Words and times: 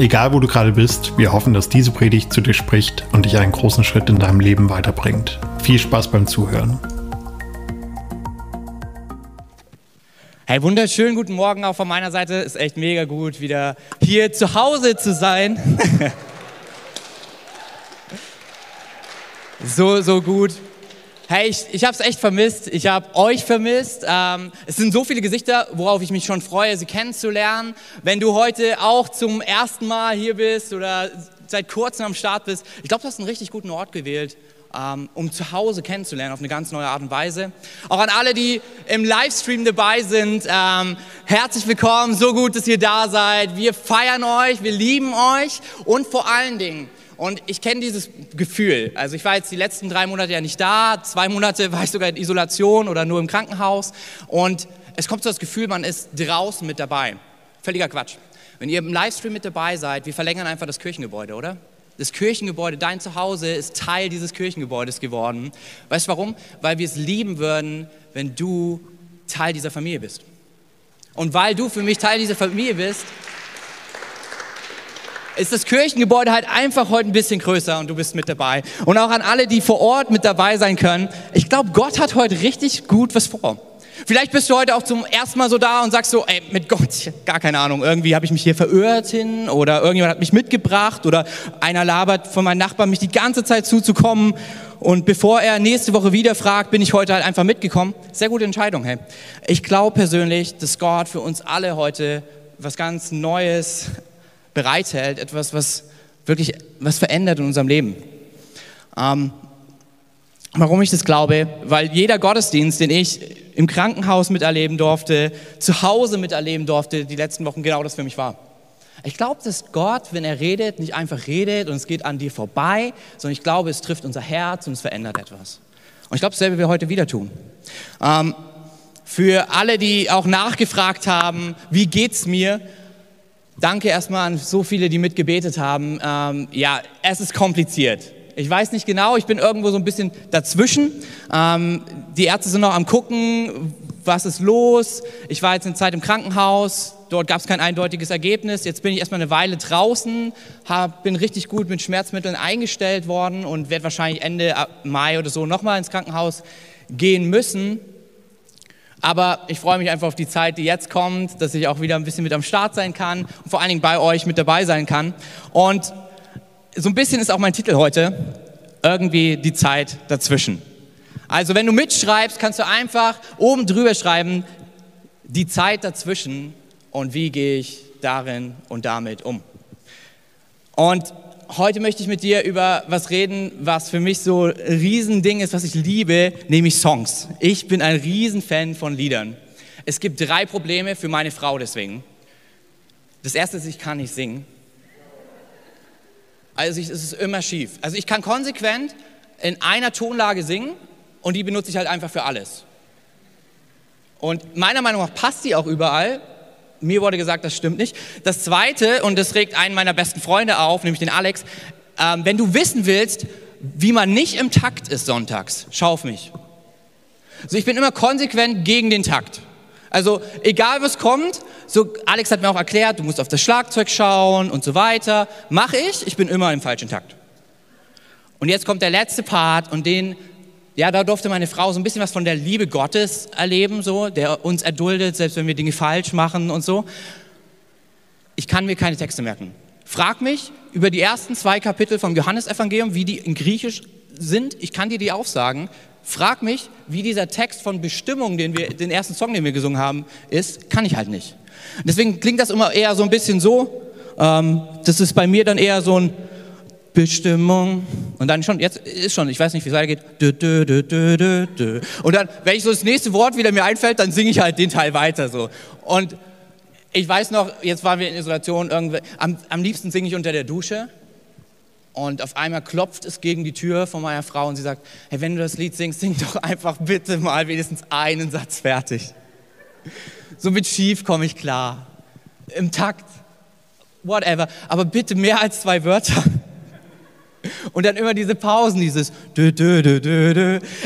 Egal 0.00 0.32
wo 0.32 0.40
du 0.40 0.46
gerade 0.46 0.72
bist, 0.72 1.18
wir 1.18 1.30
hoffen, 1.30 1.52
dass 1.52 1.68
diese 1.68 1.90
Predigt 1.90 2.32
zu 2.32 2.40
dir 2.40 2.54
spricht 2.54 3.04
und 3.12 3.26
dich 3.26 3.36
einen 3.36 3.52
großen 3.52 3.84
Schritt 3.84 4.08
in 4.08 4.18
deinem 4.18 4.40
Leben 4.40 4.70
weiterbringt. 4.70 5.38
Viel 5.62 5.78
Spaß 5.78 6.10
beim 6.10 6.26
Zuhören. 6.26 6.78
Hey, 10.46 10.62
wunderschönen 10.62 11.16
guten 11.16 11.34
Morgen 11.34 11.66
auch 11.66 11.76
von 11.76 11.86
meiner 11.86 12.10
Seite. 12.10 12.36
Ist 12.36 12.56
echt 12.56 12.78
mega 12.78 13.04
gut, 13.04 13.42
wieder 13.42 13.76
hier 14.02 14.32
zu 14.32 14.54
Hause 14.54 14.96
zu 14.96 15.12
sein. 15.12 15.58
so, 19.62 20.00
so 20.00 20.22
gut. 20.22 20.52
Hey, 21.32 21.48
ich, 21.48 21.64
ich 21.70 21.84
habe 21.84 21.94
es 21.94 22.00
echt 22.00 22.18
vermisst. 22.18 22.66
Ich 22.66 22.88
habe 22.88 23.14
euch 23.14 23.44
vermisst. 23.44 24.04
Ähm, 24.04 24.50
es 24.66 24.74
sind 24.74 24.92
so 24.92 25.04
viele 25.04 25.20
Gesichter, 25.20 25.68
worauf 25.74 26.02
ich 26.02 26.10
mich 26.10 26.24
schon 26.24 26.42
freue, 26.42 26.76
sie 26.76 26.86
kennenzulernen. 26.86 27.76
Wenn 28.02 28.18
du 28.18 28.34
heute 28.34 28.80
auch 28.80 29.08
zum 29.08 29.40
ersten 29.40 29.86
Mal 29.86 30.16
hier 30.16 30.34
bist 30.34 30.72
oder 30.72 31.08
seit 31.46 31.68
kurzem 31.68 32.06
am 32.06 32.14
Start 32.14 32.46
bist, 32.46 32.66
ich 32.82 32.88
glaube, 32.88 33.02
du 33.02 33.06
hast 33.06 33.20
einen 33.20 33.28
richtig 33.28 33.52
guten 33.52 33.70
Ort 33.70 33.92
gewählt, 33.92 34.36
ähm, 34.74 35.08
um 35.14 35.30
zu 35.30 35.52
Hause 35.52 35.82
kennenzulernen 35.82 36.32
auf 36.32 36.40
eine 36.40 36.48
ganz 36.48 36.72
neue 36.72 36.88
Art 36.88 37.00
und 37.00 37.12
Weise. 37.12 37.52
Auch 37.88 38.00
an 38.00 38.08
alle, 38.08 38.34
die 38.34 38.60
im 38.88 39.04
Livestream 39.04 39.64
dabei 39.64 40.02
sind, 40.02 40.46
ähm, 40.48 40.96
herzlich 41.26 41.64
willkommen. 41.68 42.16
So 42.16 42.34
gut, 42.34 42.56
dass 42.56 42.66
ihr 42.66 42.78
da 42.78 43.08
seid. 43.08 43.56
Wir 43.56 43.72
feiern 43.72 44.24
euch, 44.24 44.64
wir 44.64 44.72
lieben 44.72 45.14
euch 45.14 45.60
und 45.84 46.08
vor 46.08 46.28
allen 46.28 46.58
Dingen 46.58 46.90
und 47.20 47.42
ich 47.48 47.60
kenne 47.60 47.82
dieses 47.82 48.08
Gefühl. 48.34 48.92
Also 48.94 49.14
ich 49.14 49.22
war 49.26 49.36
jetzt 49.36 49.52
die 49.52 49.56
letzten 49.56 49.90
drei 49.90 50.06
Monate 50.06 50.32
ja 50.32 50.40
nicht 50.40 50.58
da, 50.58 51.02
zwei 51.04 51.28
Monate 51.28 51.70
war 51.70 51.84
ich 51.84 51.90
sogar 51.90 52.08
in 52.08 52.16
Isolation 52.16 52.88
oder 52.88 53.04
nur 53.04 53.20
im 53.20 53.26
Krankenhaus. 53.26 53.92
Und 54.26 54.66
es 54.96 55.06
kommt 55.06 55.22
so 55.22 55.28
das 55.28 55.38
Gefühl, 55.38 55.68
man 55.68 55.84
ist 55.84 56.08
draußen 56.16 56.66
mit 56.66 56.80
dabei. 56.80 57.16
Völliger 57.60 57.90
Quatsch. 57.90 58.14
Wenn 58.58 58.70
ihr 58.70 58.78
im 58.78 58.90
Livestream 58.90 59.34
mit 59.34 59.44
dabei 59.44 59.76
seid, 59.76 60.06
wir 60.06 60.14
verlängern 60.14 60.46
einfach 60.46 60.66
das 60.66 60.78
Kirchengebäude, 60.78 61.34
oder? 61.34 61.58
Das 61.98 62.10
Kirchengebäude, 62.10 62.78
dein 62.78 63.00
Zuhause 63.00 63.52
ist 63.52 63.76
Teil 63.76 64.08
dieses 64.08 64.32
Kirchengebäudes 64.32 64.98
geworden. 64.98 65.52
Weißt 65.90 66.06
du 66.06 66.12
warum? 66.12 66.34
Weil 66.62 66.78
wir 66.78 66.86
es 66.86 66.96
lieben 66.96 67.36
würden, 67.36 67.86
wenn 68.14 68.34
du 68.34 68.80
Teil 69.28 69.52
dieser 69.52 69.70
Familie 69.70 70.00
bist. 70.00 70.22
Und 71.12 71.34
weil 71.34 71.54
du 71.54 71.68
für 71.68 71.82
mich 71.82 71.98
Teil 71.98 72.18
dieser 72.18 72.34
Familie 72.34 72.76
bist, 72.76 73.04
ist 75.40 75.52
das 75.52 75.64
Kirchengebäude 75.64 76.32
halt 76.32 76.46
einfach 76.48 76.90
heute 76.90 77.08
ein 77.08 77.12
bisschen 77.12 77.40
größer 77.40 77.78
und 77.78 77.88
du 77.88 77.94
bist 77.94 78.14
mit 78.14 78.28
dabei. 78.28 78.62
Und 78.84 78.98
auch 78.98 79.10
an 79.10 79.22
alle, 79.22 79.46
die 79.46 79.60
vor 79.60 79.80
Ort 79.80 80.10
mit 80.10 80.24
dabei 80.24 80.58
sein 80.58 80.76
können. 80.76 81.08
Ich 81.32 81.48
glaube, 81.48 81.70
Gott 81.72 81.98
hat 81.98 82.14
heute 82.14 82.40
richtig 82.42 82.86
gut 82.86 83.14
was 83.14 83.26
vor. 83.26 83.56
Vielleicht 84.06 84.32
bist 84.32 84.48
du 84.48 84.56
heute 84.56 84.74
auch 84.74 84.82
zum 84.82 85.04
ersten 85.04 85.38
Mal 85.38 85.50
so 85.50 85.58
da 85.58 85.82
und 85.82 85.90
sagst 85.90 86.10
so, 86.10 86.24
ey, 86.26 86.42
mit 86.52 86.68
Gott, 86.68 87.12
gar 87.26 87.40
keine 87.40 87.58
Ahnung, 87.58 87.82
irgendwie 87.82 88.14
habe 88.14 88.24
ich 88.24 88.32
mich 88.32 88.42
hier 88.42 88.54
verirrt 88.54 89.08
hin 89.08 89.48
oder 89.48 89.80
irgendjemand 89.80 90.12
hat 90.12 90.20
mich 90.20 90.32
mitgebracht 90.32 91.04
oder 91.04 91.26
einer 91.60 91.84
labert 91.84 92.26
von 92.26 92.44
meinem 92.44 92.58
Nachbarn, 92.58 92.88
mich 92.88 92.98
die 92.98 93.08
ganze 93.08 93.44
Zeit 93.44 93.66
zuzukommen 93.66 94.34
und 94.78 95.04
bevor 95.04 95.42
er 95.42 95.58
nächste 95.58 95.92
Woche 95.92 96.12
wieder 96.12 96.34
fragt, 96.34 96.70
bin 96.70 96.80
ich 96.80 96.94
heute 96.94 97.12
halt 97.12 97.24
einfach 97.24 97.44
mitgekommen. 97.44 97.94
Sehr 98.12 98.30
gute 98.30 98.44
Entscheidung, 98.44 98.84
hey. 98.84 98.96
Ich 99.46 99.62
glaube 99.62 99.94
persönlich, 99.94 100.56
dass 100.56 100.78
Gott 100.78 101.08
für 101.08 101.20
uns 101.20 101.42
alle 101.42 101.76
heute 101.76 102.22
was 102.58 102.76
ganz 102.76 103.12
Neues 103.12 103.90
bereithält, 104.54 105.18
etwas, 105.18 105.54
was 105.54 105.84
wirklich 106.26 106.52
was 106.78 106.98
verändert 106.98 107.38
in 107.38 107.46
unserem 107.46 107.68
Leben. 107.68 107.96
Ähm, 108.96 109.32
warum 110.52 110.82
ich 110.82 110.90
das 110.90 111.04
glaube? 111.04 111.48
Weil 111.64 111.92
jeder 111.92 112.18
Gottesdienst, 112.18 112.80
den 112.80 112.90
ich 112.90 113.20
im 113.56 113.66
Krankenhaus 113.66 114.30
miterleben 114.30 114.78
durfte, 114.78 115.32
zu 115.58 115.82
Hause 115.82 116.18
miterleben 116.18 116.66
durfte, 116.66 117.04
die 117.04 117.16
letzten 117.16 117.44
Wochen 117.44 117.62
genau 117.62 117.82
das 117.82 117.94
für 117.94 118.04
mich 118.04 118.16
war. 118.16 118.36
Ich 119.02 119.16
glaube, 119.16 119.40
dass 119.42 119.72
Gott, 119.72 120.08
wenn 120.12 120.24
er 120.24 120.40
redet, 120.40 120.78
nicht 120.78 120.94
einfach 120.94 121.26
redet 121.26 121.68
und 121.68 121.76
es 121.76 121.86
geht 121.86 122.04
an 122.04 122.18
dir 122.18 122.30
vorbei, 122.30 122.92
sondern 123.16 123.32
ich 123.32 123.42
glaube, 123.42 123.70
es 123.70 123.80
trifft 123.80 124.04
unser 124.04 124.20
Herz 124.20 124.66
und 124.66 124.74
es 124.74 124.82
verändert 124.82 125.18
etwas. 125.18 125.60
Und 126.10 126.16
ich 126.16 126.20
glaube, 126.20 126.32
dasselbe 126.32 126.58
wir 126.58 126.68
heute 126.68 126.88
wieder 126.88 127.06
tun. 127.06 127.30
Ähm, 128.02 128.34
für 129.04 129.50
alle, 129.50 129.78
die 129.78 130.10
auch 130.10 130.26
nachgefragt 130.26 131.06
haben, 131.06 131.54
wie 131.70 131.86
geht's 131.86 132.26
mir, 132.26 132.60
Danke 133.60 133.88
erstmal 133.88 134.26
an 134.26 134.38
so 134.38 134.62
viele, 134.62 134.88
die 134.88 134.96
mitgebetet 134.96 135.58
haben. 135.58 136.00
Ähm, 136.02 136.48
ja, 136.50 136.80
es 137.02 137.20
ist 137.20 137.34
kompliziert. 137.34 138.10
Ich 138.34 138.48
weiß 138.48 138.72
nicht 138.72 138.86
genau, 138.86 139.18
ich 139.18 139.26
bin 139.26 139.36
irgendwo 139.36 139.70
so 139.70 139.76
ein 139.76 139.84
bisschen 139.84 140.12
dazwischen. 140.30 140.92
Ähm, 141.30 141.82
die 142.16 142.24
Ärzte 142.24 142.48
sind 142.48 142.62
noch 142.62 142.72
am 142.72 142.86
gucken, 142.86 143.74
was 144.02 144.24
ist 144.24 144.40
los. 144.40 145.02
Ich 145.28 145.42
war 145.42 145.54
jetzt 145.54 145.66
eine 145.66 145.74
Zeit 145.74 145.92
im 145.92 146.00
Krankenhaus, 146.00 146.94
dort 147.10 147.26
gab 147.26 147.38
es 147.38 147.46
kein 147.46 147.60
eindeutiges 147.60 148.08
Ergebnis. 148.08 148.64
Jetzt 148.64 148.82
bin 148.82 148.94
ich 148.94 149.00
erstmal 149.00 149.20
eine 149.20 149.28
Weile 149.28 149.58
draußen, 149.58 150.32
hab, 150.64 151.02
bin 151.02 151.16
richtig 151.16 151.48
gut 151.48 151.68
mit 151.68 151.82
Schmerzmitteln 151.82 152.36
eingestellt 152.36 153.08
worden 153.08 153.44
und 153.44 153.68
werde 153.68 153.84
wahrscheinlich 153.84 154.22
Ende 154.22 154.54
Mai 154.84 155.18
oder 155.18 155.28
so 155.28 155.44
nochmal 155.44 155.76
ins 155.76 155.90
Krankenhaus 155.90 156.44
gehen 156.88 157.28
müssen. 157.28 157.80
Aber 159.00 159.40
ich 159.48 159.58
freue 159.58 159.78
mich 159.78 159.90
einfach 159.90 160.08
auf 160.08 160.14
die 160.14 160.28
Zeit, 160.28 160.58
die 160.58 160.64
jetzt 160.64 160.90
kommt, 160.90 161.40
dass 161.40 161.54
ich 161.54 161.68
auch 161.68 161.80
wieder 161.80 161.96
ein 161.96 162.04
bisschen 162.04 162.22
mit 162.24 162.32
am 162.32 162.42
Start 162.42 162.74
sein 162.74 162.92
kann 162.92 163.20
und 163.20 163.50
vor 163.50 163.60
allen 163.60 163.70
Dingen 163.70 163.80
bei 163.80 163.98
euch 163.98 164.26
mit 164.26 164.36
dabei 164.36 164.64
sein 164.64 164.86
kann. 164.86 165.14
Und 165.52 165.92
so 166.76 166.88
ein 166.88 166.94
bisschen 166.94 167.20
ist 167.20 167.30
auch 167.30 167.38
mein 167.38 167.52
Titel 167.52 167.74
heute, 167.74 168.16
irgendwie 168.82 169.36
die 169.36 169.52
Zeit 169.52 169.96
dazwischen. 170.08 170.60
Also 171.28 171.54
wenn 171.54 171.66
du 171.66 171.72
mitschreibst, 171.72 172.38
kannst 172.38 172.58
du 172.58 172.66
einfach 172.66 173.18
oben 173.38 173.66
drüber 173.66 173.94
schreiben, 173.94 174.44
die 175.24 175.46
Zeit 175.46 175.84
dazwischen 175.84 176.54
und 176.90 177.14
wie 177.14 177.30
gehe 177.30 177.58
ich 177.58 177.82
darin 178.00 178.54
und 178.68 178.84
damit 178.84 179.22
um. 179.22 179.42
Und 180.76 181.14
heute 181.56 181.80
möchte 181.80 182.02
ich 182.02 182.08
mit 182.08 182.22
dir 182.22 182.44
über 182.44 182.84
was 182.86 183.10
reden, 183.10 183.52
was 183.60 183.90
für 183.90 184.00
mich 184.00 184.20
so 184.20 184.46
ein 184.46 184.52
Riesending 184.52 185.40
ist, 185.40 185.52
was 185.52 185.64
ich 185.64 185.74
liebe, 185.74 186.32
nämlich 186.48 186.76
Songs. 186.76 187.28
Ich 187.40 187.68
bin 187.68 187.82
ein 187.82 187.96
Riesenfan 187.96 188.74
von 188.74 188.96
Liedern. 188.96 189.36
Es 189.86 190.00
gibt 190.00 190.20
drei 190.20 190.46
Probleme 190.46 190.96
für 190.96 191.08
meine 191.08 191.30
Frau 191.30 191.58
deswegen. 191.58 192.04
Das 193.22 193.34
erste 193.34 193.56
ist, 193.56 193.66
ich 193.66 193.78
kann 193.78 193.98
nicht 193.98 194.14
singen. 194.14 194.44
Also 196.54 196.80
es 196.80 196.90
ist 196.90 197.12
immer 197.14 197.42
schief. 197.42 197.72
Also 197.80 197.96
ich 197.96 198.06
kann 198.06 198.22
konsequent 198.22 198.94
in 199.40 199.60
einer 199.62 199.92
Tonlage 199.92 200.42
singen 200.42 200.72
und 201.22 201.34
die 201.34 201.42
benutze 201.42 201.70
ich 201.70 201.76
halt 201.76 201.86
einfach 201.86 202.10
für 202.10 202.24
alles. 202.24 202.64
Und 204.18 204.56
meiner 204.56 204.82
Meinung 204.82 205.00
nach 205.00 205.14
passt 205.14 205.44
die 205.44 205.54
auch 205.54 205.66
überall, 205.66 206.20
mir 206.80 207.00
wurde 207.00 207.16
gesagt, 207.16 207.44
das 207.44 207.56
stimmt 207.56 207.78
nicht. 207.78 207.96
Das 208.24 208.44
Zweite, 208.44 209.02
und 209.02 209.18
das 209.18 209.34
regt 209.34 209.54
einen 209.54 209.74
meiner 209.74 209.92
besten 209.92 210.20
Freunde 210.20 210.58
auf, 210.58 210.84
nämlich 210.84 211.00
den 211.00 211.08
Alex, 211.08 211.44
ähm, 211.98 212.24
wenn 212.24 212.36
du 212.36 212.54
wissen 212.54 212.86
willst, 212.86 213.26
wie 213.60 213.92
man 213.92 214.12
nicht 214.12 214.38
im 214.38 214.50
Takt 214.50 214.88
ist 214.88 215.06
sonntags, 215.06 215.66
schau 215.70 215.92
auf 215.92 216.04
mich. 216.04 216.32
Also 217.42 217.56
ich 217.56 217.64
bin 217.64 217.76
immer 217.76 217.92
konsequent 217.92 218.64
gegen 218.64 218.90
den 218.90 219.02
Takt. 219.02 219.40
Also 219.90 220.22
egal 220.42 220.82
was 220.82 220.98
kommt, 220.98 221.40
so 221.66 221.92
Alex 222.06 222.30
hat 222.30 222.40
mir 222.40 222.48
auch 222.48 222.56
erklärt, 222.56 222.98
du 223.00 223.02
musst 223.02 223.20
auf 223.20 223.28
das 223.28 223.40
Schlagzeug 223.40 223.88
schauen 223.90 224.50
und 224.50 224.62
so 224.62 224.74
weiter. 224.74 225.26
Mache 225.48 225.76
ich, 225.76 226.06
ich 226.06 226.16
bin 226.16 226.28
immer 226.28 226.52
im 226.52 226.60
falschen 226.60 226.88
Takt. 226.88 227.16
Und 228.38 228.48
jetzt 228.48 228.64
kommt 228.64 228.82
der 228.82 228.90
letzte 228.90 229.22
Part 229.22 229.72
und 229.72 229.84
den 229.84 230.16
ja, 230.80 230.90
da 230.90 231.04
durfte 231.04 231.28
meine 231.28 231.46
Frau 231.46 231.70
so 231.74 231.78
ein 231.78 231.82
bisschen 231.82 232.00
was 232.00 232.10
von 232.10 232.24
der 232.24 232.34
Liebe 232.34 232.66
Gottes 232.66 233.26
erleben, 233.36 233.82
so, 233.82 234.08
der 234.08 234.46
uns 234.46 234.62
erduldet, 234.62 235.14
selbst 235.14 235.36
wenn 235.36 235.46
wir 235.46 235.52
Dinge 235.52 235.72
falsch 235.72 236.14
machen 236.14 236.48
und 236.48 236.64
so. 236.64 236.86
Ich 238.34 238.48
kann 238.48 238.64
mir 238.64 238.76
keine 238.76 238.96
Texte 238.96 239.20
merken. 239.20 239.52
Frag 239.84 240.22
mich 240.22 240.52
über 240.72 240.88
die 240.88 241.02
ersten 241.02 241.36
zwei 241.36 241.60
Kapitel 241.60 241.98
vom 241.98 242.16
Johannesevangelium, 242.16 242.94
wie 242.94 243.04
die 243.04 243.18
in 243.18 243.34
Griechisch 243.34 243.82
sind. 244.18 244.56
Ich 244.58 244.72
kann 244.72 244.88
dir 244.88 244.96
die 244.96 245.12
aufsagen. 245.12 245.68
Frag 246.02 246.42
mich, 246.42 246.70
wie 246.86 247.02
dieser 247.02 247.28
Text 247.28 247.60
von 247.60 247.82
Bestimmung, 247.82 248.38
den 248.38 248.56
wir, 248.56 248.70
den 248.70 248.90
ersten 248.90 249.12
Song, 249.12 249.34
den 249.34 249.44
wir 249.44 249.52
gesungen 249.52 249.76
haben, 249.76 250.06
ist. 250.30 250.70
Kann 250.70 250.86
ich 250.86 250.96
halt 250.96 251.08
nicht. 251.08 251.36
Deswegen 251.84 252.20
klingt 252.20 252.40
das 252.40 252.48
immer 252.48 252.72
eher 252.72 252.94
so 252.94 253.02
ein 253.02 253.10
bisschen 253.10 253.38
so. 253.38 253.82
Ähm, 254.16 254.62
das 254.86 254.98
ist 254.98 255.12
bei 255.12 255.26
mir 255.26 255.44
dann 255.44 255.58
eher 255.58 255.82
so 255.82 256.00
ein 256.00 256.14
Bestimmung. 256.92 257.86
Und 258.18 258.28
dann 258.28 258.42
schon, 258.42 258.60
jetzt 258.60 258.78
ist 258.78 259.14
schon, 259.14 259.28
ich 259.28 259.38
weiß 259.38 259.52
nicht, 259.52 259.64
wie 259.64 259.70
es 259.70 259.74
weitergeht. 259.74 260.00
Und 262.02 262.14
dann, 262.14 262.28
wenn 262.44 262.56
ich 262.56 262.62
so 262.62 262.70
das 262.70 262.84
nächste 262.84 263.12
Wort 263.12 263.36
wieder 263.36 263.52
mir 263.52 263.64
einfällt, 263.64 263.98
dann 263.98 264.12
singe 264.12 264.30
ich 264.30 264.40
halt 264.40 264.58
den 264.58 264.70
Teil 264.70 264.94
weiter 264.94 265.28
so. 265.28 265.50
Und 265.82 266.16
ich 266.92 267.08
weiß 267.08 267.30
noch, 267.30 267.50
jetzt 267.62 267.84
waren 267.84 268.00
wir 268.00 268.08
in 268.08 268.16
Isolation, 268.16 268.70
irgendwie, 268.70 268.98
am, 269.18 269.36
am 269.48 269.62
liebsten 269.62 269.90
singe 269.90 270.08
ich 270.08 270.14
unter 270.14 270.32
der 270.32 270.44
Dusche. 270.44 270.88
Und 271.92 272.22
auf 272.22 272.36
einmal 272.36 272.62
klopft 272.62 273.04
es 273.04 273.20
gegen 273.20 273.44
die 273.44 273.52
Tür 273.52 273.86
von 273.86 274.02
meiner 274.02 274.22
Frau 274.22 274.48
und 274.48 274.56
sie 274.56 274.62
sagt, 274.62 274.86
hey, 275.10 275.20
wenn 275.20 275.34
du 275.36 275.42
das 275.42 275.58
Lied 275.58 275.74
singst, 275.74 276.00
sing 276.00 276.16
doch 276.18 276.36
einfach 276.36 276.76
bitte 276.78 277.18
mal 277.18 277.48
wenigstens 277.48 277.82
einen 277.90 278.30
Satz 278.30 278.60
fertig. 278.60 279.12
So 280.38 280.50
mit 280.50 280.66
schief 280.66 281.04
komme 281.04 281.24
ich 281.24 281.36
klar. 281.36 281.86
Im 282.54 282.70
Takt. 282.70 283.04
Whatever. 284.02 284.48
Aber 284.68 284.84
bitte 284.84 285.14
mehr 285.14 285.40
als 285.40 285.62
zwei 285.62 285.84
Wörter. 285.84 286.24
Und 287.72 287.86
dann 287.86 287.96
immer 287.96 288.14
diese 288.14 288.34
Pausen, 288.34 288.80
dieses. 288.80 289.12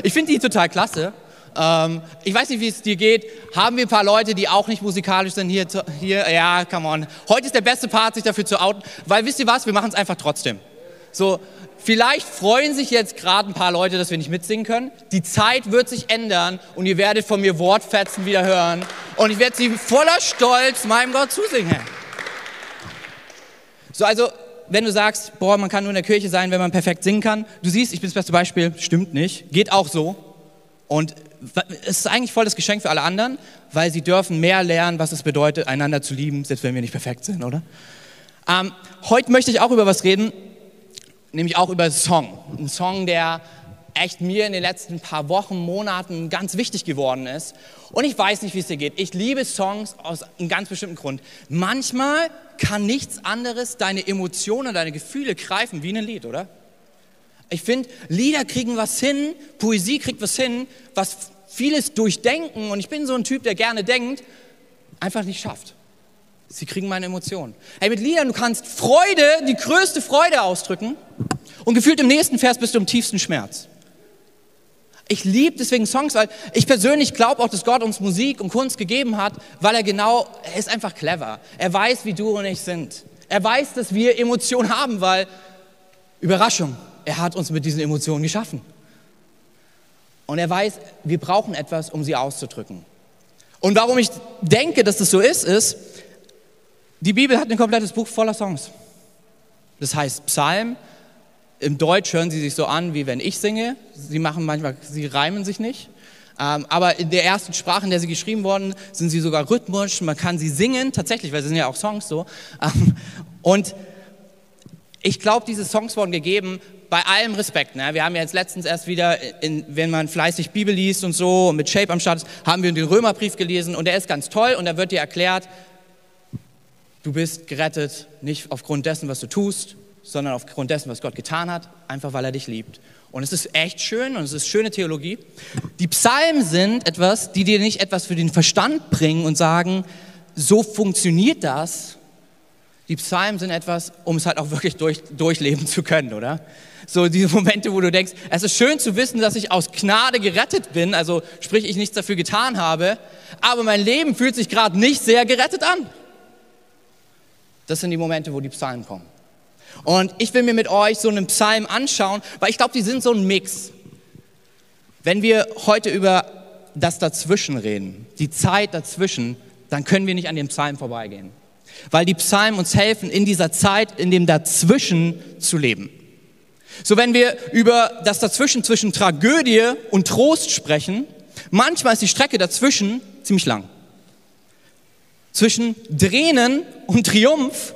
Ich 0.02 0.12
finde 0.12 0.32
die 0.32 0.38
total 0.38 0.69
klasse. 0.69 1.12
Ähm, 1.56 2.02
ich 2.25 2.34
weiß 2.34 2.48
nicht, 2.50 2.60
wie 2.60 2.69
es 2.69 2.82
dir 2.82 2.96
geht. 2.96 3.26
Haben 3.54 3.76
wir 3.76 3.86
ein 3.86 3.88
paar 3.88 4.04
Leute, 4.04 4.34
die 4.34 4.48
auch 4.48 4.66
nicht 4.66 4.82
musikalisch 4.82 5.34
sind 5.34 5.48
hier? 5.48 5.66
hier 6.00 6.31
ja, 6.31 6.64
come 6.64 6.88
on. 6.88 7.06
Heute 7.28 7.46
ist 7.46 7.54
der 7.54 7.60
beste 7.60 7.88
Part, 7.88 8.14
sich 8.14 8.25
dafür 8.25 8.44
zu 8.44 8.60
outen, 8.60 8.82
weil 9.06 9.25
wisst 9.25 9.38
ihr 9.40 9.46
was? 9.46 9.66
Wir 9.66 9.72
machen 9.72 9.88
es 9.88 9.94
einfach 9.94 10.16
trotzdem. 10.16 10.58
So, 11.12 11.38
vielleicht 11.78 12.26
freuen 12.26 12.75
sich 12.75 12.90
jetzt 12.90 13.16
gerade 13.16 13.48
ein 13.48 13.54
paar 13.54 13.70
Leute, 13.70 13.98
dass 13.98 14.10
wir 14.10 14.19
nicht 14.19 14.31
mitsingen 14.31 14.66
können. 14.66 14.90
Die 15.12 15.22
Zeit 15.22 15.70
wird 15.70 15.88
sich 15.88 16.10
ändern 16.10 16.58
und 16.75 16.86
ihr 16.86 16.96
werdet 16.98 17.25
von 17.25 17.40
mir 17.40 17.58
Wortfetzen 17.58 18.26
wieder 18.26 18.44
hören. 18.44 18.84
Und 19.16 19.31
ich 19.31 19.38
werde 19.38 19.56
sie 19.56 19.70
voller 19.70 20.20
Stolz 20.20 20.84
meinem 20.84 21.12
Gott 21.12 21.31
zusingen. 21.31 21.81
So, 23.92 24.04
also 24.04 24.28
wenn 24.74 24.84
du 24.84 24.90
sagst, 24.90 25.38
boah, 25.38 25.56
man 25.56 25.70
kann 25.70 25.84
nur 25.84 25.92
in 25.92 25.94
der 25.94 26.02
Kirche 26.02 26.28
sein, 26.28 26.50
wenn 26.50 26.58
man 26.58 26.72
perfekt 26.72 27.04
singen 27.04 27.20
kann. 27.20 27.46
Du 27.62 27.70
siehst, 27.70 27.94
ich 27.94 28.00
bin 28.00 28.08
das 28.08 28.14
beste 28.14 28.32
Beispiel, 28.32 28.72
stimmt 28.76 29.14
nicht, 29.14 29.52
geht 29.52 29.70
auch 29.70 29.86
so. 29.86 30.16
Und 30.88 31.14
es 31.82 32.00
ist 32.00 32.08
eigentlich 32.08 32.32
voll 32.32 32.44
das 32.44 32.56
Geschenk 32.56 32.82
für 32.82 32.90
alle 32.90 33.02
anderen, 33.02 33.38
weil 33.70 33.92
sie 33.92 34.02
dürfen 34.02 34.40
mehr 34.40 34.64
lernen, 34.64 34.98
was 34.98 35.12
es 35.12 35.22
bedeutet, 35.22 35.68
einander 35.68 36.02
zu 36.02 36.14
lieben, 36.14 36.42
selbst 36.42 36.64
wenn 36.64 36.74
wir 36.74 36.80
nicht 36.80 36.90
perfekt 36.90 37.24
sind, 37.24 37.44
oder? 37.44 37.62
Ähm, 38.48 38.72
heute 39.04 39.30
möchte 39.30 39.52
ich 39.52 39.60
auch 39.60 39.70
über 39.70 39.86
was 39.86 40.02
reden, 40.02 40.32
nämlich 41.30 41.56
auch 41.56 41.70
über 41.70 41.88
Song. 41.92 42.36
Ein 42.58 42.68
Song, 42.68 43.06
der 43.06 43.42
echt 43.94 44.20
mir 44.20 44.46
in 44.46 44.52
den 44.52 44.62
letzten 44.62 45.00
paar 45.00 45.29
Wochen, 45.29 45.56
Monaten 45.56 46.29
ganz 46.29 46.56
wichtig 46.56 46.85
geworden 46.85 47.26
ist. 47.26 47.55
Und 47.93 48.05
ich 48.05 48.19
weiß 48.19 48.43
nicht, 48.43 48.55
wie 48.55 48.58
es 48.58 48.67
dir 48.67 48.76
geht. 48.76 48.94
Ich 48.96 49.14
liebe 49.14 49.44
Songs 49.44 49.94
aus 50.02 50.25
einem 50.38 50.49
ganz 50.49 50.69
bestimmten 50.69 50.96
Grund. 50.96 51.23
Manchmal 51.49 52.31
kann 52.58 52.87
nichts 52.87 53.25
anderes 53.25 53.76
deine 53.76 54.06
Emotionen, 54.06 54.75
deine 54.75 54.93
Gefühle 54.93 55.35
greifen 55.35 55.82
wie 55.82 55.96
ein 55.96 56.05
Lied, 56.05 56.26
oder? 56.26 56.49
Ich 57.50 57.62
finde, 57.62 57.88
Lieder 58.08 58.44
kriegen 58.44 58.76
was 58.76 58.99
hin, 58.99 59.35
Poesie 59.58 59.99
kriegt 59.99 60.20
was 60.20 60.35
hin, 60.37 60.67
was 60.94 61.31
vieles 61.46 61.94
durchdenken, 61.94 62.70
und 62.70 62.81
ich 62.81 62.88
bin 62.88 63.06
so 63.06 63.14
ein 63.14 63.23
Typ, 63.23 63.44
der 63.44 63.55
gerne 63.55 63.85
denkt, 63.85 64.25
einfach 64.99 65.23
nicht 65.23 65.41
schafft. 65.41 65.75
Sie 66.49 66.67
kriegen 66.67 66.88
meine 66.88 67.06
Emotionen. 67.06 67.55
Hey, 67.81 67.91
mit 67.91 68.00
Liedern, 68.00 68.29
du 68.29 68.35
kannst 68.35 68.67
Freude, 68.67 69.25
die 69.46 69.55
größte 69.55 70.02
Freude 70.02 70.43
ausdrücken, 70.43 70.96
und 71.64 71.75
gefühlt 71.75 72.00
im 72.00 72.08
nächsten 72.08 72.38
Vers 72.38 72.58
bist 72.58 72.75
du 72.75 72.79
im 72.79 72.87
tiefsten 72.87 73.19
Schmerz. 73.19 73.69
Ich 75.08 75.24
liebe 75.24 75.58
deswegen 75.58 75.86
Songs, 75.86 76.14
weil 76.14 76.28
ich 76.54 76.66
persönlich 76.66 77.12
glaube 77.12 77.42
auch, 77.42 77.48
dass 77.48 77.64
Gott 77.64 77.82
uns 77.82 78.00
Musik 78.00 78.40
und 78.40 78.48
Kunst 78.48 78.78
gegeben 78.78 79.16
hat, 79.16 79.34
weil 79.60 79.74
er 79.74 79.82
genau, 79.82 80.26
er 80.42 80.58
ist 80.58 80.68
einfach 80.68 80.94
clever. 80.94 81.40
Er 81.58 81.72
weiß, 81.72 82.04
wie 82.04 82.14
du 82.14 82.38
und 82.38 82.44
ich 82.46 82.60
sind. 82.60 83.04
Er 83.28 83.44
weiß, 83.44 83.74
dass 83.74 83.92
wir 83.92 84.18
Emotionen 84.18 84.74
haben, 84.74 85.00
weil, 85.00 85.26
Überraschung, 86.20 86.76
er 87.04 87.18
hat 87.18 87.36
uns 87.36 87.50
mit 87.50 87.64
diesen 87.64 87.80
Emotionen 87.80 88.22
geschaffen. 88.22 88.62
Und 90.26 90.38
er 90.38 90.48
weiß, 90.48 90.74
wir 91.04 91.18
brauchen 91.18 91.54
etwas, 91.54 91.90
um 91.90 92.02
sie 92.02 92.16
auszudrücken. 92.16 92.84
Und 93.60 93.76
warum 93.76 93.98
ich 93.98 94.08
denke, 94.40 94.84
dass 94.84 94.98
das 94.98 95.10
so 95.10 95.20
ist, 95.20 95.44
ist, 95.44 95.76
die 97.00 97.12
Bibel 97.12 97.38
hat 97.38 97.50
ein 97.50 97.58
komplettes 97.58 97.92
Buch 97.92 98.06
voller 98.06 98.32
Songs. 98.32 98.70
Das 99.80 99.94
heißt 99.94 100.24
Psalm, 100.26 100.76
im 101.64 101.78
Deutsch 101.78 102.12
hören 102.12 102.31
sie 102.31 102.40
sich 102.40 102.55
so 102.55 102.66
an, 102.66 102.94
wie 102.94 103.06
wenn 103.06 103.20
ich 103.20 103.38
singe. 103.38 103.76
Sie 103.94 104.19
machen 104.19 104.44
manchmal, 104.44 104.76
sie 104.82 105.06
reimen 105.06 105.44
sich 105.44 105.58
nicht. 105.58 105.88
Ähm, 106.38 106.66
aber 106.69 106.99
in 106.99 107.11
der 107.11 107.25
ersten 107.25 107.52
Sprache, 107.55 107.84
in 107.84 107.90
der 107.90 108.00
sie 108.00 108.06
geschrieben 108.06 108.44
wurden, 108.44 108.75
sind 108.93 109.08
sie 109.11 109.20
sogar 109.20 109.49
rhythmisch. 109.50 110.00
Man 110.02 110.16
kann 110.16 110.38
sie 110.38 110.49
singen, 110.49 110.93
tatsächlich, 110.93 111.32
weil 111.32 111.43
sie 111.43 111.49
sind 111.49 111.56
ja 111.56 111.66
auch 111.66 111.76
Songs 111.76 112.08
so. 112.08 112.26
Ähm, 112.61 112.96
und 113.43 113.75
ich 115.00 115.20
glaube, 115.20 115.46
diese 115.46 115.64
Songs 115.64 115.96
wurden 115.96 116.12
gegeben 116.12 116.61
bei 116.90 117.02
allem 117.02 117.34
Respekt. 117.34 117.76
Ne? 117.76 117.94
Wir 117.94 118.05
haben 118.05 118.14
ja 118.14 118.22
jetzt 118.22 118.34
letztens 118.34 118.67
erst 118.67 118.87
wieder, 118.87 119.43
in, 119.43 119.64
wenn 119.69 119.90
man 119.90 120.08
fleißig 120.08 120.50
Bibel 120.50 120.75
liest 120.75 121.02
und 121.05 121.12
so 121.12 121.49
und 121.49 121.56
mit 121.56 121.69
Shape 121.69 121.93
am 121.93 122.00
Start 122.00 122.25
haben 122.44 122.62
wir 122.62 122.72
den 122.72 122.87
Römerbrief 122.87 123.37
gelesen 123.37 123.75
und 123.75 123.87
der 123.87 123.96
ist 123.96 124.06
ganz 124.06 124.28
toll 124.28 124.55
und 124.58 124.64
da 124.64 124.76
wird 124.76 124.93
dir 124.93 125.00
erklärt, 125.00 125.49
du 127.02 127.12
bist 127.12 127.46
gerettet 127.46 128.06
nicht 128.22 128.50
aufgrund 128.50 128.87
dessen, 128.87 129.08
was 129.08 129.20
du 129.20 129.26
tust, 129.26 129.76
sondern 130.04 130.34
aufgrund 130.34 130.70
dessen, 130.70 130.90
was 130.90 131.00
Gott 131.00 131.14
getan 131.14 131.50
hat, 131.50 131.68
einfach 131.88 132.12
weil 132.12 132.26
er 132.26 132.32
dich 132.32 132.46
liebt. 132.46 132.78
Und 133.10 133.22
es 133.22 133.32
ist 133.32 133.54
echt 133.54 133.80
schön 133.80 134.16
und 134.16 134.22
es 134.22 134.32
ist 134.32 134.46
schöne 134.46 134.70
Theologie. 134.70 135.18
Die 135.80 135.88
Psalmen 135.88 136.44
sind 136.44 136.86
etwas, 136.86 137.32
die 137.32 137.42
dir 137.42 137.58
nicht 137.58 137.80
etwas 137.80 138.06
für 138.06 138.14
den 138.14 138.30
Verstand 138.30 138.90
bringen 138.90 139.24
und 139.24 139.36
sagen, 139.36 139.84
so 140.36 140.62
funktioniert 140.62 141.42
das. 141.42 141.96
Die 142.88 142.96
Psalmen 142.96 143.38
sind 143.38 143.50
etwas, 143.50 143.92
um 144.04 144.16
es 144.16 144.26
halt 144.26 144.36
auch 144.36 144.50
wirklich 144.50 144.76
durch, 144.76 145.02
durchleben 145.16 145.66
zu 145.66 145.82
können, 145.82 146.12
oder? 146.12 146.40
So 146.86 147.08
diese 147.08 147.28
Momente, 147.28 147.72
wo 147.72 147.80
du 147.80 147.90
denkst, 147.90 148.12
es 148.28 148.42
ist 148.42 148.56
schön 148.56 148.78
zu 148.78 148.94
wissen, 148.96 149.20
dass 149.20 149.36
ich 149.36 149.50
aus 149.50 149.72
Gnade 149.72 150.20
gerettet 150.20 150.74
bin, 150.74 150.94
also 150.94 151.22
sprich, 151.40 151.64
ich 151.64 151.76
nichts 151.76 151.94
dafür 151.94 152.14
getan 152.14 152.58
habe, 152.58 152.98
aber 153.40 153.62
mein 153.62 153.80
Leben 153.80 154.14
fühlt 154.14 154.34
sich 154.34 154.50
gerade 154.50 154.78
nicht 154.78 155.02
sehr 155.02 155.24
gerettet 155.24 155.62
an. 155.62 155.88
Das 157.66 157.80
sind 157.80 157.90
die 157.90 157.96
Momente, 157.96 158.34
wo 158.34 158.40
die 158.40 158.50
Psalmen 158.50 158.84
kommen. 158.84 159.13
Und 159.82 160.14
ich 160.18 160.32
will 160.32 160.42
mir 160.42 160.54
mit 160.54 160.68
euch 160.68 160.98
so 160.98 161.08
einen 161.08 161.26
Psalm 161.26 161.66
anschauen, 161.66 162.22
weil 162.40 162.50
ich 162.50 162.56
glaube, 162.56 162.72
die 162.72 162.82
sind 162.82 163.02
so 163.02 163.12
ein 163.12 163.26
Mix. 163.26 163.70
Wenn 165.02 165.20
wir 165.20 165.46
heute 165.66 165.90
über 165.90 166.24
das 166.74 166.98
Dazwischen 166.98 167.56
reden, 167.56 168.06
die 168.18 168.30
Zeit 168.30 168.72
dazwischen, 168.72 169.36
dann 169.68 169.84
können 169.84 170.06
wir 170.06 170.14
nicht 170.14 170.28
an 170.28 170.36
dem 170.36 170.48
Psalm 170.48 170.78
vorbeigehen. 170.78 171.30
Weil 171.90 172.04
die 172.04 172.14
Psalmen 172.14 172.58
uns 172.58 172.74
helfen, 172.74 173.10
in 173.10 173.24
dieser 173.24 173.52
Zeit, 173.52 173.98
in 173.98 174.10
dem 174.10 174.26
Dazwischen 174.26 175.22
zu 175.40 175.58
leben. 175.58 175.90
So, 176.82 176.96
wenn 176.96 177.14
wir 177.14 177.36
über 177.52 178.00
das 178.04 178.18
Dazwischen 178.18 178.64
zwischen 178.64 178.92
Tragödie 178.92 179.62
und 179.90 180.08
Trost 180.08 180.50
sprechen, 180.50 181.06
manchmal 181.50 181.92
ist 181.92 182.02
die 182.02 182.08
Strecke 182.08 182.38
dazwischen 182.38 183.00
ziemlich 183.22 183.46
lang. 183.46 183.64
Zwischen 185.32 185.74
Tränen 185.96 186.62
und 186.86 187.06
Triumph 187.06 187.74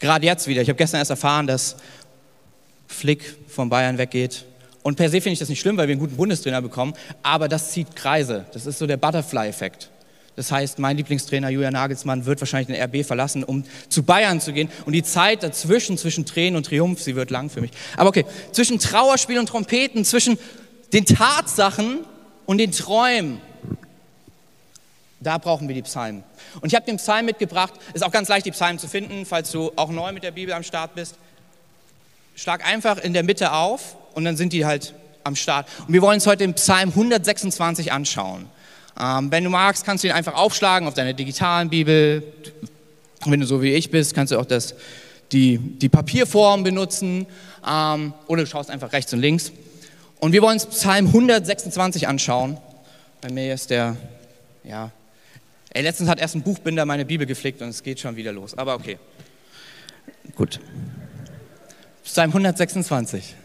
Gerade 0.00 0.26
jetzt 0.26 0.48
wieder. 0.48 0.62
Ich 0.62 0.68
habe 0.68 0.78
gestern 0.78 0.98
erst 0.98 1.10
erfahren, 1.10 1.46
dass 1.46 1.76
Flick 2.88 3.36
von 3.48 3.68
Bayern 3.68 3.98
weggeht. 3.98 4.44
Und 4.82 4.96
per 4.96 5.10
se 5.10 5.20
finde 5.20 5.34
ich 5.34 5.38
das 5.38 5.50
nicht 5.50 5.60
schlimm, 5.60 5.76
weil 5.76 5.88
wir 5.88 5.92
einen 5.92 6.00
guten 6.00 6.16
Bundestrainer 6.16 6.62
bekommen, 6.62 6.94
aber 7.22 7.48
das 7.48 7.70
zieht 7.72 7.94
Kreise. 7.94 8.46
Das 8.52 8.64
ist 8.64 8.78
so 8.78 8.86
der 8.86 8.96
Butterfly-Effekt. 8.96 9.90
Das 10.36 10.50
heißt, 10.50 10.78
mein 10.78 10.96
Lieblingstrainer 10.96 11.50
Julian 11.50 11.74
Nagelsmann 11.74 12.24
wird 12.24 12.40
wahrscheinlich 12.40 12.74
den 12.74 12.82
RB 12.82 13.04
verlassen, 13.04 13.44
um 13.44 13.64
zu 13.90 14.02
Bayern 14.02 14.40
zu 14.40 14.54
gehen. 14.54 14.70
Und 14.86 14.94
die 14.94 15.02
Zeit 15.02 15.42
dazwischen, 15.42 15.98
zwischen 15.98 16.24
Tränen 16.24 16.56
und 16.56 16.64
Triumph, 16.64 17.02
sie 17.02 17.14
wird 17.14 17.30
lang 17.30 17.50
für 17.50 17.60
mich. 17.60 17.72
Aber 17.96 18.08
okay, 18.08 18.24
zwischen 18.52 18.78
Trauerspiel 18.78 19.38
und 19.38 19.50
Trompeten, 19.50 20.04
zwischen 20.06 20.38
den 20.94 21.04
Tatsachen 21.04 21.98
und 22.46 22.58
den 22.58 22.72
Träumen, 22.72 23.42
da 25.20 25.36
brauchen 25.36 25.68
wir 25.68 25.74
die 25.74 25.82
Psalmen. 25.82 26.24
Und 26.60 26.68
ich 26.68 26.74
habe 26.74 26.86
den 26.86 26.96
Psalm 26.96 27.26
mitgebracht. 27.26 27.74
Ist 27.92 28.02
auch 28.02 28.10
ganz 28.10 28.28
leicht, 28.28 28.46
die 28.46 28.50
Psalmen 28.50 28.78
zu 28.78 28.88
finden, 28.88 29.26
falls 29.26 29.50
du 29.50 29.70
auch 29.76 29.90
neu 29.90 30.12
mit 30.12 30.22
der 30.22 30.30
Bibel 30.30 30.54
am 30.54 30.62
Start 30.62 30.94
bist. 30.94 31.16
Schlag 32.34 32.66
einfach 32.66 32.96
in 32.98 33.12
der 33.12 33.22
Mitte 33.22 33.52
auf 33.52 33.96
und 34.14 34.24
dann 34.24 34.36
sind 34.38 34.54
die 34.54 34.64
halt 34.64 34.94
am 35.24 35.36
Start. 35.36 35.68
Und 35.86 35.92
wir 35.92 36.00
wollen 36.00 36.14
uns 36.14 36.26
heute 36.26 36.38
den 36.38 36.54
Psalm 36.54 36.88
126 36.88 37.92
anschauen. 37.92 38.46
Ähm, 38.98 39.30
wenn 39.30 39.44
du 39.44 39.50
magst, 39.50 39.84
kannst 39.84 40.04
du 40.04 40.08
ihn 40.08 40.14
einfach 40.14 40.34
aufschlagen 40.34 40.88
auf 40.88 40.94
deiner 40.94 41.12
digitalen 41.12 41.68
Bibel. 41.68 42.22
Wenn 43.26 43.40
du 43.40 43.46
so 43.46 43.60
wie 43.60 43.72
ich 43.74 43.90
bist, 43.90 44.14
kannst 44.14 44.32
du 44.32 44.38
auch 44.38 44.46
das, 44.46 44.74
die, 45.32 45.58
die 45.58 45.90
Papierform 45.90 46.62
benutzen 46.62 47.26
ähm, 47.68 48.14
oder 48.26 48.42
du 48.44 48.46
schaust 48.46 48.70
einfach 48.70 48.92
rechts 48.92 49.12
und 49.12 49.20
links. 49.20 49.52
Und 50.18 50.32
wir 50.32 50.40
wollen 50.40 50.54
uns 50.54 50.66
Psalm 50.66 51.08
126 51.08 52.08
anschauen. 52.08 52.56
Bei 53.20 53.30
mir 53.30 53.52
ist 53.52 53.68
der 53.68 53.96
ja, 54.64 54.90
Ey, 55.72 55.82
letztens 55.82 56.08
hat 56.08 56.20
erst 56.20 56.34
ein 56.34 56.42
Buchbinder 56.42 56.84
meine 56.84 57.04
Bibel 57.04 57.26
geflickt 57.26 57.62
und 57.62 57.68
es 57.68 57.82
geht 57.82 58.00
schon 58.00 58.16
wieder 58.16 58.32
los. 58.32 58.56
Aber 58.58 58.74
okay. 58.74 58.98
Gut. 60.34 60.60
Psalm 62.04 62.30
126. 62.30 63.36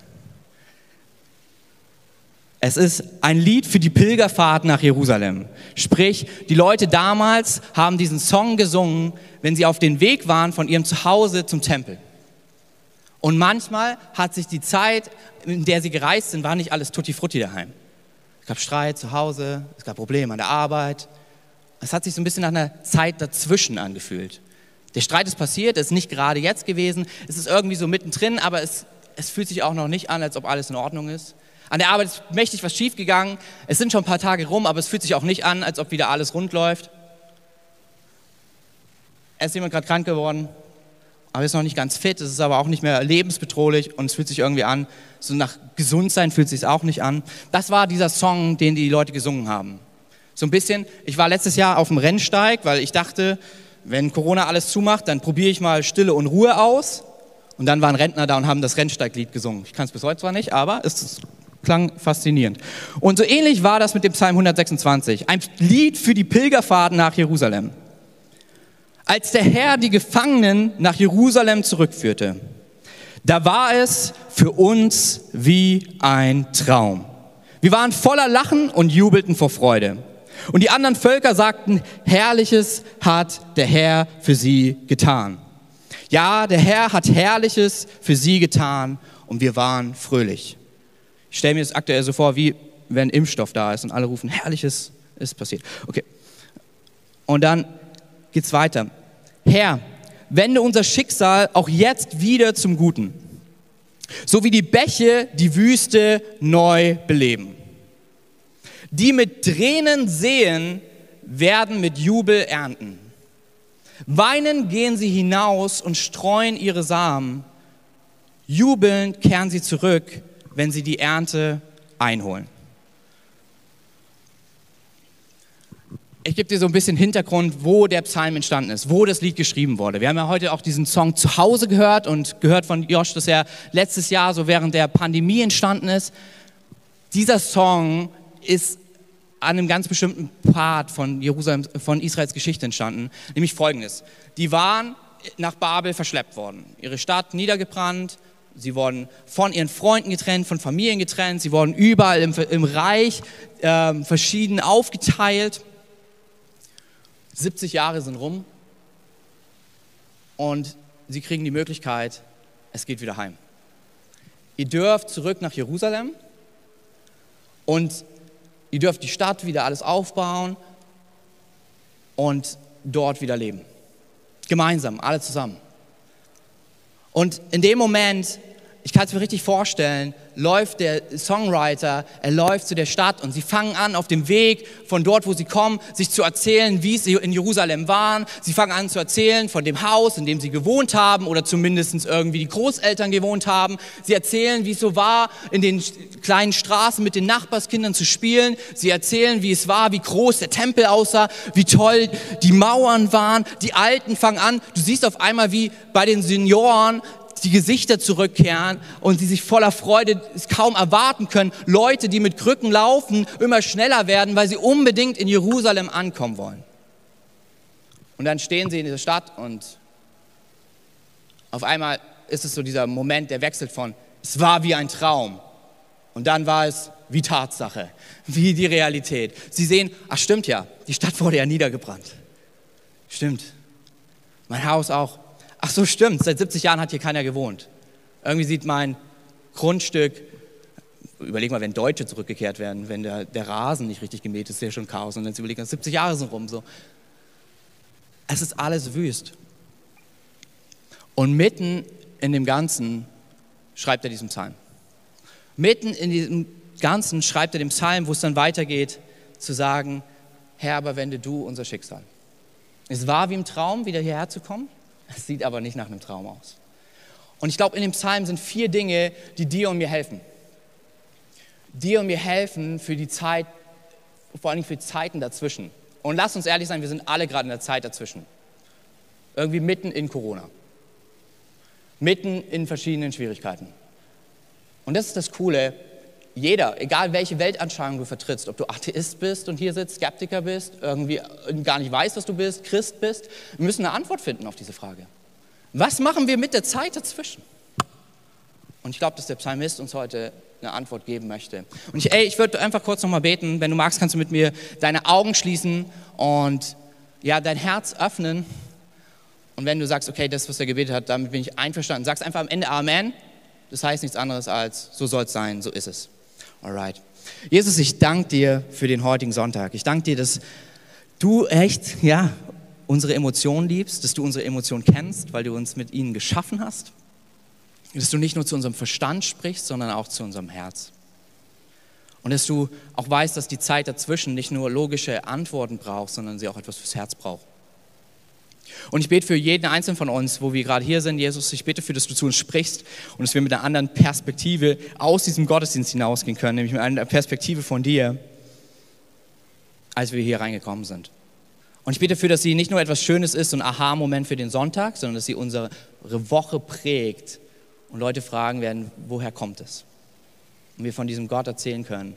Es 2.60 2.77
ist 2.77 3.03
ein 3.22 3.38
Lied 3.38 3.67
für 3.67 3.79
die 3.79 3.91
Pilgerfahrt 3.91 4.65
nach 4.65 4.82
Jerusalem. 4.82 5.46
Sprich, 5.75 6.25
die 6.50 6.55
Leute 6.55 6.88
damals 6.88 7.62
haben 7.75 8.00
diesen 8.00 8.17
Song 8.17 8.58
gesungen, 8.58 9.13
wenn 9.44 9.55
sie 9.55 9.67
auf 9.67 9.77
den 9.77 10.00
Weg 10.00 10.27
waren 10.27 10.51
von 10.51 10.67
ihrem 10.67 10.84
Zuhause 10.84 11.46
zum 11.46 11.62
Tempel. 11.62 12.00
Und 13.22 13.38
manchmal 13.38 14.00
hat 14.15 14.34
sich 14.34 14.48
die 14.48 14.62
Zeit, 14.62 15.12
in 15.46 15.63
der 15.63 15.84
sie 15.84 15.91
gereist 15.91 16.32
sind, 16.32 16.44
war 16.44 16.55
nicht 16.55 16.72
alles 16.72 16.91
tutti 16.91 17.13
frutti 17.13 17.39
daheim. 17.39 17.72
Es 18.41 18.48
gab 18.48 18.60
Streit 18.60 18.98
zu 18.98 19.12
Hause, 19.12 19.65
es 19.77 19.84
gab 19.84 19.98
Probleme 19.98 20.34
an 20.34 20.39
der 20.39 20.48
Arbeit, 20.48 21.08
es 21.85 21.93
hat 21.93 22.03
sich 22.03 22.15
so 22.15 22.21
ein 22.21 22.23
bisschen 22.23 22.41
nach 22.41 22.47
einer 22.47 22.83
Zeit 22.83 23.21
dazwischen 23.21 23.77
angefühlt. 23.77 24.41
Der 24.95 25.01
Streit 25.01 25.27
ist 25.27 25.37
passiert, 25.37 25.77
ist 25.77 25.91
nicht 25.91 26.09
gerade 26.09 26.39
jetzt 26.39 26.65
gewesen, 26.65 27.05
es 27.27 27.37
ist 27.37 27.45
irgendwie 27.45 27.75
so 27.75 27.87
mittendrin, 27.87 28.39
aber 28.39 28.63
es, 28.63 28.87
es 29.17 29.29
fühlt 29.29 29.47
sich 29.47 29.61
auch 29.61 29.75
noch 29.75 29.87
nicht 29.87 30.09
an, 30.09 30.23
als 30.23 30.35
ob 30.35 30.45
alles 30.45 30.71
in 30.71 30.77
Ordnung 30.77 31.09
ist. 31.09 31.35
An 31.69 31.77
der 31.77 31.89
Arbeit 31.89 32.07
ist 32.07 32.23
mächtig 32.33 32.63
was 32.63 32.75
schiefgegangen, 32.75 33.37
es 33.67 33.77
sind 33.77 33.91
schon 33.91 34.01
ein 34.01 34.05
paar 34.05 34.17
Tage 34.17 34.47
rum, 34.47 34.65
aber 34.65 34.79
es 34.79 34.87
fühlt 34.87 35.03
sich 35.03 35.13
auch 35.13 35.21
nicht 35.21 35.45
an, 35.45 35.61
als 35.61 35.77
ob 35.77 35.91
wieder 35.91 36.09
alles 36.09 36.33
rund 36.33 36.53
läuft. 36.53 36.89
Es 39.37 39.47
ist 39.47 39.53
jemand 39.53 39.71
gerade 39.71 39.85
krank 39.85 40.07
geworden, 40.07 40.49
aber 41.33 41.45
ist 41.45 41.53
noch 41.53 41.61
nicht 41.61 41.75
ganz 41.75 41.97
fit, 41.97 42.19
es 42.19 42.31
ist 42.31 42.39
aber 42.39 42.57
auch 42.57 42.67
nicht 42.67 42.81
mehr 42.81 43.03
lebensbedrohlich 43.03 43.95
und 43.95 44.05
es 44.05 44.15
fühlt 44.15 44.27
sich 44.27 44.39
irgendwie 44.39 44.63
an, 44.63 44.87
so 45.19 45.35
nach 45.35 45.59
Gesundsein 45.75 46.31
fühlt 46.31 46.45
es 46.45 46.51
sich 46.51 46.65
auch 46.65 46.81
nicht 46.81 47.03
an. 47.03 47.21
Das 47.51 47.69
war 47.69 47.85
dieser 47.85 48.09
Song, 48.09 48.57
den 48.57 48.73
die 48.73 48.89
Leute 48.89 49.11
gesungen 49.11 49.49
haben. 49.49 49.79
So 50.35 50.45
ein 50.45 50.51
bisschen, 50.51 50.85
ich 51.05 51.17
war 51.17 51.29
letztes 51.29 51.55
Jahr 51.55 51.77
auf 51.77 51.87
dem 51.87 51.97
Rennsteig, 51.97 52.59
weil 52.63 52.79
ich 52.79 52.91
dachte, 52.91 53.39
wenn 53.85 54.11
Corona 54.11 54.47
alles 54.47 54.67
zumacht, 54.67 55.07
dann 55.07 55.21
probiere 55.21 55.49
ich 55.49 55.61
mal 55.61 55.81
Stille 55.81 56.13
und 56.13 56.27
Ruhe 56.27 56.59
aus. 56.59 57.03
Und 57.57 57.67
dann 57.67 57.81
waren 57.81 57.95
Rentner 57.95 58.27
da 58.27 58.35
und 58.35 58.45
haben 58.45 58.61
das 58.61 58.75
Rennsteiglied 58.75 59.31
gesungen. 59.31 59.63
Ich 59.65 59.71
kann 59.71 59.85
es 59.85 59.91
bis 59.93 60.03
heute 60.03 60.19
zwar 60.19 60.33
nicht, 60.33 60.51
aber 60.51 60.81
es 60.83 61.21
klang 61.63 61.93
faszinierend. 61.97 62.57
Und 62.99 63.17
so 63.17 63.23
ähnlich 63.23 63.63
war 63.63 63.79
das 63.79 63.93
mit 63.93 64.03
dem 64.03 64.11
Psalm 64.11 64.35
126, 64.35 65.29
ein 65.29 65.39
Lied 65.59 65.97
für 65.97 66.13
die 66.13 66.25
Pilgerfahrt 66.25 66.91
nach 66.91 67.13
Jerusalem. 67.13 67.71
Als 69.05 69.31
der 69.31 69.43
Herr 69.43 69.77
die 69.77 69.89
Gefangenen 69.89 70.73
nach 70.79 70.95
Jerusalem 70.95 71.63
zurückführte, 71.63 72.35
da 73.23 73.45
war 73.45 73.73
es 73.73 74.13
für 74.29 74.51
uns 74.51 75.21
wie 75.31 75.95
ein 75.99 76.51
Traum. 76.51 77.05
Wir 77.61 77.71
waren 77.71 77.91
voller 77.91 78.27
Lachen 78.27 78.69
und 78.69 78.91
jubelten 78.91 79.35
vor 79.35 79.49
Freude. 79.49 79.97
Und 80.51 80.61
die 80.61 80.69
anderen 80.69 80.95
Völker 80.95 81.35
sagten, 81.35 81.81
Herrliches 82.05 82.83
hat 83.01 83.41
der 83.57 83.65
Herr 83.65 84.07
für 84.21 84.35
sie 84.35 84.77
getan. 84.87 85.37
Ja, 86.09 86.47
der 86.47 86.59
Herr 86.59 86.93
hat 86.93 87.09
Herrliches 87.09 87.87
für 88.01 88.15
sie 88.15 88.39
getan 88.39 88.97
und 89.27 89.41
wir 89.41 89.55
waren 89.55 89.95
fröhlich. 89.95 90.57
Ich 91.31 91.39
stelle 91.39 91.55
mir 91.55 91.61
das 91.61 91.73
aktuell 91.73 92.03
so 92.03 92.13
vor, 92.13 92.35
wie 92.35 92.55
wenn 92.89 93.09
Impfstoff 93.09 93.53
da 93.53 93.73
ist 93.73 93.83
und 93.83 93.91
alle 93.91 94.05
rufen, 94.05 94.29
Herrliches 94.29 94.91
ist 95.17 95.35
passiert. 95.35 95.63
Okay. 95.87 96.03
Und 97.25 97.41
dann 97.41 97.65
geht's 98.31 98.53
weiter. 98.53 98.89
Herr, 99.45 99.79
wende 100.29 100.61
unser 100.61 100.83
Schicksal 100.83 101.49
auch 101.53 101.69
jetzt 101.69 102.21
wieder 102.21 102.53
zum 102.53 102.77
Guten, 102.77 103.13
so 104.25 104.43
wie 104.43 104.51
die 104.51 104.61
Bäche 104.61 105.27
die 105.33 105.55
Wüste 105.55 106.21
neu 106.39 106.95
beleben. 107.07 107.55
Die 108.97 109.11
mit 109.11 109.43
Tränen 109.43 110.07
sehen, 110.07 110.81
werden 111.21 111.81
mit 111.81 111.97
Jubel 111.97 112.43
ernten. 112.43 112.99
Weinen 114.05 114.69
gehen 114.69 114.95
sie 114.97 115.09
hinaus 115.09 115.81
und 115.81 115.97
streuen 115.97 116.55
ihre 116.55 116.83
Samen. 116.83 117.43
Jubelnd 118.47 119.21
kehren 119.21 119.49
sie 119.49 119.61
zurück, 119.61 120.21
wenn 120.53 120.71
sie 120.71 120.83
die 120.83 120.99
Ernte 120.99 121.61
einholen. 121.99 122.47
Ich 126.23 126.35
gebe 126.35 126.47
dir 126.47 126.57
so 126.57 126.65
ein 126.65 126.71
bisschen 126.71 126.97
Hintergrund, 126.97 127.63
wo 127.63 127.87
der 127.87 128.01
Psalm 128.01 128.35
entstanden 128.35 128.71
ist, 128.71 128.89
wo 128.89 129.05
das 129.05 129.21
Lied 129.21 129.35
geschrieben 129.35 129.77
wurde. 129.77 130.01
Wir 130.01 130.09
haben 130.09 130.17
ja 130.17 130.27
heute 130.27 130.53
auch 130.53 130.61
diesen 130.61 130.85
Song 130.85 131.15
zu 131.15 131.37
Hause 131.37 131.67
gehört 131.67 132.07
und 132.07 132.39
gehört 132.41 132.65
von 132.65 132.83
Josh, 132.83 133.13
dass 133.13 133.27
er 133.27 133.45
letztes 133.73 134.09
Jahr 134.09 134.33
so 134.33 134.47
während 134.47 134.73
der 134.73 134.87
Pandemie 134.87 135.41
entstanden 135.41 135.89
ist. 135.89 136.13
Dieser 137.13 137.39
Song 137.39 138.09
ist 138.41 138.79
an 139.45 139.57
einem 139.57 139.67
ganz 139.67 139.87
bestimmten 139.87 140.29
Part 140.51 140.91
von 140.91 141.21
Jerusalem, 141.21 141.63
von 141.83 142.01
Israels 142.01 142.33
Geschichte 142.33 142.65
entstanden, 142.65 143.09
nämlich 143.33 143.53
folgendes. 143.53 144.03
Die 144.37 144.51
waren 144.51 144.95
nach 145.37 145.55
Babel 145.55 145.93
verschleppt 145.93 146.35
worden, 146.35 146.65
ihre 146.81 146.97
Stadt 146.97 147.33
niedergebrannt, 147.33 148.17
sie 148.55 148.75
wurden 148.75 149.07
von 149.25 149.53
ihren 149.53 149.67
Freunden 149.67 150.09
getrennt, 150.09 150.47
von 150.47 150.59
Familien 150.59 150.99
getrennt, 150.99 151.41
sie 151.41 151.51
wurden 151.51 151.73
überall 151.73 152.21
im, 152.21 152.33
im 152.33 152.63
Reich 152.63 153.21
äh, 153.61 153.93
verschieden 154.03 154.59
aufgeteilt. 154.59 155.63
70 157.33 157.73
Jahre 157.73 158.01
sind 158.01 158.15
rum 158.15 158.45
und 160.37 160.75
sie 161.09 161.21
kriegen 161.21 161.43
die 161.43 161.51
Möglichkeit, 161.51 162.21
es 162.71 162.85
geht 162.85 163.01
wieder 163.01 163.17
heim. 163.17 163.37
Ihr 164.57 164.65
dürft 164.65 165.09
zurück 165.09 165.41
nach 165.41 165.51
Jerusalem 165.51 166.11
und 167.65 168.05
Ihr 168.72 168.79
dürft 168.79 169.03
die 169.03 169.07
Stadt 169.07 169.45
wieder 169.45 169.63
alles 169.63 169.81
aufbauen 169.81 170.57
und 172.15 172.57
dort 172.84 173.22
wieder 173.22 173.38
leben. 173.38 173.62
Gemeinsam, 174.48 175.00
alle 175.00 175.19
zusammen. 175.19 175.57
Und 177.12 177.41
in 177.51 177.62
dem 177.62 177.77
Moment, 177.77 178.39
ich 178.84 178.93
kann 178.93 179.05
es 179.05 179.13
mir 179.13 179.22
richtig 179.22 179.41
vorstellen, 179.41 180.13
läuft 180.35 180.79
der 180.79 181.01
Songwriter, 181.17 182.05
er 182.21 182.31
läuft 182.31 182.67
zu 182.67 182.75
der 182.75 182.85
Stadt 182.85 183.23
und 183.23 183.31
sie 183.31 183.41
fangen 183.41 183.75
an, 183.75 183.95
auf 183.95 184.07
dem 184.07 184.27
Weg 184.27 184.67
von 184.87 185.03
dort, 185.03 185.25
wo 185.25 185.33
sie 185.33 185.45
kommen, 185.45 185.79
sich 185.93 186.09
zu 186.09 186.23
erzählen, 186.23 186.83
wie 186.83 186.95
es 186.95 187.07
in 187.07 187.31
Jerusalem 187.31 187.87
waren. 187.87 188.25
Sie 188.41 188.53
fangen 188.53 188.71
an 188.71 188.89
zu 188.89 188.99
erzählen 188.99 189.49
von 189.49 189.63
dem 189.63 189.81
Haus, 189.81 190.17
in 190.17 190.25
dem 190.25 190.39
sie 190.39 190.49
gewohnt 190.49 190.93
haben 190.93 191.27
oder 191.27 191.43
zumindest 191.43 192.05
irgendwie 192.05 192.39
die 192.39 192.47
Großeltern 192.47 193.11
gewohnt 193.11 193.47
haben. 193.47 193.77
Sie 194.03 194.13
erzählen, 194.13 194.65
wie 194.65 194.71
es 194.71 194.79
so 194.79 194.95
war, 194.95 195.29
in 195.51 195.61
den 195.61 195.83
kleinen 196.21 196.53
Straßen 196.53 197.03
mit 197.03 197.15
den 197.15 197.25
Nachbarskindern 197.25 197.93
zu 197.93 198.05
spielen. 198.05 198.57
Sie 198.73 198.89
erzählen, 198.89 199.41
wie 199.41 199.51
es 199.51 199.67
war, 199.67 199.91
wie 199.91 199.99
groß 199.99 200.39
der 200.39 200.49
Tempel 200.49 200.85
aussah, 200.85 201.29
wie 201.53 201.65
toll 201.65 202.09
die 202.43 202.51
Mauern 202.51 203.13
waren. 203.13 203.45
Die 203.61 203.73
Alten 203.73 204.15
fangen 204.15 204.39
an, 204.39 204.61
du 204.73 204.81
siehst 204.81 205.05
auf 205.05 205.19
einmal, 205.19 205.51
wie 205.51 205.71
bei 205.93 206.05
den 206.05 206.21
Senioren 206.21 207.01
die 207.43 207.49
Gesichter 207.49 207.99
zurückkehren 207.99 208.79
und 209.01 209.19
sie 209.19 209.25
sich 209.25 209.41
voller 209.41 209.71
Freude 209.71 210.21
kaum 210.49 210.75
erwarten 210.75 211.27
können. 211.29 211.51
Leute, 211.65 212.09
die 212.09 212.19
mit 212.19 212.37
Krücken 212.37 212.71
laufen, 212.71 213.27
immer 213.39 213.61
schneller 213.61 214.07
werden, 214.07 214.35
weil 214.35 214.47
sie 214.47 214.57
unbedingt 214.57 215.17
in 215.17 215.27
Jerusalem 215.27 215.89
ankommen 215.89 216.37
wollen. 216.37 216.63
Und 218.17 218.25
dann 218.25 218.39
stehen 218.39 218.69
sie 218.69 218.79
in 218.79 218.85
dieser 218.85 218.97
Stadt 218.97 219.37
und 219.37 219.77
auf 221.51 221.63
einmal 221.63 221.99
ist 222.27 222.45
es 222.45 222.55
so 222.55 222.63
dieser 222.63 222.87
Moment, 222.87 223.31
der 223.31 223.41
wechselt 223.41 223.71
von, 223.71 223.93
es 224.23 224.39
war 224.39 224.63
wie 224.63 224.75
ein 224.75 224.87
Traum 224.87 225.39
und 226.13 226.25
dann 226.27 226.45
war 226.45 226.65
es 226.65 226.91
wie 227.09 227.21
Tatsache, 227.21 227.91
wie 228.27 228.53
die 228.53 228.65
Realität. 228.65 229.33
Sie 229.51 229.65
sehen, 229.65 229.91
ach 230.09 230.17
stimmt 230.17 230.47
ja, 230.47 230.65
die 230.87 230.93
Stadt 230.93 231.19
wurde 231.19 231.37
ja 231.37 231.45
niedergebrannt. 231.45 232.15
Stimmt. 233.07 233.43
Mein 234.47 234.65
Haus 234.65 234.91
auch. 234.91 235.19
Ach 235.67 235.72
so, 235.72 235.84
stimmt, 235.84 236.24
seit 236.24 236.38
70 236.38 236.62
Jahren 236.62 236.79
hat 236.79 236.91
hier 236.91 237.00
keiner 237.00 237.24
gewohnt. 237.24 237.69
Irgendwie 238.24 238.45
sieht 238.45 238.65
mein 238.65 238.95
Grundstück, 239.55 240.13
überleg 241.17 241.50
mal, 241.50 241.60
wenn 241.60 241.74
Deutsche 241.74 242.05
zurückgekehrt 242.05 242.60
werden, 242.60 242.88
wenn 242.88 243.01
der, 243.01 243.25
der 243.25 243.48
Rasen 243.48 243.88
nicht 243.88 244.03
richtig 244.03 244.22
gemäht 244.22 244.48
ist, 244.48 244.57
ist 244.57 244.62
ja 244.62 244.69
schon 244.69 244.86
Chaos. 244.86 245.17
Und 245.17 245.24
dann 245.24 245.34
überlegen, 245.34 245.65
70 245.65 245.91
Jahre 245.91 246.15
sind 246.15 246.31
rum. 246.31 246.48
So. 246.48 246.63
Es 248.27 248.43
ist 248.43 248.60
alles 248.60 248.93
wüst. 248.93 249.34
Und 251.15 251.34
mitten 251.34 251.84
in 252.22 252.31
dem 252.31 252.45
Ganzen 252.45 253.07
schreibt 253.74 254.03
er 254.03 254.12
diesen 254.12 254.29
Psalm. 254.29 254.53
Mitten 255.57 255.95
in 255.95 256.12
diesem 256.12 256.45
Ganzen 256.79 257.24
schreibt 257.24 257.55
er 257.55 257.60
den 257.60 257.69
Psalm, 257.69 258.05
wo 258.05 258.12
es 258.12 258.19
dann 258.19 258.36
weitergeht, 258.36 259.00
zu 259.39 259.51
sagen, 259.51 260.03
Herr, 260.57 260.75
aber 260.75 260.95
wende 260.95 261.17
du 261.17 261.41
unser 261.41 261.65
Schicksal. 261.65 262.03
Es 262.88 263.07
war 263.07 263.31
wie 263.31 263.34
im 263.34 263.45
Traum, 263.45 263.88
wieder 263.88 264.00
hierher 264.00 264.29
zu 264.29 264.41
kommen. 264.41 264.69
Es 265.07 265.27
sieht 265.27 265.43
aber 265.43 265.62
nicht 265.62 265.75
nach 265.75 265.88
einem 265.88 266.00
Traum 266.00 266.27
aus. 266.27 266.57
Und 267.39 267.50
ich 267.50 267.57
glaube, 267.57 267.75
in 267.75 267.81
dem 267.81 267.91
Psalm 267.91 268.25
sind 268.25 268.39
vier 268.39 268.69
Dinge, 268.69 269.12
die 269.38 269.45
dir 269.45 269.69
und 269.69 269.77
mir 269.77 269.88
helfen. 269.88 270.21
Dir 271.74 272.00
und 272.00 272.07
mir 272.07 272.17
helfen 272.17 272.79
für 272.79 272.95
die 272.95 273.07
Zeit, 273.07 273.45
vor 274.41 274.51
allem 274.51 274.63
für 274.63 274.79
Zeiten 274.79 275.19
dazwischen. 275.19 275.71
Und 276.01 276.15
lass 276.15 276.35
uns 276.35 276.45
ehrlich 276.45 276.67
sein, 276.67 276.81
wir 276.81 276.88
sind 276.88 277.07
alle 277.07 277.27
gerade 277.27 277.45
in 277.45 277.50
der 277.50 277.59
Zeit 277.59 277.83
dazwischen. 277.83 278.25
Irgendwie 279.35 279.59
mitten 279.59 279.91
in 279.91 280.07
Corona. 280.07 280.50
Mitten 282.00 282.41
in 282.50 282.67
verschiedenen 282.67 283.12
Schwierigkeiten. 283.12 283.67
Und 284.85 284.95
das 284.95 285.07
ist 285.07 285.17
das 285.17 285.31
Coole. 285.31 285.74
Jeder, 286.35 286.81
egal 286.81 287.13
welche 287.13 287.39
Weltanschauung 287.39 287.97
du 287.97 288.05
vertrittst, 288.05 288.49
ob 288.49 288.57
du 288.57 288.65
Atheist 288.65 289.19
bist 289.19 289.47
und 289.47 289.57
hier 289.57 289.73
sitzt, 289.73 289.95
Skeptiker 289.95 290.41
bist, 290.41 290.73
irgendwie 290.81 291.21
gar 291.63 291.79
nicht 291.79 291.91
weißt, 291.91 292.17
was 292.17 292.25
du 292.25 292.33
bist, 292.33 292.65
Christ 292.65 292.99
bist, 292.99 293.29
wir 293.57 293.65
müssen 293.65 293.85
eine 293.85 293.95
Antwort 293.95 294.19
finden 294.19 294.45
auf 294.45 294.55
diese 294.55 294.73
Frage. 294.73 295.07
Was 295.71 295.99
machen 295.99 296.27
wir 296.27 296.37
mit 296.37 296.53
der 296.53 296.63
Zeit 296.63 296.97
dazwischen? 296.97 297.41
Und 298.83 298.91
ich 298.91 298.99
glaube, 298.99 299.15
dass 299.15 299.27
der 299.27 299.35
Psalmist 299.35 299.79
uns 299.79 299.93
heute 299.93 300.33
eine 300.61 300.73
Antwort 300.73 301.05
geben 301.05 301.27
möchte. 301.27 301.63
Und 301.91 301.99
ich, 301.99 302.11
ey, 302.11 302.23
ich 302.23 302.37
würde 302.37 302.59
einfach 302.59 302.83
kurz 302.83 303.01
nochmal 303.01 303.21
beten. 303.21 303.61
Wenn 303.61 303.71
du 303.71 303.77
magst, 303.77 303.99
kannst 303.99 304.13
du 304.13 304.19
mit 304.19 304.31
mir 304.31 304.51
deine 304.81 305.05
Augen 305.05 305.35
schließen 305.35 305.85
und 306.17 306.75
ja, 307.21 307.39
dein 307.39 307.57
Herz 307.57 307.95
öffnen. 307.97 308.45
Und 309.55 309.65
wenn 309.65 309.79
du 309.79 309.87
sagst, 309.87 310.09
okay, 310.09 310.27
das, 310.27 310.49
was 310.49 310.59
er 310.59 310.65
gebetet 310.65 310.93
hat, 310.93 311.09
damit 311.09 311.31
bin 311.31 311.41
ich 311.41 311.57
einverstanden, 311.57 312.03
sagst 312.03 312.23
einfach 312.23 312.41
am 312.41 312.49
Ende 312.49 312.67
Amen. 312.67 313.13
Das 313.71 313.83
heißt 313.83 314.03
nichts 314.03 314.17
anderes 314.17 314.47
als, 314.47 314.89
so 314.93 315.07
soll 315.07 315.23
es 315.23 315.33
sein, 315.33 315.61
so 315.61 315.71
ist 315.71 315.87
es. 315.87 316.09
Alright. 316.62 317.01
Jesus, 317.50 317.77
ich 317.77 318.00
danke 318.00 318.29
dir 318.29 318.63
für 318.71 318.88
den 318.88 319.03
heutigen 319.03 319.31
Sonntag. 319.31 319.74
Ich 319.74 319.83
danke 319.83 320.03
dir, 320.03 320.15
dass 320.15 320.39
du 321.19 321.45
echt, 321.47 322.03
ja, 322.03 322.31
unsere 322.88 323.15
Emotionen 323.15 323.67
liebst, 323.67 324.03
dass 324.03 324.13
du 324.13 324.24
unsere 324.24 324.45
Emotionen 324.45 324.83
kennst, 324.83 325.33
weil 325.33 325.43
du 325.43 325.55
uns 325.55 325.75
mit 325.75 325.91
ihnen 325.91 326.13
geschaffen 326.13 326.59
hast. 326.59 326.91
Dass 327.93 328.09
du 328.09 328.17
nicht 328.17 328.35
nur 328.35 328.45
zu 328.45 328.55
unserem 328.55 328.74
Verstand 328.74 329.24
sprichst, 329.24 329.67
sondern 329.67 329.89
auch 329.91 330.07
zu 330.07 330.24
unserem 330.24 330.50
Herz. 330.50 330.91
Und 332.24 332.31
dass 332.31 332.45
du 332.45 332.69
auch 332.95 333.09
weißt, 333.09 333.38
dass 333.38 333.47
die 333.47 333.59
Zeit 333.59 333.88
dazwischen 333.88 334.33
nicht 334.33 334.51
nur 334.51 334.69
logische 334.69 335.25
Antworten 335.25 335.77
braucht, 335.77 336.13
sondern 336.13 336.39
sie 336.39 336.47
auch 336.47 336.57
etwas 336.57 336.77
fürs 336.77 336.95
Herz 336.95 337.15
braucht. 337.15 337.45
Und 338.91 339.01
ich 339.01 339.10
bete 339.10 339.25
für 339.25 339.36
jeden 339.36 339.65
Einzelnen 339.65 339.98
von 339.98 340.10
uns, 340.10 340.41
wo 340.41 340.53
wir 340.53 340.63
gerade 340.63 340.86
hier 340.86 341.01
sind, 341.01 341.20
Jesus, 341.20 341.51
ich 341.53 341.63
bete 341.63 341.82
dafür, 341.82 341.94
dass 341.96 342.08
du 342.08 342.13
zu 342.13 342.25
uns 342.25 342.36
sprichst 342.36 342.84
und 343.17 343.24
dass 343.24 343.34
wir 343.34 343.41
mit 343.41 343.51
einer 343.53 343.63
anderen 343.63 343.89
Perspektive 343.89 344.77
aus 344.98 345.24
diesem 345.24 345.46
Gottesdienst 345.46 345.91
hinausgehen 345.91 346.38
können, 346.38 346.55
nämlich 346.55 346.74
mit 346.74 346.82
einer 346.82 347.05
Perspektive 347.05 347.62
von 347.62 347.84
dir, 347.84 348.17
als 349.94 350.12
wir 350.12 350.22
hier 350.22 350.41
reingekommen 350.41 350.86
sind. 350.86 351.12
Und 351.84 351.94
ich 351.94 352.00
bete 352.00 352.15
dafür, 352.15 352.29
dass 352.29 352.41
sie 352.41 352.55
nicht 352.55 352.72
nur 352.72 352.82
etwas 352.82 353.01
Schönes 353.01 353.36
ist, 353.36 353.51
so 353.51 353.58
ein 353.58 353.62
Aha-Moment 353.62 354.27
für 354.27 354.36
den 354.36 354.50
Sonntag, 354.50 354.98
sondern 354.98 355.15
dass 355.15 355.25
sie 355.25 355.36
unsere 355.36 355.70
Woche 356.01 356.60
prägt 356.60 357.39
und 357.89 358.00
Leute 358.00 358.22
fragen 358.22 358.62
werden, 358.62 358.91
woher 359.08 359.32
kommt 359.32 359.62
es? 359.62 359.86
Und 360.77 360.84
wir 360.84 360.94
von 360.94 361.08
diesem 361.08 361.27
Gott 361.27 361.48
erzählen 361.48 361.86
können, 361.86 362.15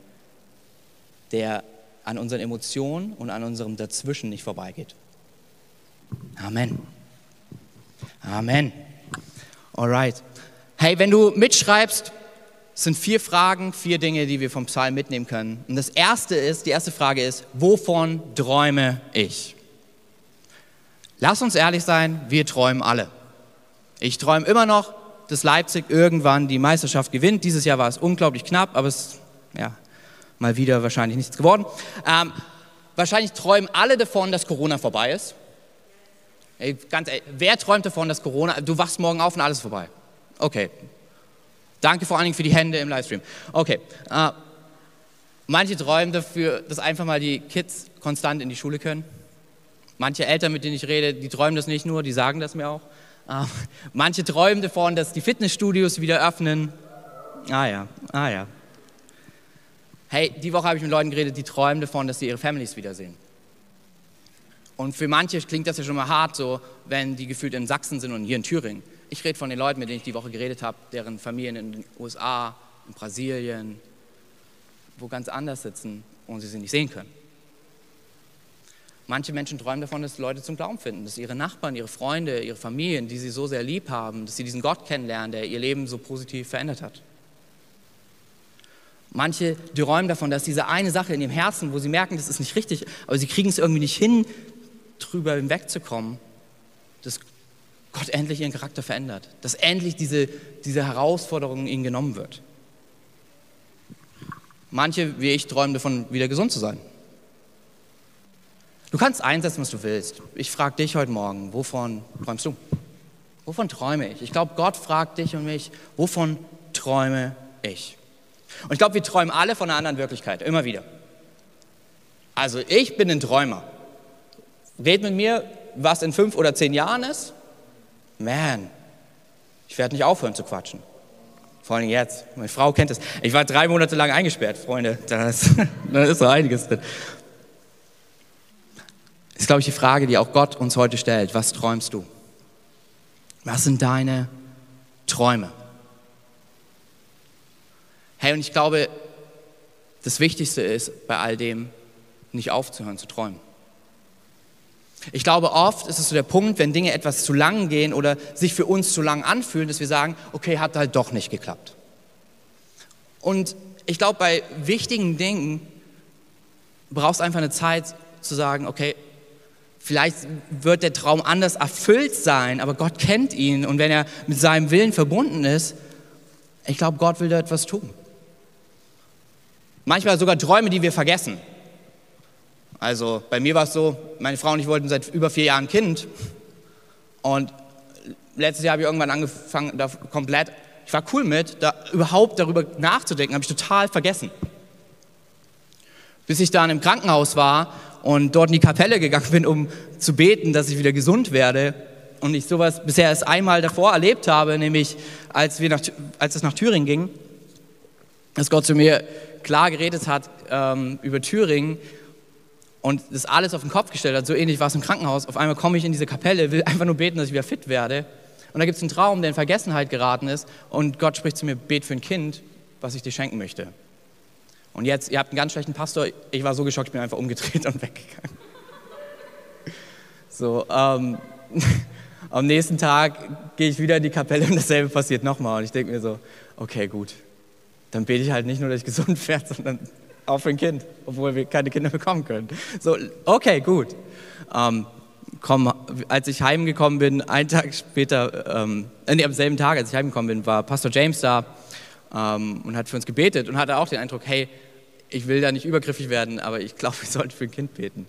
der 1.33 1.63
an 2.05 2.17
unseren 2.17 2.41
Emotionen 2.41 3.13
und 3.13 3.29
an 3.29 3.45
unserem 3.45 3.77
Dazwischen 3.77 4.31
nicht 4.31 4.43
vorbeigeht. 4.43 4.95
Amen. 6.45 6.79
Amen. 8.23 8.73
Alright. 9.77 10.23
Hey, 10.77 10.99
wenn 10.99 11.11
du 11.11 11.31
mitschreibst, 11.31 12.13
sind 12.75 12.97
vier 12.97 13.19
Fragen, 13.19 13.73
vier 13.73 13.99
Dinge, 13.99 14.27
die 14.27 14.39
wir 14.39 14.51
vom 14.51 14.67
Psalm 14.67 14.95
mitnehmen 14.95 15.27
können. 15.27 15.65
Und 15.67 15.75
das 15.75 15.89
erste 15.89 16.37
ist, 16.37 16.67
die 16.67 16.71
erste 16.71 16.93
Frage 16.93 17.25
ist, 17.25 17.45
wovon 17.53 18.23
träume 18.37 19.01
ich? 19.13 19.57
Lass 21.19 21.43
uns 21.43 21.57
ehrlich 21.57 21.83
sein, 21.83 22.21
wir 22.29 22.47
träumen 22.47 22.83
alle. 22.83 23.09
Ich 23.99 24.19
träume 24.19 24.47
immer 24.47 24.67
noch, 24.67 24.95
dass 25.27 25.43
Leipzig 25.43 25.87
irgendwann 25.89 26.47
die 26.47 26.61
Meisterschaft 26.61 27.11
gewinnt. 27.11 27.43
Dieses 27.43 27.65
Jahr 27.65 27.79
war 27.79 27.89
es 27.89 27.99
unglaublich 27.99 28.45
knapp, 28.45 28.77
aber 28.77 28.87
es 28.87 28.97
ist 28.97 29.21
ja, 29.57 29.73
mal 30.39 30.57
wieder 30.57 30.83
wahrscheinlich 30.85 31.17
nichts 31.17 31.37
geworden. 31.37 31.67
Ähm, 32.07 32.33
wahrscheinlich 32.95 33.33
träumen 33.33 33.69
alle 33.73 33.97
davon, 33.97 34.31
dass 34.31 34.47
Corona 34.47 34.79
vorbei 34.79 35.11
ist. 35.11 35.35
Ey, 36.59 36.75
ganz 36.91 37.09
ehrlich, 37.09 37.23
wer 37.37 37.57
träumt 37.57 37.87
davon, 37.87 38.09
dass 38.09 38.23
Corona, 38.23 38.61
du 38.61 38.77
wachst 38.77 38.99
morgen 38.99 39.21
auf 39.21 39.37
und 39.37 39.41
alles 39.41 39.61
vorbei? 39.61 39.89
Okay. 40.39 40.71
Danke 41.81 42.05
vor 42.05 42.17
allen 42.17 42.25
Dingen 42.25 42.35
für 42.35 42.43
die 42.43 42.55
Hände 42.55 42.79
im 42.79 42.89
Livestream. 42.89 43.21
Okay. 43.53 43.79
Äh, 44.11 44.31
manche 45.47 45.77
träumen 45.77 46.13
dafür, 46.13 46.63
dass 46.63 46.81
einfach 46.81 47.05
mal 47.05 47.21
die 47.21 47.39
Kids 47.41 47.87
konstant 48.01 48.43
in 48.43 48.49
die 48.49 48.57
Schule 48.57 48.81
können. 48.81 49.05
Manche 49.99 50.27
Eltern, 50.27 50.53
mit 50.53 50.65
denen 50.65 50.75
ich 50.75 50.87
rede, 50.87 51.15
die 51.15 51.29
träumen 51.29 51.55
das 51.55 51.69
nicht 51.69 51.87
nur, 51.87 52.03
die 52.03 52.13
sagen 52.13 52.41
das 52.41 52.57
mir 52.57 52.69
auch. 52.69 52.81
Äh, 53.29 53.45
manche 53.93 54.25
träumen 54.25 54.61
davon, 54.61 54.97
dass 54.97 55.13
die 55.13 55.21
Fitnessstudios 55.21 56.01
wieder 56.01 56.27
öffnen. 56.27 56.73
Ah 57.51 57.67
ja, 57.67 57.89
ah 58.13 58.29
ja. 58.29 58.47
Hey, 60.09 60.31
die 60.31 60.53
Woche 60.53 60.67
habe 60.67 60.77
ich 60.77 60.83
mit 60.83 60.91
Leuten 60.91 61.11
geredet, 61.11 61.37
die 61.37 61.43
träumen 61.45 61.81
davon, 61.81 62.09
dass 62.09 62.19
sie 62.19 62.27
ihre 62.27 62.39
Families 62.39 62.77
wiedersehen. 62.77 63.15
Und 64.79 64.95
für 64.95 65.09
manche 65.09 65.41
klingt 65.41 65.67
das 65.67 65.77
ja 65.77 65.83
schon 65.83 65.97
mal 65.97 66.07
hart, 66.07 66.37
so 66.37 66.61
wenn 66.87 67.17
die 67.17 67.27
gefühlt 67.27 67.53
in 67.53 67.67
Sachsen 67.67 67.99
sind 67.99 68.13
und 68.13 68.25
hier 68.25 68.37
in 68.37 68.45
Thüringen. 68.45 68.85
Ich 69.11 69.25
rede 69.25 69.37
von 69.37 69.51
den 69.51 69.59
Leuten, 69.59 69.81
mit 69.81 69.89
denen 69.89 69.99
ich 69.99 70.05
die 70.05 70.15
Woche 70.15 70.31
geredet 70.31 70.63
habe, 70.63 70.79
deren 70.93 71.19
Familien 71.19 71.57
in 71.57 71.73
den 71.73 71.85
USA, 71.99 72.55
in 72.87 72.95
Brasilien, 72.95 73.81
wo 74.97 75.09
ganz 75.09 75.29
anders 75.29 75.63
sitzen 75.63 76.05
und 76.29 76.43
sie 76.43 76.47
sie 76.47 76.61
nicht 76.61 76.71
sehen 76.71 76.89
können. 76.89 77.11
Manche 79.09 79.33
Menschen 79.33 79.59
träumen 79.59 79.81
davon, 79.81 80.01
dass 80.01 80.19
Leute 80.19 80.43
zum 80.43 80.55
Glauben 80.55 80.79
finden, 80.79 81.05
dass 81.05 81.19
ihre 81.19 81.35
Nachbarn, 81.35 81.75
ihre 81.75 81.89
Freunde, 81.89 82.41
ihre 82.41 82.57
Familien, 82.57 83.09
die 83.09 83.19
sie 83.19 83.31
so 83.31 83.49
sehr 83.49 83.65
lieb 83.65 83.91
haben, 83.91 84.27
dass 84.27 84.37
sie 84.37 84.45
diesen 84.45 84.61
Gott 84.61 84.87
kennenlernen, 84.87 85.33
der 85.33 85.45
ihr 85.47 85.59
Leben 85.59 85.89
so 85.89 85.99
positiv 85.99 86.51
verändert 86.51 86.83
hat. 86.83 87.03
Manche 89.11 89.57
träumen 89.75 90.07
davon, 90.07 90.31
dass 90.31 90.45
diese 90.45 90.69
eine 90.69 90.93
Sache 90.93 91.15
in 91.15 91.21
ihrem 91.21 91.33
Herzen, 91.33 91.73
wo 91.73 91.81
sie 91.81 91.89
merken, 91.89 92.17
das 92.17 92.29
ist 92.29 92.39
nicht 92.39 92.55
richtig, 92.55 92.87
aber 93.09 93.19
sie 93.19 93.27
kriegen 93.27 93.49
es 93.49 93.59
irgendwie 93.59 93.81
nicht 93.81 93.97
hin, 93.97 94.25
drüber 94.99 95.35
hinwegzukommen, 95.35 96.19
dass 97.03 97.21
Gott 97.93 98.09
endlich 98.11 98.41
ihren 98.41 98.53
Charakter 98.53 98.83
verändert, 98.83 99.29
dass 99.41 99.55
endlich 99.55 99.97
diese, 99.97 100.27
diese 100.65 100.85
Herausforderung 100.85 101.67
ihnen 101.67 101.85
genommen 101.85 102.17
wird. 102.17 102.43
Manche, 104.71 105.21
wie 105.21 105.31
ich, 105.31 105.47
träumen 105.47 105.75
davon, 105.75 106.07
wieder 106.11 106.29
gesund 106.29 106.53
zu 106.53 106.59
sein. 106.59 106.79
Du 108.91 108.99
kannst 108.99 109.23
einsetzen, 109.23 109.61
was 109.61 109.71
du 109.71 109.83
willst. 109.83 110.23
Ich 110.35 110.51
frage 110.51 110.77
dich 110.77 110.97
heute 110.97 111.11
Morgen, 111.11 111.53
wovon 111.53 112.03
träumst 112.25 112.47
du? 112.47 112.57
Wovon 113.45 113.69
träume 113.69 114.09
ich? 114.09 114.23
Ich 114.23 114.33
glaube, 114.33 114.53
Gott 114.57 114.77
fragt 114.77 115.19
dich 115.19 115.35
und 115.35 115.45
mich, 115.45 115.71
wovon 115.97 116.39
träume 116.73 117.35
ich? 117.63 117.97
Und 118.65 118.73
ich 118.73 118.79
glaube, 118.79 118.95
wir 118.95 119.03
träumen 119.03 119.31
alle 119.31 119.57
von 119.57 119.71
einer 119.71 119.79
anderen 119.79 119.99
Wirklichkeit, 119.99 120.43
immer 120.43 120.65
wieder. 120.65 120.85
Also 122.35 122.61
ich 122.61 122.97
bin 122.97 123.11
ein 123.11 123.21
Träumer. 123.21 123.65
Red 124.85 125.03
mit 125.03 125.15
mir, 125.15 125.45
was 125.75 126.03
in 126.03 126.13
fünf 126.13 126.37
oder 126.37 126.55
zehn 126.55 126.73
Jahren 126.73 127.03
ist. 127.03 127.33
Man, 128.19 128.71
ich 129.69 129.79
werde 129.79 129.95
nicht 129.95 130.05
aufhören 130.05 130.35
zu 130.35 130.43
quatschen. 130.43 130.83
Vor 131.63 131.77
allem 131.77 131.89
jetzt. 131.89 132.25
Meine 132.37 132.49
Frau 132.49 132.73
kennt 132.73 132.91
es. 132.91 132.99
Ich 133.23 133.33
war 133.33 133.45
drei 133.45 133.69
Monate 133.69 133.95
lang 133.95 134.11
eingesperrt, 134.11 134.57
Freunde. 134.57 134.99
Da 135.07 135.29
ist, 135.29 135.51
ist 135.93 136.19
so 136.19 136.27
einiges 136.27 136.67
drin. 136.67 136.81
Das 139.35 139.43
ist, 139.43 139.47
glaube 139.47 139.61
ich, 139.61 139.67
die 139.67 139.73
Frage, 139.73 140.07
die 140.07 140.19
auch 140.19 140.33
Gott 140.33 140.57
uns 140.57 140.77
heute 140.77 140.97
stellt. 140.97 141.35
Was 141.35 141.53
träumst 141.53 141.93
du? 141.93 142.05
Was 143.45 143.65
sind 143.65 143.83
deine 143.83 144.29
Träume? 145.07 145.53
Hey, 148.17 148.33
und 148.33 148.41
ich 148.41 148.53
glaube, 148.53 148.89
das 150.03 150.21
Wichtigste 150.21 150.63
ist 150.63 151.07
bei 151.07 151.19
all 151.19 151.37
dem, 151.37 151.69
nicht 152.33 152.51
aufzuhören 152.51 152.99
zu 152.99 153.07
träumen. 153.07 153.39
Ich 155.13 155.25
glaube, 155.25 155.53
oft 155.53 155.87
ist 155.87 155.99
es 155.99 156.09
so 156.09 156.15
der 156.15 156.23
Punkt, 156.23 156.59
wenn 156.59 156.73
Dinge 156.73 156.93
etwas 156.93 157.25
zu 157.25 157.33
lang 157.33 157.69
gehen 157.69 157.95
oder 157.95 158.17
sich 158.35 158.55
für 158.55 158.67
uns 158.67 158.93
zu 158.93 159.03
lang 159.03 159.23
anfühlen, 159.23 159.69
dass 159.69 159.81
wir 159.81 159.87
sagen, 159.87 160.17
okay, 160.33 160.59
hat 160.59 160.77
halt 160.77 160.97
doch 160.97 161.13
nicht 161.13 161.31
geklappt. 161.31 161.75
Und 163.21 163.57
ich 163.87 163.99
glaube, 163.99 164.19
bei 164.19 164.43
wichtigen 164.63 165.17
Dingen 165.17 165.67
brauchst 166.91 167.21
du 167.21 167.25
einfach 167.25 167.39
eine 167.39 167.51
Zeit 167.51 167.95
zu 168.21 168.35
sagen, 168.35 168.67
okay, 168.67 168.95
vielleicht 169.79 170.17
wird 170.51 170.83
der 170.83 170.93
Traum 170.93 171.23
anders 171.23 171.57
erfüllt 171.57 172.15
sein, 172.15 172.61
aber 172.61 172.75
Gott 172.75 172.99
kennt 172.99 173.33
ihn 173.33 173.65
und 173.65 173.79
wenn 173.79 173.91
er 173.91 174.07
mit 174.27 174.39
seinem 174.39 174.71
Willen 174.71 174.93
verbunden 174.93 175.45
ist, 175.45 175.75
ich 176.67 176.77
glaube, 176.77 176.99
Gott 176.99 177.21
will 177.21 177.31
da 177.31 177.39
etwas 177.39 177.65
tun. 177.65 177.89
Manchmal 179.87 180.19
sogar 180.19 180.37
Träume, 180.37 180.69
die 180.69 180.83
wir 180.83 180.93
vergessen. 180.93 181.39
Also 182.81 183.23
bei 183.29 183.41
mir 183.41 183.55
war 183.55 183.65
es 183.65 183.73
so, 183.73 183.97
meine 184.21 184.37
Frau 184.37 184.53
und 184.53 184.61
ich 184.61 184.67
wollten 184.67 184.89
seit 184.89 185.09
über 185.09 185.31
vier 185.31 185.45
Jahren 185.45 185.65
ein 185.65 185.69
Kind. 185.69 186.07
Und 187.23 187.53
letztes 188.37 188.65
Jahr 188.65 188.73
habe 188.73 188.83
ich 188.83 188.87
irgendwann 188.87 189.11
angefangen, 189.11 189.77
da 189.77 189.89
komplett, 189.89 190.53
ich 190.87 190.93
war 190.93 191.03
cool 191.13 191.25
mit, 191.25 191.57
da 191.61 191.75
überhaupt 191.93 192.39
darüber 192.39 192.65
nachzudenken, 192.79 193.35
habe 193.35 193.43
ich 193.43 193.49
total 193.49 193.89
vergessen. 193.89 194.31
Bis 196.27 196.41
ich 196.41 196.51
dann 196.51 196.71
im 196.71 196.81
Krankenhaus 196.81 197.35
war 197.37 197.75
und 198.03 198.37
dort 198.37 198.51
in 198.51 198.55
die 198.55 198.61
Kapelle 198.61 199.01
gegangen 199.01 199.31
bin, 199.31 199.47
um 199.47 199.69
zu 199.99 200.15
beten, 200.15 200.53
dass 200.53 200.69
ich 200.69 200.79
wieder 200.79 200.93
gesund 200.93 201.33
werde. 201.33 201.75
Und 202.21 202.35
ich 202.35 202.47
sowas 202.47 202.85
bisher 202.85 203.09
erst 203.09 203.27
einmal 203.27 203.63
davor 203.63 203.93
erlebt 203.93 204.29
habe, 204.29 204.59
nämlich 204.59 204.97
als, 205.33 205.61
wir 205.61 205.69
nach, 205.69 205.81
als 206.19 206.37
es 206.37 206.43
nach 206.43 206.53
Thüringen 206.53 206.87
ging, 206.87 207.11
dass 208.35 208.51
Gott 208.51 208.67
zu 208.67 208.75
mir 208.75 209.05
klar 209.43 209.71
geredet 209.71 210.07
hat 210.07 210.29
ähm, 210.51 210.99
über 211.03 211.21
Thüringen 211.21 211.79
und 212.89 213.03
das 213.11 213.27
alles 213.27 213.53
auf 213.53 213.61
den 213.61 213.69
Kopf 213.69 213.91
gestellt 213.91 214.17
hat. 214.17 214.27
So 214.27 214.33
ähnlich 214.33 214.61
war 214.61 214.69
es 214.69 214.75
im 214.75 214.81
Krankenhaus. 214.81 215.27
Auf 215.27 215.37
einmal 215.37 215.57
komme 215.57 215.77
ich 215.77 215.85
in 215.85 215.93
diese 215.93 216.07
Kapelle, 216.07 216.51
will 216.53 216.63
einfach 216.65 216.87
nur 216.87 216.95
beten, 216.95 217.19
dass 217.19 217.27
ich 217.27 217.33
wieder 217.33 217.43
fit 217.43 217.69
werde. 217.69 218.07
Und 218.55 218.61
da 218.61 218.65
gibt 218.65 218.77
es 218.77 218.83
einen 218.83 218.89
Traum, 218.89 219.21
der 219.21 219.29
in 219.29 219.35
Vergessenheit 219.35 219.91
geraten 219.91 220.27
ist. 220.27 220.49
Und 220.71 220.99
Gott 220.99 221.19
spricht 221.19 221.37
zu 221.37 221.45
mir, 221.45 221.55
bet 221.55 221.85
für 221.85 221.93
ein 221.93 222.01
Kind, 222.01 222.43
was 222.81 222.95
ich 222.95 223.03
dir 223.03 223.13
schenken 223.13 223.37
möchte. 223.37 223.69
Und 224.73 224.87
jetzt, 224.87 225.11
ihr 225.11 225.19
habt 225.19 225.33
einen 225.33 225.37
ganz 225.37 225.53
schlechten 225.53 225.75
Pastor. 225.75 226.07
Ich 226.31 226.45
war 226.45 226.55
so 226.55 226.65
geschockt, 226.65 226.89
ich 226.89 226.93
bin 226.93 227.03
einfach 227.03 227.19
umgedreht 227.19 227.67
und 227.67 227.75
weggegangen. 227.83 228.39
So, 230.31 230.65
ähm, 230.71 231.19
am 232.31 232.47
nächsten 232.47 232.79
Tag 232.79 233.57
gehe 233.59 233.69
ich 233.69 233.79
wieder 233.79 233.99
in 233.99 234.03
die 234.03 234.09
Kapelle 234.09 234.47
und 234.47 234.57
dasselbe 234.57 234.89
passiert 234.89 235.23
nochmal. 235.23 235.59
Und 235.59 235.65
ich 235.65 235.73
denke 235.73 235.93
mir 235.93 236.01
so, 236.01 236.19
okay, 236.57 236.87
gut. 236.87 237.13
Dann 237.91 238.07
bete 238.07 238.25
ich 238.25 238.31
halt 238.31 238.47
nicht 238.47 238.63
nur, 238.63 238.71
dass 238.71 238.79
ich 238.79 238.87
gesund 238.87 239.29
werde, 239.29 239.55
sondern 239.55 239.79
auch 240.29 240.39
für 240.39 240.51
ein 240.51 240.57
Kind, 240.57 240.85
obwohl 241.07 241.35
wir 241.35 241.45
keine 241.45 241.71
Kinder 241.71 241.91
bekommen 241.99 242.25
können. 242.25 242.49
So, 242.81 242.97
okay, 243.25 243.61
gut. 243.61 243.97
Ähm, 244.55 244.87
komm, 245.41 245.73
als 246.09 246.29
ich 246.29 246.43
heimgekommen 246.43 246.99
bin, 246.99 247.23
einen 247.23 247.49
Tag 247.49 247.75
später, 247.75 248.63
ähm, 248.63 248.87
nee, 249.13 249.25
am 249.25 249.33
selben 249.33 249.57
Tag, 249.57 249.79
als 249.79 249.91
ich 249.91 249.95
heimgekommen 249.95 250.29
bin, 250.29 250.47
war 250.47 250.63
Pastor 250.63 250.91
James 250.91 251.21
da 251.21 251.45
ähm, 252.15 252.63
und 252.63 252.77
hat 252.77 252.89
für 252.89 252.97
uns 252.97 253.07
gebetet 253.07 253.49
und 253.49 253.57
hatte 253.57 253.77
auch 253.77 253.89
den 253.89 253.99
Eindruck, 253.99 254.23
hey, 254.25 254.49
ich 255.11 255.27
will 255.27 255.41
da 255.41 255.53
nicht 255.53 255.65
übergriffig 255.65 256.11
werden, 256.11 256.39
aber 256.39 256.61
ich 256.61 256.77
glaube, 256.77 256.97
wir 257.01 257.09
sollten 257.09 257.31
für 257.31 257.45
ein 257.45 257.51
Kind 257.51 257.75
beten. 257.75 258.07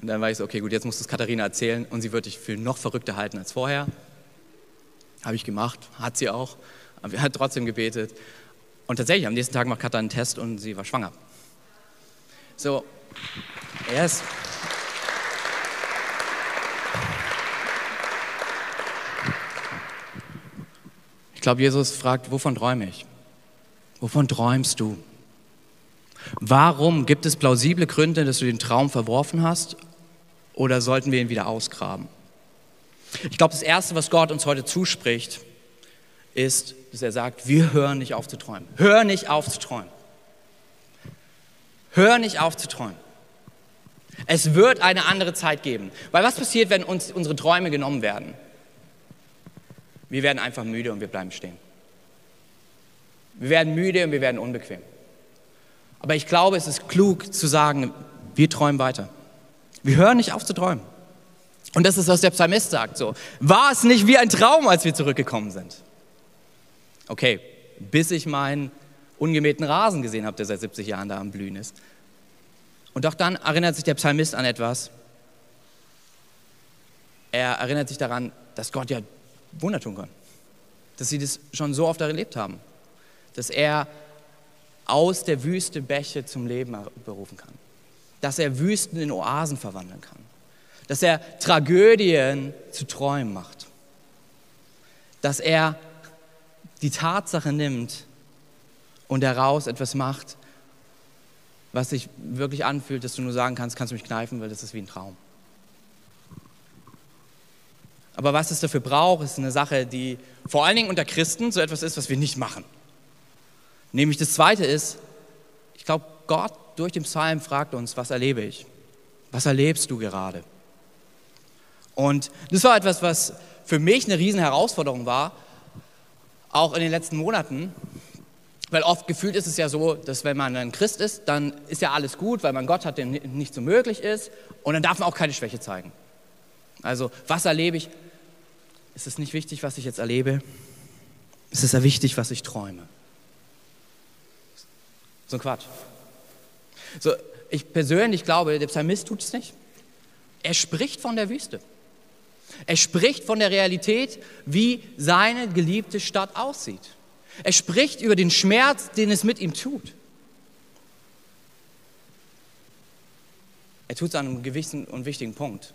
Und 0.00 0.06
dann 0.08 0.20
war 0.20 0.30
ich 0.30 0.38
so, 0.38 0.44
okay, 0.44 0.60
gut, 0.60 0.72
jetzt 0.72 0.86
musst 0.86 1.00
du 1.00 1.02
es 1.02 1.08
Katharina 1.08 1.42
erzählen 1.42 1.86
und 1.90 2.00
sie 2.00 2.12
wird 2.12 2.24
dich 2.24 2.38
für 2.38 2.56
noch 2.56 2.78
verrückter 2.78 3.16
halten 3.16 3.36
als 3.36 3.52
vorher. 3.52 3.86
Habe 5.22 5.36
ich 5.36 5.44
gemacht, 5.44 5.80
hat 5.98 6.16
sie 6.16 6.30
auch. 6.30 6.56
Aber 7.02 7.12
wir 7.12 7.20
hat 7.20 7.34
trotzdem 7.34 7.66
gebetet. 7.66 8.14
Und 8.86 8.96
tatsächlich, 8.96 9.26
am 9.26 9.34
nächsten 9.34 9.52
Tag 9.52 9.66
macht 9.66 9.80
Katha 9.80 9.98
einen 9.98 10.08
Test 10.08 10.38
und 10.38 10.58
sie 10.58 10.76
war 10.76 10.84
schwanger. 10.84 11.12
So, 12.60 12.84
yes. 13.90 14.22
Ich 21.34 21.40
glaube, 21.40 21.62
Jesus 21.62 21.92
fragt, 21.92 22.30
wovon 22.30 22.54
träume 22.54 22.86
ich? 22.86 23.06
Wovon 24.00 24.28
träumst 24.28 24.78
du? 24.78 24.98
Warum 26.38 27.06
gibt 27.06 27.24
es 27.24 27.36
plausible 27.36 27.86
Gründe, 27.86 28.26
dass 28.26 28.40
du 28.40 28.44
den 28.44 28.58
Traum 28.58 28.90
verworfen 28.90 29.40
hast? 29.42 29.78
Oder 30.52 30.82
sollten 30.82 31.12
wir 31.12 31.22
ihn 31.22 31.30
wieder 31.30 31.46
ausgraben? 31.46 32.08
Ich 33.30 33.38
glaube, 33.38 33.52
das 33.52 33.62
Erste, 33.62 33.94
was 33.94 34.10
Gott 34.10 34.30
uns 34.30 34.44
heute 34.44 34.66
zuspricht, 34.66 35.40
ist, 36.34 36.74
dass 36.92 37.00
er 37.00 37.12
sagt, 37.12 37.48
wir 37.48 37.72
hören 37.72 37.96
nicht 37.96 38.12
auf 38.12 38.28
zu 38.28 38.36
träumen. 38.36 38.68
Hör 38.76 39.04
nicht 39.04 39.30
auf 39.30 39.48
zu 39.48 39.58
träumen. 39.58 39.88
Hör 41.92 42.18
nicht 42.18 42.40
auf 42.40 42.56
zu 42.56 42.68
träumen. 42.68 42.96
Es 44.26 44.54
wird 44.54 44.80
eine 44.80 45.06
andere 45.06 45.34
Zeit 45.34 45.62
geben. 45.62 45.90
Weil 46.10 46.22
was 46.22 46.34
passiert, 46.34 46.70
wenn 46.70 46.84
uns 46.84 47.10
unsere 47.10 47.36
Träume 47.36 47.70
genommen 47.70 48.02
werden? 48.02 48.34
Wir 50.08 50.22
werden 50.22 50.38
einfach 50.38 50.64
müde 50.64 50.92
und 50.92 51.00
wir 51.00 51.08
bleiben 51.08 51.30
stehen. 51.30 51.56
Wir 53.34 53.50
werden 53.50 53.74
müde 53.74 54.04
und 54.04 54.12
wir 54.12 54.20
werden 54.20 54.38
unbequem. 54.38 54.80
Aber 56.00 56.14
ich 56.14 56.26
glaube, 56.26 56.56
es 56.56 56.66
ist 56.66 56.88
klug 56.88 57.32
zu 57.32 57.46
sagen, 57.46 57.92
wir 58.34 58.48
träumen 58.50 58.78
weiter. 58.78 59.08
Wir 59.82 59.96
hören 59.96 60.16
nicht 60.16 60.32
auf 60.32 60.44
zu 60.44 60.52
träumen. 60.52 60.82
Und 61.74 61.86
das 61.86 61.96
ist, 61.96 62.08
was 62.08 62.20
der 62.20 62.30
Psalmist 62.30 62.70
sagt. 62.70 62.96
So, 62.96 63.14
war 63.38 63.70
es 63.70 63.84
nicht 63.84 64.06
wie 64.06 64.18
ein 64.18 64.28
Traum, 64.28 64.66
als 64.66 64.84
wir 64.84 64.94
zurückgekommen 64.94 65.50
sind? 65.50 65.76
Okay, 67.06 67.40
bis 67.78 68.10
ich 68.10 68.26
meinen 68.26 68.70
ungemähten 69.20 69.64
Rasen 69.64 70.02
gesehen 70.02 70.24
habe, 70.24 70.36
der 70.36 70.46
seit 70.46 70.60
70 70.60 70.86
Jahren 70.86 71.08
da 71.08 71.20
am 71.20 71.30
Blühen 71.30 71.54
ist. 71.54 71.76
Und 72.94 73.04
doch 73.04 73.14
dann 73.14 73.36
erinnert 73.36 73.76
sich 73.76 73.84
der 73.84 73.94
Psalmist 73.94 74.34
an 74.34 74.44
etwas. 74.44 74.90
Er 77.30 77.52
erinnert 77.52 77.88
sich 77.88 77.98
daran, 77.98 78.32
dass 78.54 78.72
Gott 78.72 78.90
ja 78.90 79.00
Wunder 79.52 79.78
tun 79.78 79.94
kann. 79.94 80.08
Dass 80.96 81.10
sie 81.10 81.18
das 81.18 81.38
schon 81.52 81.74
so 81.74 81.86
oft 81.86 82.00
erlebt 82.00 82.34
haben. 82.34 82.58
Dass 83.34 83.50
er 83.50 83.86
aus 84.86 85.22
der 85.22 85.44
Wüste 85.44 85.82
Bäche 85.82 86.24
zum 86.24 86.46
Leben 86.46 86.76
berufen 87.04 87.36
kann. 87.36 87.52
Dass 88.22 88.38
er 88.38 88.58
Wüsten 88.58 88.98
in 88.98 89.12
Oasen 89.12 89.58
verwandeln 89.58 90.00
kann. 90.00 90.18
Dass 90.88 91.02
er 91.02 91.20
Tragödien 91.38 92.54
zu 92.72 92.86
Träumen 92.86 93.34
macht. 93.34 93.66
Dass 95.20 95.40
er 95.40 95.78
die 96.80 96.90
Tatsache 96.90 97.52
nimmt 97.52 98.06
und 99.10 99.22
daraus 99.22 99.66
etwas 99.66 99.96
macht, 99.96 100.36
was 101.72 101.90
sich 101.90 102.08
wirklich 102.16 102.64
anfühlt, 102.64 103.02
dass 103.02 103.16
du 103.16 103.22
nur 103.22 103.32
sagen 103.32 103.56
kannst, 103.56 103.74
kannst 103.74 103.90
du 103.90 103.94
mich 103.96 104.04
kneifen, 104.04 104.40
weil 104.40 104.48
das 104.48 104.62
ist 104.62 104.72
wie 104.72 104.78
ein 104.78 104.86
Traum. 104.86 105.16
Aber 108.14 108.32
was 108.32 108.52
es 108.52 108.60
dafür 108.60 108.78
braucht, 108.78 109.24
ist 109.24 109.36
eine 109.36 109.50
Sache, 109.50 109.84
die 109.84 110.16
vor 110.46 110.64
allen 110.64 110.76
Dingen 110.76 110.88
unter 110.88 111.04
Christen 111.04 111.50
so 111.50 111.60
etwas 111.60 111.82
ist, 111.82 111.96
was 111.96 112.08
wir 112.08 112.16
nicht 112.16 112.36
machen. 112.36 112.64
Nämlich 113.90 114.16
das 114.16 114.32
Zweite 114.34 114.64
ist, 114.64 114.98
ich 115.74 115.84
glaube, 115.84 116.04
Gott 116.28 116.54
durch 116.76 116.92
den 116.92 117.02
Psalm 117.02 117.40
fragt 117.40 117.74
uns, 117.74 117.96
was 117.96 118.12
erlebe 118.12 118.42
ich? 118.42 118.64
Was 119.32 119.44
erlebst 119.44 119.90
du 119.90 119.98
gerade? 119.98 120.44
Und 121.96 122.30
das 122.52 122.62
war 122.62 122.76
etwas, 122.76 123.02
was 123.02 123.32
für 123.64 123.80
mich 123.80 124.04
eine 124.04 124.20
riesen 124.20 124.38
Herausforderung 124.38 125.04
war, 125.04 125.32
auch 126.50 126.74
in 126.74 126.80
den 126.80 126.92
letzten 126.92 127.16
Monaten, 127.16 127.74
weil 128.70 128.82
oft 128.82 129.06
gefühlt 129.06 129.36
ist 129.36 129.46
es 129.46 129.56
ja 129.56 129.68
so, 129.68 129.94
dass 129.94 130.24
wenn 130.24 130.36
man 130.36 130.56
ein 130.56 130.72
Christ 130.72 131.00
ist, 131.00 131.22
dann 131.26 131.52
ist 131.68 131.82
ja 131.82 131.92
alles 131.92 132.16
gut, 132.18 132.42
weil 132.42 132.52
man 132.52 132.66
Gott 132.66 132.84
hat, 132.84 132.98
dem 132.98 133.10
nicht 133.10 133.54
so 133.54 133.60
möglich 133.60 134.00
ist 134.00 134.30
und 134.62 134.74
dann 134.74 134.82
darf 134.82 134.98
man 134.98 135.08
auch 135.08 135.14
keine 135.14 135.32
Schwäche 135.32 135.60
zeigen. 135.60 135.92
Also 136.82 137.10
was 137.26 137.44
erlebe 137.44 137.76
ich? 137.76 137.88
Ist 138.94 139.06
es 139.06 139.18
nicht 139.18 139.32
wichtig, 139.32 139.62
was 139.62 139.78
ich 139.78 139.84
jetzt 139.84 139.98
erlebe? 139.98 140.40
Ist 141.50 141.64
es 141.64 141.72
ja 141.72 141.82
wichtig, 141.82 142.16
was 142.16 142.30
ich 142.30 142.42
träume? 142.42 142.82
So 145.26 145.36
ein 145.36 145.40
Quatsch. 145.40 145.64
So, 146.98 147.12
ich 147.50 147.72
persönlich 147.72 148.24
glaube, 148.24 148.58
der 148.58 148.66
Psalmist 148.66 149.06
tut 149.08 149.22
es 149.22 149.32
nicht. 149.32 149.54
Er 150.42 150.54
spricht 150.54 151.00
von 151.00 151.16
der 151.16 151.28
Wüste. 151.28 151.60
Er 152.66 152.76
spricht 152.76 153.24
von 153.24 153.38
der 153.38 153.50
Realität, 153.50 154.22
wie 154.46 154.82
seine 154.96 155.48
geliebte 155.48 156.00
Stadt 156.00 156.36
aussieht. 156.36 156.80
Er 157.42 157.52
spricht 157.52 158.00
über 158.00 158.16
den 158.16 158.30
Schmerz, 158.30 158.90
den 158.90 159.10
es 159.10 159.24
mit 159.24 159.38
ihm 159.40 159.54
tut. 159.54 159.94
Er 163.88 163.96
tut 163.96 164.10
es 164.10 164.14
an 164.14 164.26
einem 164.26 164.42
gewissen 164.42 164.84
und 164.84 165.04
wichtigen 165.04 165.34
Punkt. 165.34 165.74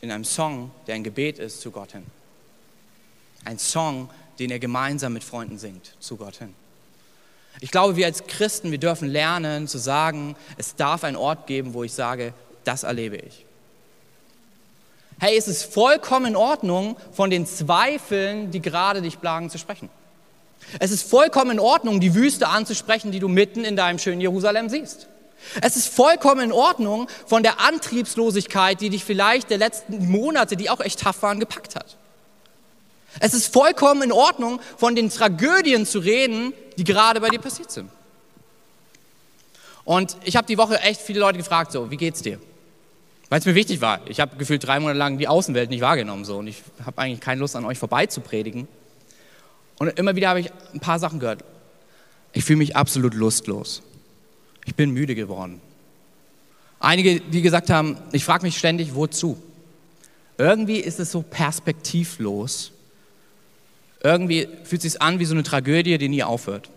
In 0.00 0.10
einem 0.10 0.24
Song, 0.24 0.70
der 0.86 0.94
ein 0.94 1.04
Gebet 1.04 1.38
ist 1.38 1.60
zu 1.60 1.70
Gott 1.70 1.92
hin. 1.92 2.06
Ein 3.44 3.58
Song, 3.58 4.08
den 4.38 4.50
er 4.50 4.58
gemeinsam 4.58 5.12
mit 5.12 5.22
Freunden 5.22 5.58
singt, 5.58 5.94
zu 6.00 6.16
Gott 6.16 6.36
hin. 6.36 6.54
Ich 7.60 7.70
glaube, 7.70 7.96
wir 7.96 8.06
als 8.06 8.26
Christen, 8.26 8.70
wir 8.70 8.78
dürfen 8.78 9.08
lernen 9.08 9.68
zu 9.68 9.78
sagen, 9.78 10.36
es 10.56 10.74
darf 10.74 11.04
einen 11.04 11.16
Ort 11.16 11.46
geben, 11.46 11.74
wo 11.74 11.84
ich 11.84 11.92
sage, 11.92 12.32
das 12.64 12.82
erlebe 12.82 13.16
ich. 13.16 13.44
Hey, 15.20 15.36
es 15.36 15.48
ist 15.48 15.64
vollkommen 15.64 16.26
in 16.26 16.36
Ordnung, 16.36 16.96
von 17.12 17.30
den 17.30 17.46
Zweifeln, 17.46 18.50
die 18.50 18.60
gerade 18.60 19.02
dich 19.02 19.20
plagen, 19.20 19.50
zu 19.50 19.58
sprechen. 19.58 19.88
Es 20.78 20.90
ist 20.90 21.08
vollkommen 21.08 21.52
in 21.52 21.60
Ordnung, 21.60 22.00
die 22.00 22.14
Wüste 22.14 22.48
anzusprechen, 22.48 23.12
die 23.12 23.20
du 23.20 23.28
mitten 23.28 23.64
in 23.64 23.76
deinem 23.76 23.98
schönen 23.98 24.20
Jerusalem 24.20 24.68
siehst. 24.68 25.08
Es 25.60 25.76
ist 25.76 25.88
vollkommen 25.88 26.40
in 26.40 26.52
Ordnung, 26.52 27.08
von 27.26 27.42
der 27.42 27.60
Antriebslosigkeit, 27.60 28.80
die 28.80 28.90
dich 28.90 29.04
vielleicht 29.04 29.50
der 29.50 29.58
letzten 29.58 30.08
Monate, 30.10 30.56
die 30.56 30.70
auch 30.70 30.80
echt 30.80 31.00
tough 31.00 31.22
waren, 31.22 31.40
gepackt 31.40 31.74
hat. 31.74 31.96
Es 33.20 33.34
ist 33.34 33.52
vollkommen 33.52 34.02
in 34.02 34.12
Ordnung, 34.12 34.60
von 34.76 34.94
den 34.94 35.10
Tragödien 35.10 35.84
zu 35.84 35.98
reden, 35.98 36.54
die 36.78 36.84
gerade 36.84 37.20
bei 37.20 37.28
dir 37.28 37.40
passiert 37.40 37.70
sind. 37.70 37.90
Und 39.84 40.16
ich 40.24 40.36
habe 40.36 40.46
die 40.46 40.56
Woche 40.56 40.80
echt 40.80 41.00
viele 41.00 41.20
Leute 41.20 41.38
gefragt, 41.38 41.72
so, 41.72 41.90
wie 41.90 41.96
geht's 41.96 42.22
dir? 42.22 42.38
weil 43.32 43.38
es 43.38 43.46
mir 43.46 43.54
wichtig 43.54 43.80
war. 43.80 44.00
Ich 44.10 44.20
habe 44.20 44.36
gefühlt 44.36 44.62
drei 44.66 44.78
Monate 44.78 44.98
lang 44.98 45.16
die 45.16 45.26
Außenwelt 45.26 45.70
nicht 45.70 45.80
wahrgenommen 45.80 46.26
so, 46.26 46.36
und 46.36 46.48
ich 46.48 46.62
habe 46.84 47.00
eigentlich 47.00 47.20
keine 47.20 47.40
Lust 47.40 47.56
an 47.56 47.64
euch 47.64 47.78
vorbei 47.78 48.04
zu 48.04 48.20
predigen. 48.20 48.68
Und 49.78 49.98
immer 49.98 50.16
wieder 50.16 50.28
habe 50.28 50.40
ich 50.40 50.50
ein 50.72 50.80
paar 50.80 50.98
Sachen 50.98 51.20
gehört. 51.20 51.44
Ich 52.32 52.44
fühle 52.44 52.58
mich 52.58 52.76
absolut 52.76 53.14
lustlos. 53.14 53.82
Ich 54.64 54.74
bin 54.74 54.90
müde 54.90 55.14
geworden. 55.14 55.60
Einige, 56.78 57.20
die 57.20 57.42
gesagt 57.42 57.70
haben, 57.70 57.96
ich 58.12 58.24
frage 58.24 58.44
mich 58.44 58.58
ständig, 58.58 58.94
wozu? 58.94 59.40
Irgendwie 60.38 60.78
ist 60.78 60.98
es 60.98 61.12
so 61.12 61.22
perspektivlos. 61.22 62.72
Irgendwie 64.02 64.48
fühlt 64.64 64.84
es 64.84 64.92
sich 64.92 65.02
an 65.02 65.18
wie 65.18 65.24
so 65.24 65.34
eine 65.34 65.44
Tragödie, 65.44 65.96
die 65.98 66.08
nie 66.08 66.22
aufhört. 66.22 66.70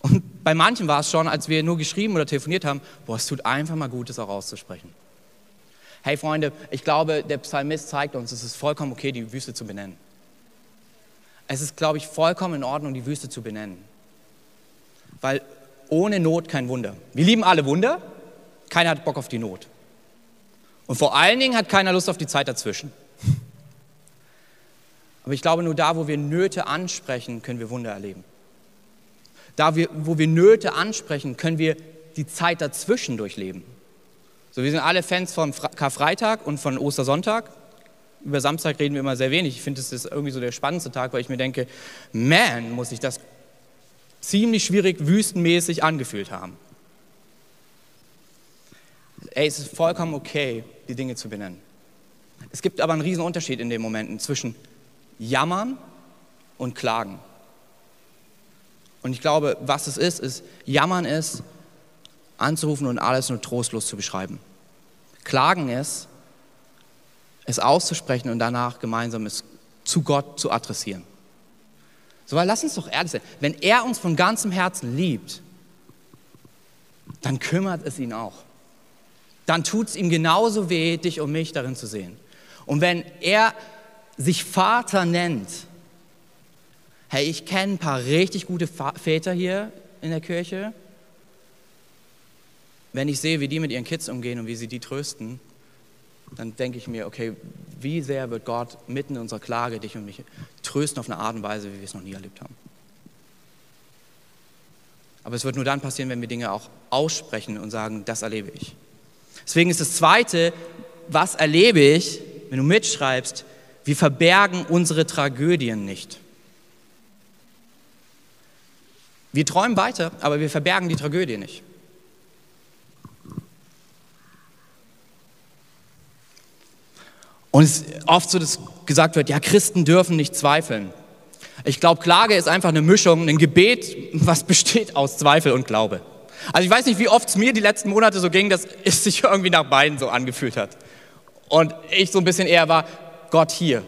Und 0.00 0.44
bei 0.44 0.54
manchen 0.54 0.86
war 0.86 1.00
es 1.00 1.10
schon, 1.10 1.26
als 1.28 1.48
wir 1.48 1.62
nur 1.62 1.76
geschrieben 1.76 2.14
oder 2.14 2.26
telefoniert 2.26 2.64
haben, 2.64 2.80
boah, 3.04 3.16
es 3.16 3.26
tut 3.26 3.44
einfach 3.44 3.74
mal 3.74 3.88
gut, 3.88 4.08
das 4.08 4.18
auch 4.18 4.28
auszusprechen. 4.28 4.94
Hey 6.02 6.16
Freunde, 6.16 6.52
ich 6.70 6.84
glaube, 6.84 7.24
der 7.24 7.38
Psalmist 7.38 7.88
zeigt 7.88 8.14
uns, 8.14 8.30
es 8.30 8.44
ist 8.44 8.54
vollkommen 8.54 8.92
okay, 8.92 9.10
die 9.10 9.32
Wüste 9.32 9.52
zu 9.52 9.66
benennen. 9.66 9.96
Es 11.48 11.60
ist, 11.60 11.76
glaube 11.76 11.98
ich, 11.98 12.06
vollkommen 12.06 12.54
in 12.54 12.64
Ordnung, 12.64 12.94
die 12.94 13.06
Wüste 13.06 13.28
zu 13.28 13.42
benennen. 13.42 13.82
Weil 15.20 15.42
ohne 15.88 16.20
Not 16.20 16.48
kein 16.48 16.68
Wunder. 16.68 16.94
Wir 17.14 17.24
lieben 17.24 17.44
alle 17.44 17.64
Wunder, 17.64 18.00
keiner 18.68 18.90
hat 18.90 19.04
Bock 19.04 19.16
auf 19.16 19.28
die 19.28 19.38
Not. 19.38 19.68
Und 20.86 20.96
vor 20.96 21.16
allen 21.16 21.38
Dingen 21.40 21.56
hat 21.56 21.68
keiner 21.68 21.92
Lust 21.92 22.08
auf 22.08 22.18
die 22.18 22.26
Zeit 22.26 22.48
dazwischen. 22.48 22.92
Aber 25.24 25.34
ich 25.34 25.42
glaube, 25.42 25.62
nur 25.62 25.74
da, 25.74 25.96
wo 25.96 26.06
wir 26.06 26.16
Nöte 26.16 26.68
ansprechen, 26.68 27.42
können 27.42 27.58
wir 27.58 27.70
Wunder 27.70 27.90
erleben. 27.90 28.22
Da, 29.56 29.74
wo 29.74 30.18
wir 30.18 30.28
Nöte 30.28 30.74
ansprechen, 30.74 31.36
können 31.36 31.58
wir 31.58 31.76
die 32.16 32.26
Zeit 32.26 32.60
dazwischen 32.60 33.16
durchleben. 33.16 33.64
So, 34.52 34.62
wir 34.62 34.70
sind 34.70 34.80
alle 34.80 35.02
Fans 35.02 35.34
von 35.34 35.52
Karfreitag 35.52 36.46
und 36.46 36.58
von 36.58 36.78
Ostersonntag. 36.78 37.50
Über 38.26 38.40
Samstag 38.40 38.80
reden 38.80 38.94
wir 38.96 39.00
immer 39.00 39.14
sehr 39.14 39.30
wenig. 39.30 39.54
Ich 39.54 39.62
finde, 39.62 39.80
das 39.80 39.92
ist 39.92 40.06
irgendwie 40.06 40.32
so 40.32 40.40
der 40.40 40.50
spannendste 40.50 40.90
Tag, 40.90 41.12
weil 41.12 41.20
ich 41.20 41.28
mir 41.28 41.36
denke, 41.36 41.68
man, 42.12 42.72
muss 42.72 42.90
ich 42.90 42.98
das 42.98 43.20
ziemlich 44.20 44.64
schwierig, 44.64 44.96
wüstenmäßig 44.98 45.84
angefühlt 45.84 46.32
haben. 46.32 46.56
Ey, 49.30 49.46
es 49.46 49.60
ist 49.60 49.76
vollkommen 49.76 50.12
okay, 50.12 50.64
die 50.88 50.96
Dinge 50.96 51.14
zu 51.14 51.28
benennen. 51.28 51.60
Es 52.50 52.62
gibt 52.62 52.80
aber 52.80 52.94
einen 52.94 53.02
riesen 53.02 53.22
Unterschied 53.22 53.60
in 53.60 53.70
den 53.70 53.80
Momenten 53.80 54.18
zwischen 54.18 54.56
Jammern 55.20 55.78
und 56.58 56.74
Klagen. 56.74 57.20
Und 59.02 59.12
ich 59.12 59.20
glaube, 59.20 59.56
was 59.60 59.86
es 59.86 59.98
ist, 59.98 60.18
ist, 60.18 60.42
jammern 60.64 61.04
ist, 61.04 61.44
anzurufen 62.38 62.88
und 62.88 62.98
alles 62.98 63.28
nur 63.28 63.40
trostlos 63.40 63.86
zu 63.86 63.94
beschreiben. 63.94 64.40
Klagen 65.22 65.68
ist, 65.68 66.08
es 67.46 67.58
auszusprechen 67.58 68.30
und 68.30 68.38
danach 68.38 68.78
gemeinsam 68.78 69.26
es 69.26 69.44
zu 69.84 70.02
Gott 70.02 70.38
zu 70.38 70.50
adressieren. 70.50 71.04
So, 72.26 72.36
weil 72.36 72.46
lass 72.46 72.64
uns 72.64 72.74
doch 72.74 72.90
ehrlich 72.90 73.12
sein, 73.12 73.20
wenn 73.40 73.54
er 73.62 73.84
uns 73.84 73.98
von 73.98 74.16
ganzem 74.16 74.50
Herzen 74.50 74.96
liebt, 74.96 75.40
dann 77.22 77.38
kümmert 77.38 77.86
es 77.86 77.98
ihn 77.98 78.12
auch. 78.12 78.34
Dann 79.46 79.62
tut 79.62 79.88
es 79.88 79.96
ihm 79.96 80.10
genauso 80.10 80.68
weh, 80.68 80.96
dich 80.96 81.20
und 81.20 81.30
mich 81.30 81.52
darin 81.52 81.76
zu 81.76 81.86
sehen. 81.86 82.16
Und 82.66 82.80
wenn 82.80 83.04
er 83.20 83.54
sich 84.16 84.44
Vater 84.44 85.04
nennt, 85.04 85.48
hey, 87.08 87.24
ich 87.24 87.46
kenne 87.46 87.74
ein 87.74 87.78
paar 87.78 88.00
richtig 88.00 88.46
gute 88.46 88.66
Väter 88.66 89.32
hier 89.32 89.70
in 90.00 90.10
der 90.10 90.20
Kirche, 90.20 90.72
wenn 92.92 93.08
ich 93.08 93.20
sehe, 93.20 93.38
wie 93.38 93.46
die 93.46 93.60
mit 93.60 93.70
ihren 93.70 93.84
Kids 93.84 94.08
umgehen 94.08 94.40
und 94.40 94.46
wie 94.46 94.56
sie 94.56 94.66
die 94.66 94.80
trösten, 94.80 95.38
dann 96.32 96.56
denke 96.56 96.78
ich 96.78 96.88
mir, 96.88 97.06
okay, 97.06 97.34
wie 97.80 98.02
sehr 98.02 98.30
wird 98.30 98.44
Gott 98.44 98.78
mitten 98.88 99.14
in 99.14 99.20
unserer 99.20 99.40
Klage 99.40 99.78
dich 99.80 99.96
und 99.96 100.04
mich 100.04 100.22
trösten 100.62 101.00
auf 101.00 101.08
eine 101.08 101.18
Art 101.18 101.36
und 101.36 101.42
Weise, 101.42 101.72
wie 101.72 101.78
wir 101.78 101.84
es 101.84 101.94
noch 101.94 102.02
nie 102.02 102.14
erlebt 102.14 102.40
haben. 102.40 102.54
Aber 105.24 105.36
es 105.36 105.44
wird 105.44 105.56
nur 105.56 105.64
dann 105.64 105.80
passieren, 105.80 106.08
wenn 106.08 106.20
wir 106.20 106.28
Dinge 106.28 106.52
auch 106.52 106.68
aussprechen 106.90 107.58
und 107.58 107.70
sagen, 107.70 108.04
das 108.04 108.22
erlebe 108.22 108.50
ich. 108.54 108.76
Deswegen 109.44 109.70
ist 109.70 109.80
das 109.80 109.96
Zweite, 109.96 110.52
was 111.08 111.34
erlebe 111.34 111.80
ich, 111.80 112.20
wenn 112.50 112.58
du 112.58 112.64
mitschreibst, 112.64 113.44
wir 113.84 113.96
verbergen 113.96 114.66
unsere 114.66 115.06
Tragödien 115.06 115.84
nicht. 115.84 116.18
Wir 119.32 119.44
träumen 119.44 119.76
weiter, 119.76 120.12
aber 120.20 120.40
wir 120.40 120.48
verbergen 120.48 120.88
die 120.88 120.96
Tragödie 120.96 121.36
nicht. 121.36 121.62
Und 127.56 127.62
es 127.62 127.78
ist 127.78 127.86
oft 128.06 128.28
so, 128.28 128.38
dass 128.38 128.58
gesagt 128.84 129.16
wird, 129.16 129.30
ja, 129.30 129.40
Christen 129.40 129.86
dürfen 129.86 130.14
nicht 130.14 130.36
zweifeln. 130.36 130.92
Ich 131.64 131.80
glaube, 131.80 132.02
Klage 132.02 132.34
ist 132.34 132.48
einfach 132.48 132.68
eine 132.68 132.82
Mischung, 132.82 133.30
ein 133.30 133.38
Gebet, 133.38 133.96
was 134.12 134.44
besteht 134.44 134.94
aus 134.94 135.16
Zweifel 135.16 135.52
und 135.52 135.66
Glaube. 135.66 136.02
Also 136.52 136.66
ich 136.66 136.70
weiß 136.70 136.84
nicht, 136.84 136.98
wie 136.98 137.08
oft 137.08 137.30
es 137.30 137.36
mir 137.36 137.54
die 137.54 137.62
letzten 137.62 137.88
Monate 137.88 138.20
so 138.20 138.28
ging, 138.28 138.50
dass 138.50 138.68
es 138.84 139.04
sich 139.04 139.24
irgendwie 139.24 139.48
nach 139.48 139.64
beiden 139.70 139.98
so 139.98 140.10
angefühlt 140.10 140.58
hat. 140.58 140.76
Und 141.48 141.74
ich 141.90 142.10
so 142.10 142.18
ein 142.18 142.26
bisschen 142.26 142.46
eher 142.46 142.68
war, 142.68 142.84
Gott 143.30 143.52
hier. 143.52 143.82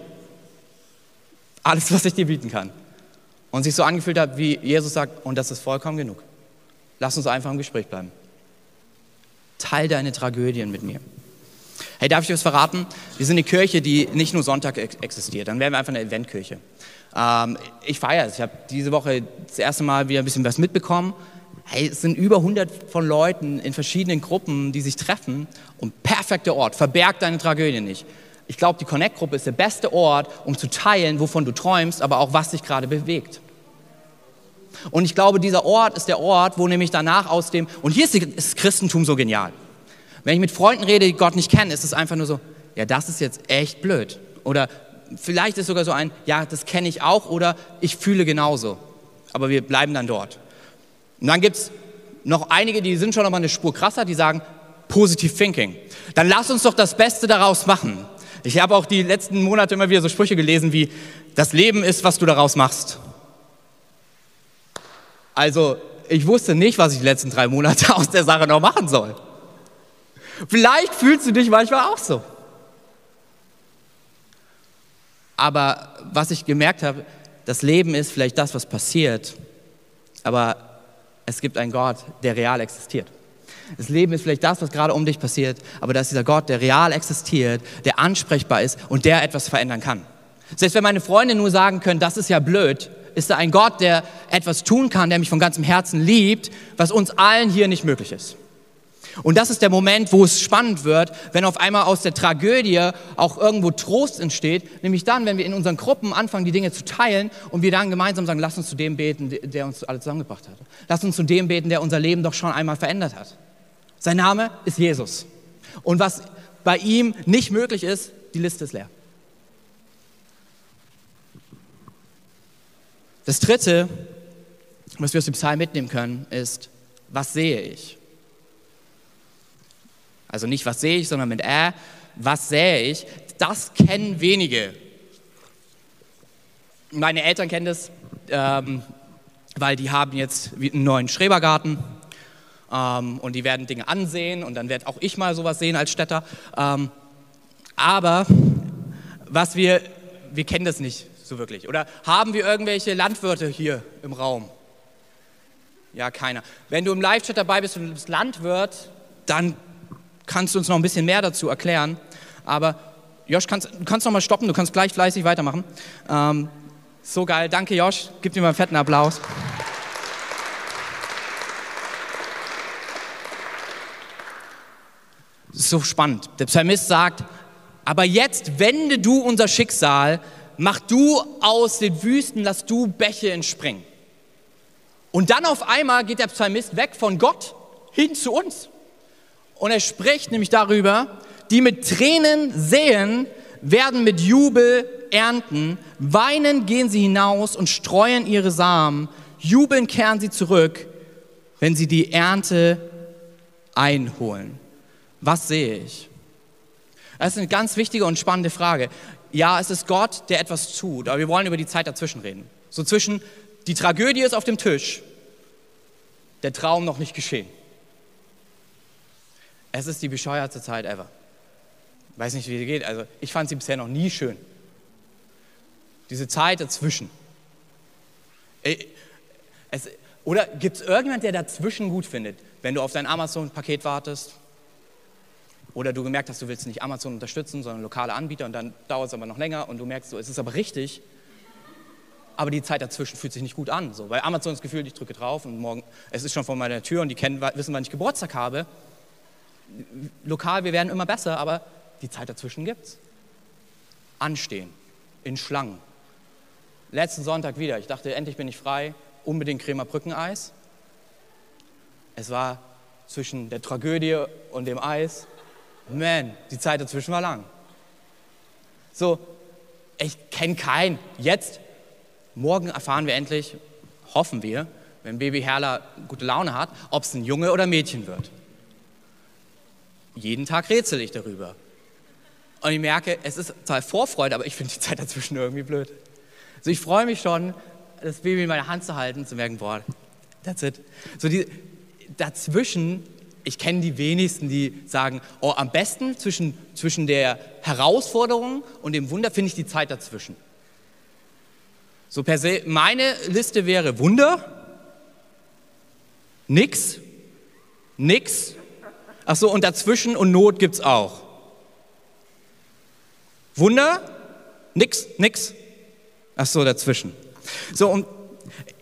Alles, 1.63 1.93
was 1.93 2.07
ich 2.07 2.15
dir 2.15 2.25
bieten 2.25 2.51
kann. 2.51 2.71
Und 3.51 3.65
sich 3.65 3.75
so 3.75 3.83
angefühlt 3.83 4.19
hat, 4.19 4.39
wie 4.39 4.59
Jesus 4.63 4.95
sagt, 4.95 5.27
und 5.27 5.35
das 5.35 5.51
ist 5.51 5.61
vollkommen 5.61 5.99
genug. 5.99 6.23
Lass 7.01 7.19
uns 7.19 7.27
einfach 7.27 7.51
im 7.51 7.59
Gespräch 7.59 7.87
bleiben. 7.87 8.13
Teil 9.59 9.89
deine 9.89 10.11
Tragödien 10.11 10.71
mit 10.71 10.83
mir. 10.83 11.01
Hey, 12.01 12.09
darf 12.09 12.23
ich 12.23 12.31
was 12.31 12.43
verraten? 12.43 12.87
Wir 13.17 13.27
sind 13.27 13.35
eine 13.35 13.43
Kirche, 13.43 13.83
die 13.83 14.09
nicht 14.13 14.33
nur 14.33 14.45
Sonntag 14.45 14.79
existiert. 14.79 15.49
Dann 15.49 15.59
wären 15.59 15.73
wir 15.73 15.79
einfach 15.79 15.93
eine 15.93 16.01
Eventkirche. 16.01 16.59
Ähm, 17.17 17.59
ich 17.85 17.99
feiere 17.99 18.27
es. 18.27 18.35
Ich 18.35 18.41
habe 18.41 18.53
diese 18.71 18.93
Woche 18.93 19.25
das 19.49 19.59
erste 19.59 19.83
Mal 19.83 20.09
wieder 20.09 20.21
ein 20.21 20.25
bisschen 20.25 20.45
was 20.45 20.59
mitbekommen. 20.59 21.13
Hey, 21.65 21.89
es 21.89 22.01
sind 22.01 22.17
über 22.17 22.37
100 22.37 22.71
von 22.89 23.05
Leuten 23.05 23.59
in 23.59 23.73
verschiedenen 23.73 24.21
Gruppen, 24.21 24.71
die 24.71 24.81
sich 24.81 24.95
treffen. 24.95 25.49
Und 25.79 26.05
perfekter 26.05 26.55
Ort. 26.55 26.77
Verberg 26.77 27.19
deine 27.19 27.39
Tragödie 27.39 27.81
nicht. 27.81 28.07
Ich 28.47 28.57
glaube, 28.57 28.79
die 28.79 28.85
Connect-Gruppe 28.85 29.35
ist 29.35 29.47
der 29.47 29.53
beste 29.53 29.93
Ort, 29.93 30.29
um 30.45 30.57
zu 30.57 30.71
teilen, 30.71 31.19
wovon 31.19 31.45
du 31.45 31.53
träumst, 31.53 32.01
aber 32.01 32.21
auch 32.21 32.33
was 32.33 32.53
dich 32.53 32.63
gerade 32.63 32.87
bewegt. 32.87 33.41
Und 34.93 35.05
ich 35.05 35.17
glaube, 35.17 35.41
dieser 35.41 35.65
Ort 35.65 35.97
ist 35.97 36.07
der 36.07 36.21
Ort, 36.21 36.59
wo 36.59 36.69
nämlich 36.69 36.93
danach 36.93 37.29
aus 37.29 37.51
dem, 37.51 37.67
und 37.83 37.91
hier 37.91 38.05
ist 38.05 38.17
das 38.37 38.55
Christentum 38.55 39.05
so 39.05 39.17
genial. 39.17 39.53
Wenn 40.25 40.35
ich 40.35 40.41
mit 40.41 40.51
Freunden 40.51 40.85
rede, 40.85 41.07
die 41.07 41.13
Gott 41.13 41.37
nicht 41.37 41.51
kennen, 41.51 41.71
ist 41.71 41.85
es 41.85 41.95
einfach 41.95 42.17
nur 42.17 42.27
so, 42.27 42.41
ja, 42.75 42.85
das 42.85 43.09
ist 43.09 43.21
jetzt 43.21 43.51
echt 43.51 43.83
blöd. 43.83 44.19
Oder 44.45 44.69
vielleicht 45.17 45.59
ist 45.59 45.67
sogar 45.67 45.85
so 45.85 45.93
ein, 45.93 46.11
ja, 46.27 46.45
das 46.45 46.65
kenne 46.65 46.89
ich 46.89 47.03
auch 47.03 47.29
oder 47.29 47.57
ich 47.81 47.97
fühle 47.97 48.25
genauso. 48.25 48.79
Aber 49.33 49.49
wir 49.49 49.63
bleiben 49.63 49.95
dann 49.95 50.07
dort. 50.07 50.39
Und 51.21 51.27
dann 51.27 51.41
gibt 51.41 51.57
es 51.57 51.71
noch 52.25 52.51
einige, 52.51 52.83
die 52.83 52.97
sind 52.97 53.15
schon 53.15 53.25
noch 53.25 53.31
mal 53.31 53.39
eine 53.39 53.49
Spur 53.49 53.73
krasser, 53.75 54.05
die 54.05 54.15
sagen, 54.15 54.43
Positive 54.89 55.35
Thinking. 55.35 55.77
Dann 56.15 56.29
lass 56.29 56.51
uns 56.51 56.63
doch 56.63 56.75
das 56.75 56.97
Beste 56.97 57.27
daraus 57.27 57.67
machen. 57.67 58.05
Ich 58.43 58.59
habe 58.61 58.75
auch 58.75 58.87
die 58.87 59.03
letzten 59.03 59.43
Monate 59.43 59.75
immer 59.75 59.91
wieder 59.91 60.01
so 60.01 60.09
Sprüche 60.09 60.37
gelesen 60.37 60.73
wie, 60.73 60.91
das 61.35 61.53
Leben 61.53 61.85
ist, 61.85 62.05
was 62.05 62.19
du 62.19 62.27
daraus 62.27 62.57
machst. 62.57 62.99
Also, 65.35 65.77
ich 66.09 66.27
wusste 66.27 66.55
nicht, 66.55 66.79
was 66.79 66.95
ich 66.95 66.99
die 66.99 67.05
letzten 67.05 67.31
drei 67.31 67.47
Monate 67.47 67.95
aus 67.95 68.11
der 68.11 68.25
Sache 68.25 68.47
noch 68.47 68.61
machen 68.61 68.89
soll. 68.89 69.15
Vielleicht 70.47 70.95
fühlst 70.95 71.27
du 71.27 71.33
dich 71.33 71.51
manchmal 71.51 71.85
auch 71.85 71.99
so. 71.99 72.23
Aber 75.37 75.95
was 76.13 76.31
ich 76.31 76.45
gemerkt 76.45 76.83
habe, 76.83 77.05
das 77.45 77.63
Leben 77.63 77.95
ist 77.95 78.13
vielleicht 78.13 78.37
das, 78.37 78.55
was 78.55 78.67
passiert, 78.67 79.35
aber 80.25 80.57
es 81.27 81.41
gibt 81.41 81.57
einen 81.57 81.73
Gott, 81.73 81.99
der 82.23 82.37
real 82.37 82.61
existiert. 82.61 83.07
Das 83.77 83.89
Leben 83.89 84.13
ist 84.13 84.23
vielleicht 84.23 84.45
das, 84.45 84.61
was 84.63 84.71
gerade 84.71 84.95
um 84.95 85.05
dich 85.05 85.19
passiert, 85.19 85.59
aber 85.81 85.93
da 85.93 86.01
ist 86.01 86.11
dieser 86.11 86.25
Gott, 86.25 86.49
der 86.49 86.61
real 86.61 86.93
existiert, 86.93 87.63
der 87.85 87.99
ansprechbar 87.99 88.63
ist 88.63 88.79
und 88.89 89.05
der 89.05 89.23
etwas 89.23 89.49
verändern 89.49 89.81
kann. 89.81 90.05
Selbst 90.57 90.75
wenn 90.75 90.83
meine 90.83 91.01
Freunde 91.01 91.35
nur 91.35 91.51
sagen 91.51 91.81
können, 91.81 92.01
das 92.01 92.17
ist 92.17 92.29
ja 92.29 92.41
blöd, 92.41 92.91
ist 93.15 93.31
da 93.31 93.37
ein 93.37 93.51
Gott, 93.51 93.81
der 93.81 94.03
etwas 94.31 94.65
tun 94.65 94.89
kann, 94.89 95.11
der 95.11 95.19
mich 95.19 95.29
von 95.29 95.39
ganzem 95.39 95.65
Herzen 95.65 96.01
liebt, 96.05 96.51
was 96.77 96.91
uns 96.91 97.11
allen 97.11 97.51
hier 97.51 97.69
nicht 97.69 97.85
möglich 97.85 98.13
ist. 98.13 98.37
Und 99.23 99.37
das 99.37 99.51
ist 99.51 99.63
der 99.63 99.71
Moment, 99.71 100.13
wo 100.13 100.25
es 100.25 100.41
spannend 100.41 100.85
wird, 100.85 101.13
wenn 101.33 101.45
auf 101.45 101.59
einmal 101.59 101.85
aus 101.85 102.03
der 102.03 102.15
Tragödie 102.15 102.91
auch 103.17 103.39
irgendwo 103.39 103.71
Trost 103.71 104.21
entsteht, 104.21 104.83
nämlich 104.83 105.05
dann, 105.05 105.27
wenn 105.27 105.39
wir 105.39 105.47
in 105.47 105.55
unseren 105.55 105.77
Gruppen 105.77 106.13
anfangen, 106.13 106.45
die 106.45 106.53
Dinge 106.53 106.73
zu 106.73 106.85
teilen 106.85 107.31
und 107.51 107.63
wir 107.63 107.71
dann 107.71 107.91
gemeinsam 107.91 108.27
sagen, 108.27 108.41
lass 108.41 108.57
uns 108.57 108.69
zu 108.69 108.77
dem 108.77 108.97
beten, 108.97 109.33
der 109.43 109.67
uns 109.67 109.85
alle 109.85 110.01
zusammengebracht 110.01 110.49
hat. 110.49 110.57
Lass 110.89 111.05
uns 111.05 111.17
zu 111.17 111.23
dem 111.23 111.49
beten, 111.49 111.69
der 111.69 111.83
unser 111.83 111.99
Leben 111.99 112.23
doch 112.23 112.35
schon 112.35 112.53
einmal 112.53 112.77
verändert 112.77 113.15
hat. 113.15 113.37
Sein 113.99 114.17
Name 114.17 114.51
ist 114.65 114.79
Jesus. 114.79 115.27
Und 115.83 115.99
was 115.99 116.23
bei 116.65 116.77
ihm 116.77 117.15
nicht 117.27 117.51
möglich 117.51 117.85
ist, 117.85 118.13
die 118.35 118.39
Liste 118.39 118.65
ist 118.65 118.73
leer. 118.73 118.89
Das 123.25 123.41
Dritte, 123.41 123.89
was 124.99 125.13
wir 125.13 125.19
aus 125.19 125.27
dem 125.27 125.35
Psalm 125.35 125.59
mitnehmen 125.59 125.89
können, 125.89 126.27
ist, 126.31 126.71
was 127.11 127.35
sehe 127.35 127.61
ich? 127.61 127.98
Also 130.29 130.47
nicht, 130.47 130.67
was 130.67 130.81
sehe 130.81 130.99
ich, 130.99 131.09
sondern 131.09 131.29
mit 131.29 131.41
äh, 131.41 131.73
was 132.17 132.49
sähe 132.49 132.91
ich? 132.91 133.07
Das 133.39 133.73
kennen 133.75 134.21
wenige. 134.21 134.75
Meine 136.91 137.23
Eltern 137.23 137.49
kennen 137.49 137.67
das, 137.67 137.91
ähm, 138.29 138.83
weil 139.57 139.77
die 139.77 139.91
haben 139.91 140.17
jetzt 140.17 140.53
einen 140.55 140.85
neuen 140.85 141.09
Schrebergarten 141.09 141.79
ähm, 142.73 143.19
und 143.19 143.35
die 143.35 143.45
werden 143.45 143.67
Dinge 143.67 143.89
ansehen 143.89 144.43
und 144.43 144.55
dann 144.55 144.69
werde 144.69 144.87
auch 144.87 144.97
ich 145.01 145.17
mal 145.17 145.35
sowas 145.35 145.59
sehen 145.59 145.77
als 145.77 145.91
Städter. 145.91 146.25
Ähm, 146.57 146.91
aber 147.77 148.27
was 149.27 149.55
wir, 149.55 149.81
wir 150.33 150.45
kennen 150.45 150.65
das 150.65 150.81
nicht 150.81 151.07
so 151.25 151.39
wirklich. 151.39 151.69
Oder 151.69 151.87
haben 152.05 152.33
wir 152.33 152.45
irgendwelche 152.45 152.95
Landwirte 152.95 153.47
hier 153.47 153.83
im 154.03 154.13
Raum? 154.13 154.49
Ja, 155.93 156.11
keiner. 156.11 156.43
Wenn 156.69 156.85
du 156.85 156.93
im 156.93 157.01
Live-Chat 157.01 157.37
dabei 157.37 157.61
bist 157.61 157.77
und 157.77 157.89
du 157.89 157.93
bist 157.93 158.09
Landwirt, 158.09 158.91
dann 159.27 159.57
kannst 160.29 160.55
du 160.55 160.61
uns 160.61 160.69
noch 160.69 160.77
ein 160.77 160.83
bisschen 160.83 161.05
mehr 161.05 161.23
dazu 161.23 161.49
erklären. 161.49 161.97
Aber 162.45 162.77
Josh, 163.27 163.47
kannst, 163.47 163.69
du 163.73 163.85
kannst 163.85 164.07
noch 164.07 164.13
mal 164.13 164.21
stoppen, 164.21 164.47
du 164.47 164.55
kannst 164.55 164.73
gleich 164.73 164.93
fleißig 164.93 165.25
weitermachen. 165.25 165.65
Ähm, 166.09 166.49
so 167.03 167.25
geil, 167.25 167.49
danke 167.49 167.75
Josh, 167.75 168.11
gib 168.23 168.33
dir 168.33 168.41
mal 168.41 168.49
einen 168.49 168.55
fetten 168.55 168.77
Applaus. 168.77 169.21
So 175.53 175.81
spannend. 175.81 176.31
Der 176.39 176.47
Psalmist 176.47 176.87
sagt, 176.87 177.25
aber 177.85 178.05
jetzt 178.05 178.59
wende 178.59 178.99
du 178.99 179.21
unser 179.21 179.49
Schicksal, 179.49 180.21
mach 180.57 180.79
du 180.79 181.21
aus 181.41 181.79
den 181.79 182.03
Wüsten, 182.03 182.45
lass 182.45 182.65
du 182.65 182.87
Bäche 182.87 183.33
entspringen. 183.33 183.83
Und 185.11 185.31
dann 185.31 185.47
auf 185.47 185.69
einmal 185.69 186.05
geht 186.05 186.19
der 186.19 186.27
Psalmist 186.29 186.77
weg 186.77 186.95
von 186.95 187.19
Gott 187.19 187.55
hin 187.93 188.15
zu 188.15 188.33
uns. 188.33 188.69
Und 189.59 189.71
er 189.71 189.81
spricht 189.81 190.31
nämlich 190.31 190.51
darüber, 190.51 191.21
die 191.51 191.61
mit 191.61 191.89
Tränen 191.89 192.53
sehen, 192.57 193.27
werden 193.61 194.05
mit 194.05 194.21
Jubel 194.21 194.89
ernten, 195.11 195.79
weinen 195.99 196.67
gehen 196.67 196.89
sie 196.89 197.01
hinaus 197.01 197.57
und 197.57 197.69
streuen 197.69 198.27
ihre 198.27 198.51
Samen, 198.51 199.09
jubeln 199.39 199.87
kehren 199.87 200.21
sie 200.21 200.31
zurück, 200.31 200.87
wenn 201.61 201.75
sie 201.75 201.87
die 201.87 202.13
Ernte 202.13 202.91
einholen. 203.75 204.59
Was 205.21 205.49
sehe 205.49 205.79
ich? 205.79 206.09
Das 207.19 207.33
ist 207.33 207.39
eine 207.39 207.49
ganz 207.49 207.77
wichtige 207.77 208.05
und 208.05 208.19
spannende 208.19 208.51
Frage. 208.51 208.91
Ja, 209.33 209.59
es 209.59 209.71
ist 209.71 209.87
Gott, 209.87 210.25
der 210.29 210.41
etwas 210.41 210.77
tut, 210.77 211.09
aber 211.09 211.19
wir 211.19 211.29
wollen 211.29 211.47
über 211.47 211.57
die 211.57 211.67
Zeit 211.67 211.87
dazwischen 211.87 212.21
reden. 212.21 212.49
So 212.71 212.85
zwischen, 212.85 213.21
die 213.67 213.75
Tragödie 213.75 214.23
ist 214.23 214.35
auf 214.35 214.45
dem 214.45 214.57
Tisch, 214.57 215.03
der 216.43 216.53
Traum 216.53 216.85
noch 216.85 216.99
nicht 216.99 217.15
geschehen. 217.15 217.47
Es 219.73 219.87
ist 219.87 220.03
die 220.03 220.09
bescheuertste 220.09 220.63
Zeit 220.63 220.85
ever. 220.85 221.09
Weiß 222.17 222.35
nicht, 222.35 222.49
wie 222.49 222.59
die 222.59 222.67
geht. 222.67 222.85
Also 222.85 223.05
ich 223.21 223.33
fand 223.33 223.49
sie 223.49 223.55
bisher 223.55 223.77
noch 223.77 223.87
nie 223.87 224.11
schön. 224.11 224.37
Diese 226.11 226.27
Zeit 226.27 226.61
dazwischen. 226.61 227.11
Es, 229.71 229.89
oder 230.25 230.47
gibt 230.47 230.77
es 230.77 230.83
irgendjemand, 230.83 231.23
der 231.23 231.33
dazwischen 231.33 231.91
gut 231.91 232.07
findet, 232.07 232.39
wenn 232.63 232.75
du 232.75 232.83
auf 232.83 232.93
dein 232.93 233.07
Amazon-Paket 233.07 233.85
wartest? 233.85 234.35
Oder 235.75 235.93
du 235.93 236.03
gemerkt 236.03 236.29
hast, 236.29 236.43
du 236.43 236.49
willst 236.49 236.67
nicht 236.67 236.83
Amazon 236.83 237.15
unterstützen, 237.15 237.63
sondern 237.63 237.83
lokale 237.83 238.15
Anbieter 238.15 238.47
und 238.47 238.53
dann 238.53 238.75
dauert 238.89 239.09
es 239.09 239.15
aber 239.15 239.27
noch 239.27 239.39
länger 239.39 239.69
und 239.69 239.79
du 239.79 239.87
merkst, 239.87 240.11
so, 240.11 240.19
es 240.19 240.29
ist 240.29 240.39
aber 240.39 240.55
richtig, 240.55 241.03
aber 242.37 242.51
die 242.51 242.63
Zeit 242.63 242.83
dazwischen 242.83 243.17
fühlt 243.17 243.33
sich 243.33 243.43
nicht 243.43 243.55
gut 243.55 243.71
an. 243.71 243.95
So, 243.95 244.11
weil 244.11 244.21
Amazon 244.21 244.53
das 244.53 244.63
Gefühl, 244.63 244.87
ich 244.87 244.95
drücke 244.95 245.13
drauf 245.13 245.45
und 245.45 245.59
morgen, 245.59 245.83
es 246.11 246.25
ist 246.25 246.33
schon 246.33 246.45
vor 246.45 246.57
meiner 246.57 246.83
Tür 246.83 247.03
und 247.03 247.09
die 247.09 247.15
kennen, 247.15 247.41
wissen, 247.55 247.75
wann 247.75 247.83
ich 247.83 247.91
Geburtstag 247.91 248.35
habe. 248.35 248.67
Lokal, 250.25 250.65
wir 250.65 250.73
werden 250.73 250.89
immer 250.89 251.07
besser, 251.07 251.39
aber 251.39 251.63
die 252.03 252.11
Zeit 252.11 252.29
dazwischen 252.29 252.65
gibt 252.65 252.85
es. 252.85 252.99
Anstehen, 254.19 254.73
in 255.25 255.37
Schlangen. 255.37 255.79
Letzten 256.91 257.23
Sonntag 257.23 257.59
wieder, 257.59 257.79
ich 257.79 257.87
dachte, 257.87 258.15
endlich 258.15 258.37
bin 258.37 258.49
ich 258.49 258.57
frei, 258.57 258.95
unbedingt 259.25 259.63
Cremer 259.63 259.85
Brückeneis. 259.85 260.53
Es 262.17 262.31
war 262.31 262.59
zwischen 263.07 263.51
der 263.51 263.61
Tragödie 263.61 264.25
und 264.51 264.65
dem 264.65 264.79
Eis. 264.79 265.27
Man, 265.89 266.35
die 266.51 266.59
Zeit 266.59 266.81
dazwischen 266.81 267.13
war 267.13 267.21
lang. 267.21 267.45
So, 268.93 269.19
ich 269.99 270.31
kenne 270.31 270.55
keinen. 270.55 270.99
Jetzt, 271.19 271.61
morgen 272.35 272.69
erfahren 272.69 273.07
wir 273.07 273.15
endlich, 273.15 273.57
hoffen 274.15 274.43
wir, 274.43 274.67
wenn 275.03 275.19
Baby 275.19 275.43
Herler 275.43 275.83
gute 276.09 276.25
Laune 276.25 276.55
hat, 276.55 276.71
ob 276.91 277.05
es 277.05 277.15
ein 277.15 277.25
Junge 277.25 277.53
oder 277.53 277.67
Mädchen 277.67 278.07
wird. 278.07 278.31
Jeden 280.19 280.47
Tag 280.47 280.69
rätsel 280.69 281.01
ich 281.01 281.13
darüber. 281.13 281.55
Und 282.61 282.73
ich 282.73 282.81
merke, 282.81 283.19
es 283.23 283.37
ist 283.37 283.55
zwar 283.65 283.83
Vorfreude, 283.83 284.35
aber 284.35 284.47
ich 284.47 284.55
finde 284.55 284.75
die 284.75 284.81
Zeit 284.81 284.99
dazwischen 284.99 285.37
irgendwie 285.37 285.63
blöd. 285.63 285.93
Also 286.59 286.71
ich 286.71 286.81
freue 286.81 287.07
mich 287.07 287.21
schon, 287.21 287.55
das 288.03 288.17
Baby 288.17 288.43
in 288.43 288.49
meiner 288.49 288.67
Hand 288.67 288.85
zu 288.85 288.97
halten, 288.97 289.27
zu 289.27 289.37
merken, 289.37 289.59
boah, 289.59 289.83
that's 290.43 290.63
it. 290.63 290.81
So 291.19 291.29
die, 291.29 291.47
dazwischen, 292.17 293.05
ich 293.45 293.59
kenne 293.59 293.81
die 293.81 293.97
wenigsten, 293.97 294.49
die 294.49 294.83
sagen, 294.87 295.21
oh, 295.41 295.53
am 295.57 295.71
besten 295.71 296.19
zwischen, 296.19 296.57
zwischen 296.75 297.07
der 297.07 297.39
Herausforderung 297.63 298.65
und 298.83 298.93
dem 298.93 299.11
Wunder 299.11 299.31
finde 299.31 299.49
ich 299.49 299.55
die 299.55 299.67
Zeit 299.67 299.91
dazwischen. 299.91 300.35
So 302.09 302.25
per 302.25 302.39
se, 302.39 302.63
meine 302.67 303.15
Liste 303.29 303.67
wäre 303.67 303.99
Wunder, 303.99 304.67
nix, 306.49 306.99
nix, 307.97 308.55
ach 309.29 309.37
so, 309.37 309.53
und 309.53 309.63
dazwischen 309.63 310.17
und 310.17 310.33
Not 310.33 310.59
gibt 310.59 310.75
es 310.75 310.81
auch. 310.81 311.21
Wunder, 313.55 314.01
nix, 314.75 315.07
nix, 315.19 315.53
ach 316.35 316.47
so, 316.47 316.65
dazwischen. 316.65 317.13
So, 317.75 317.91
und 317.91 318.07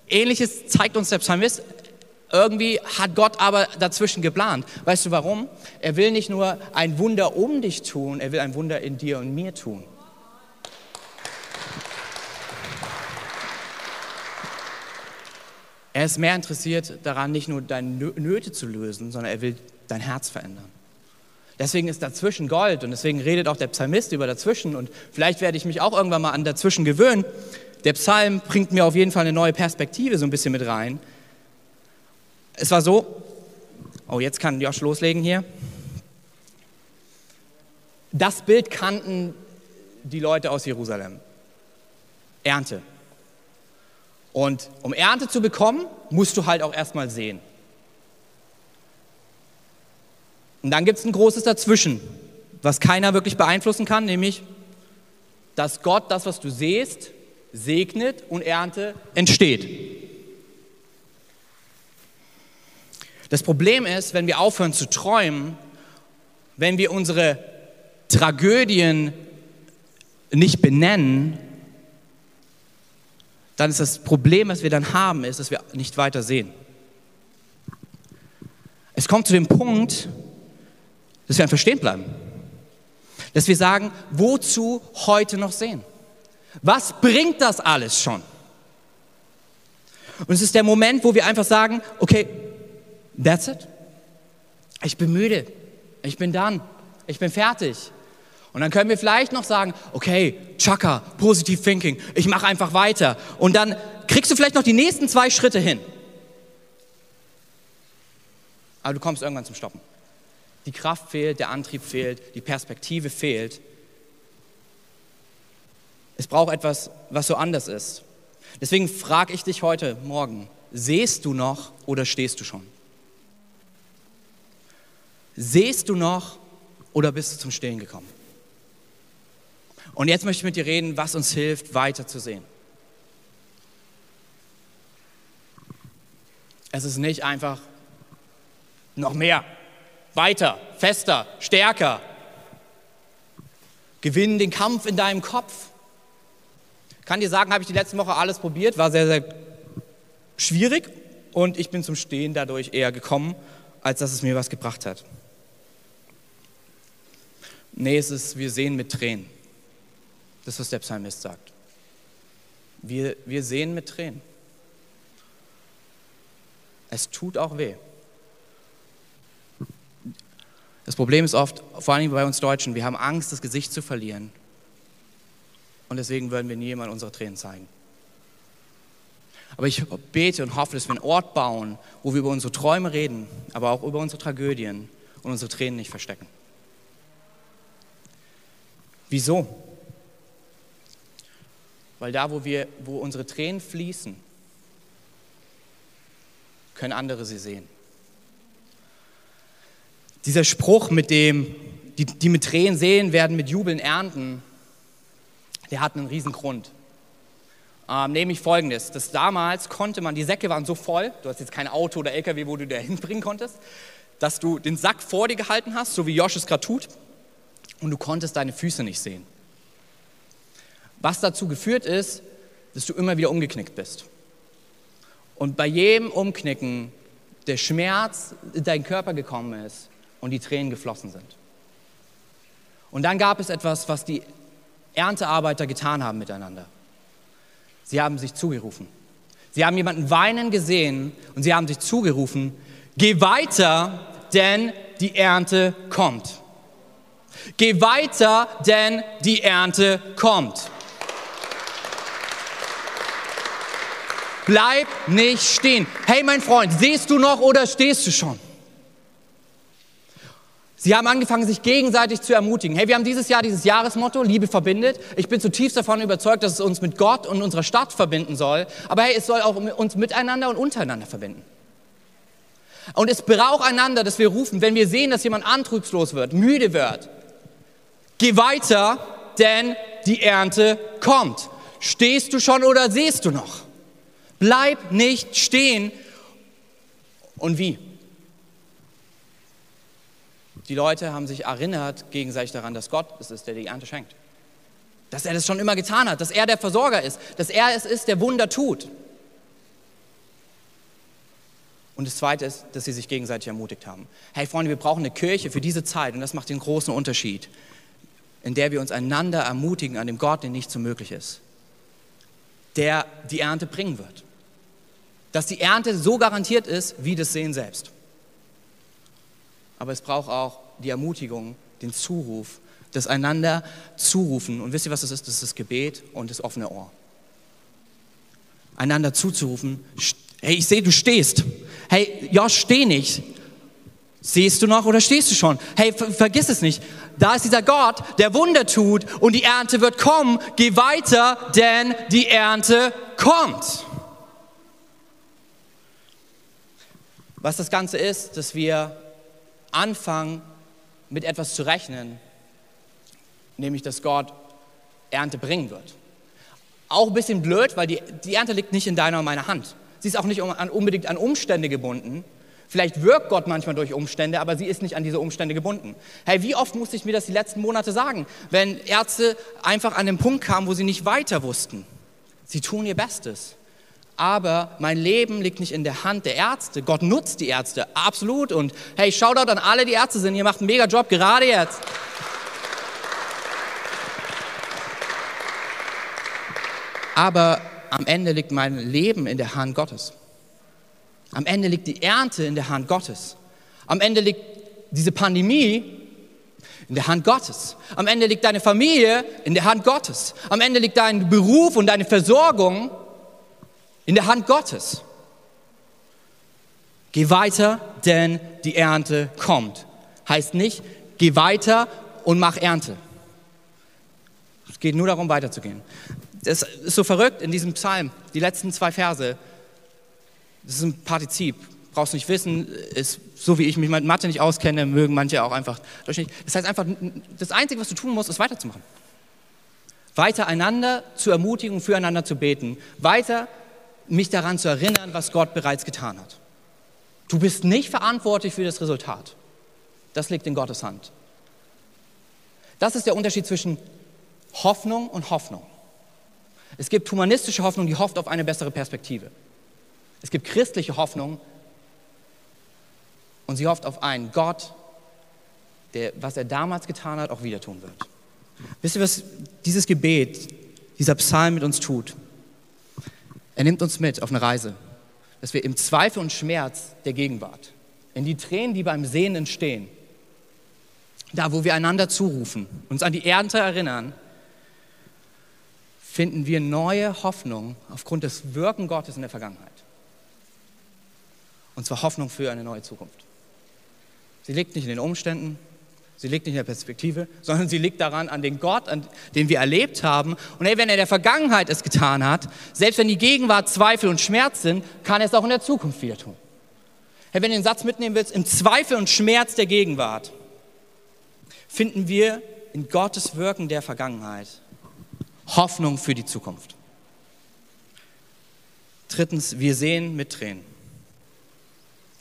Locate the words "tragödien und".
184.20-185.32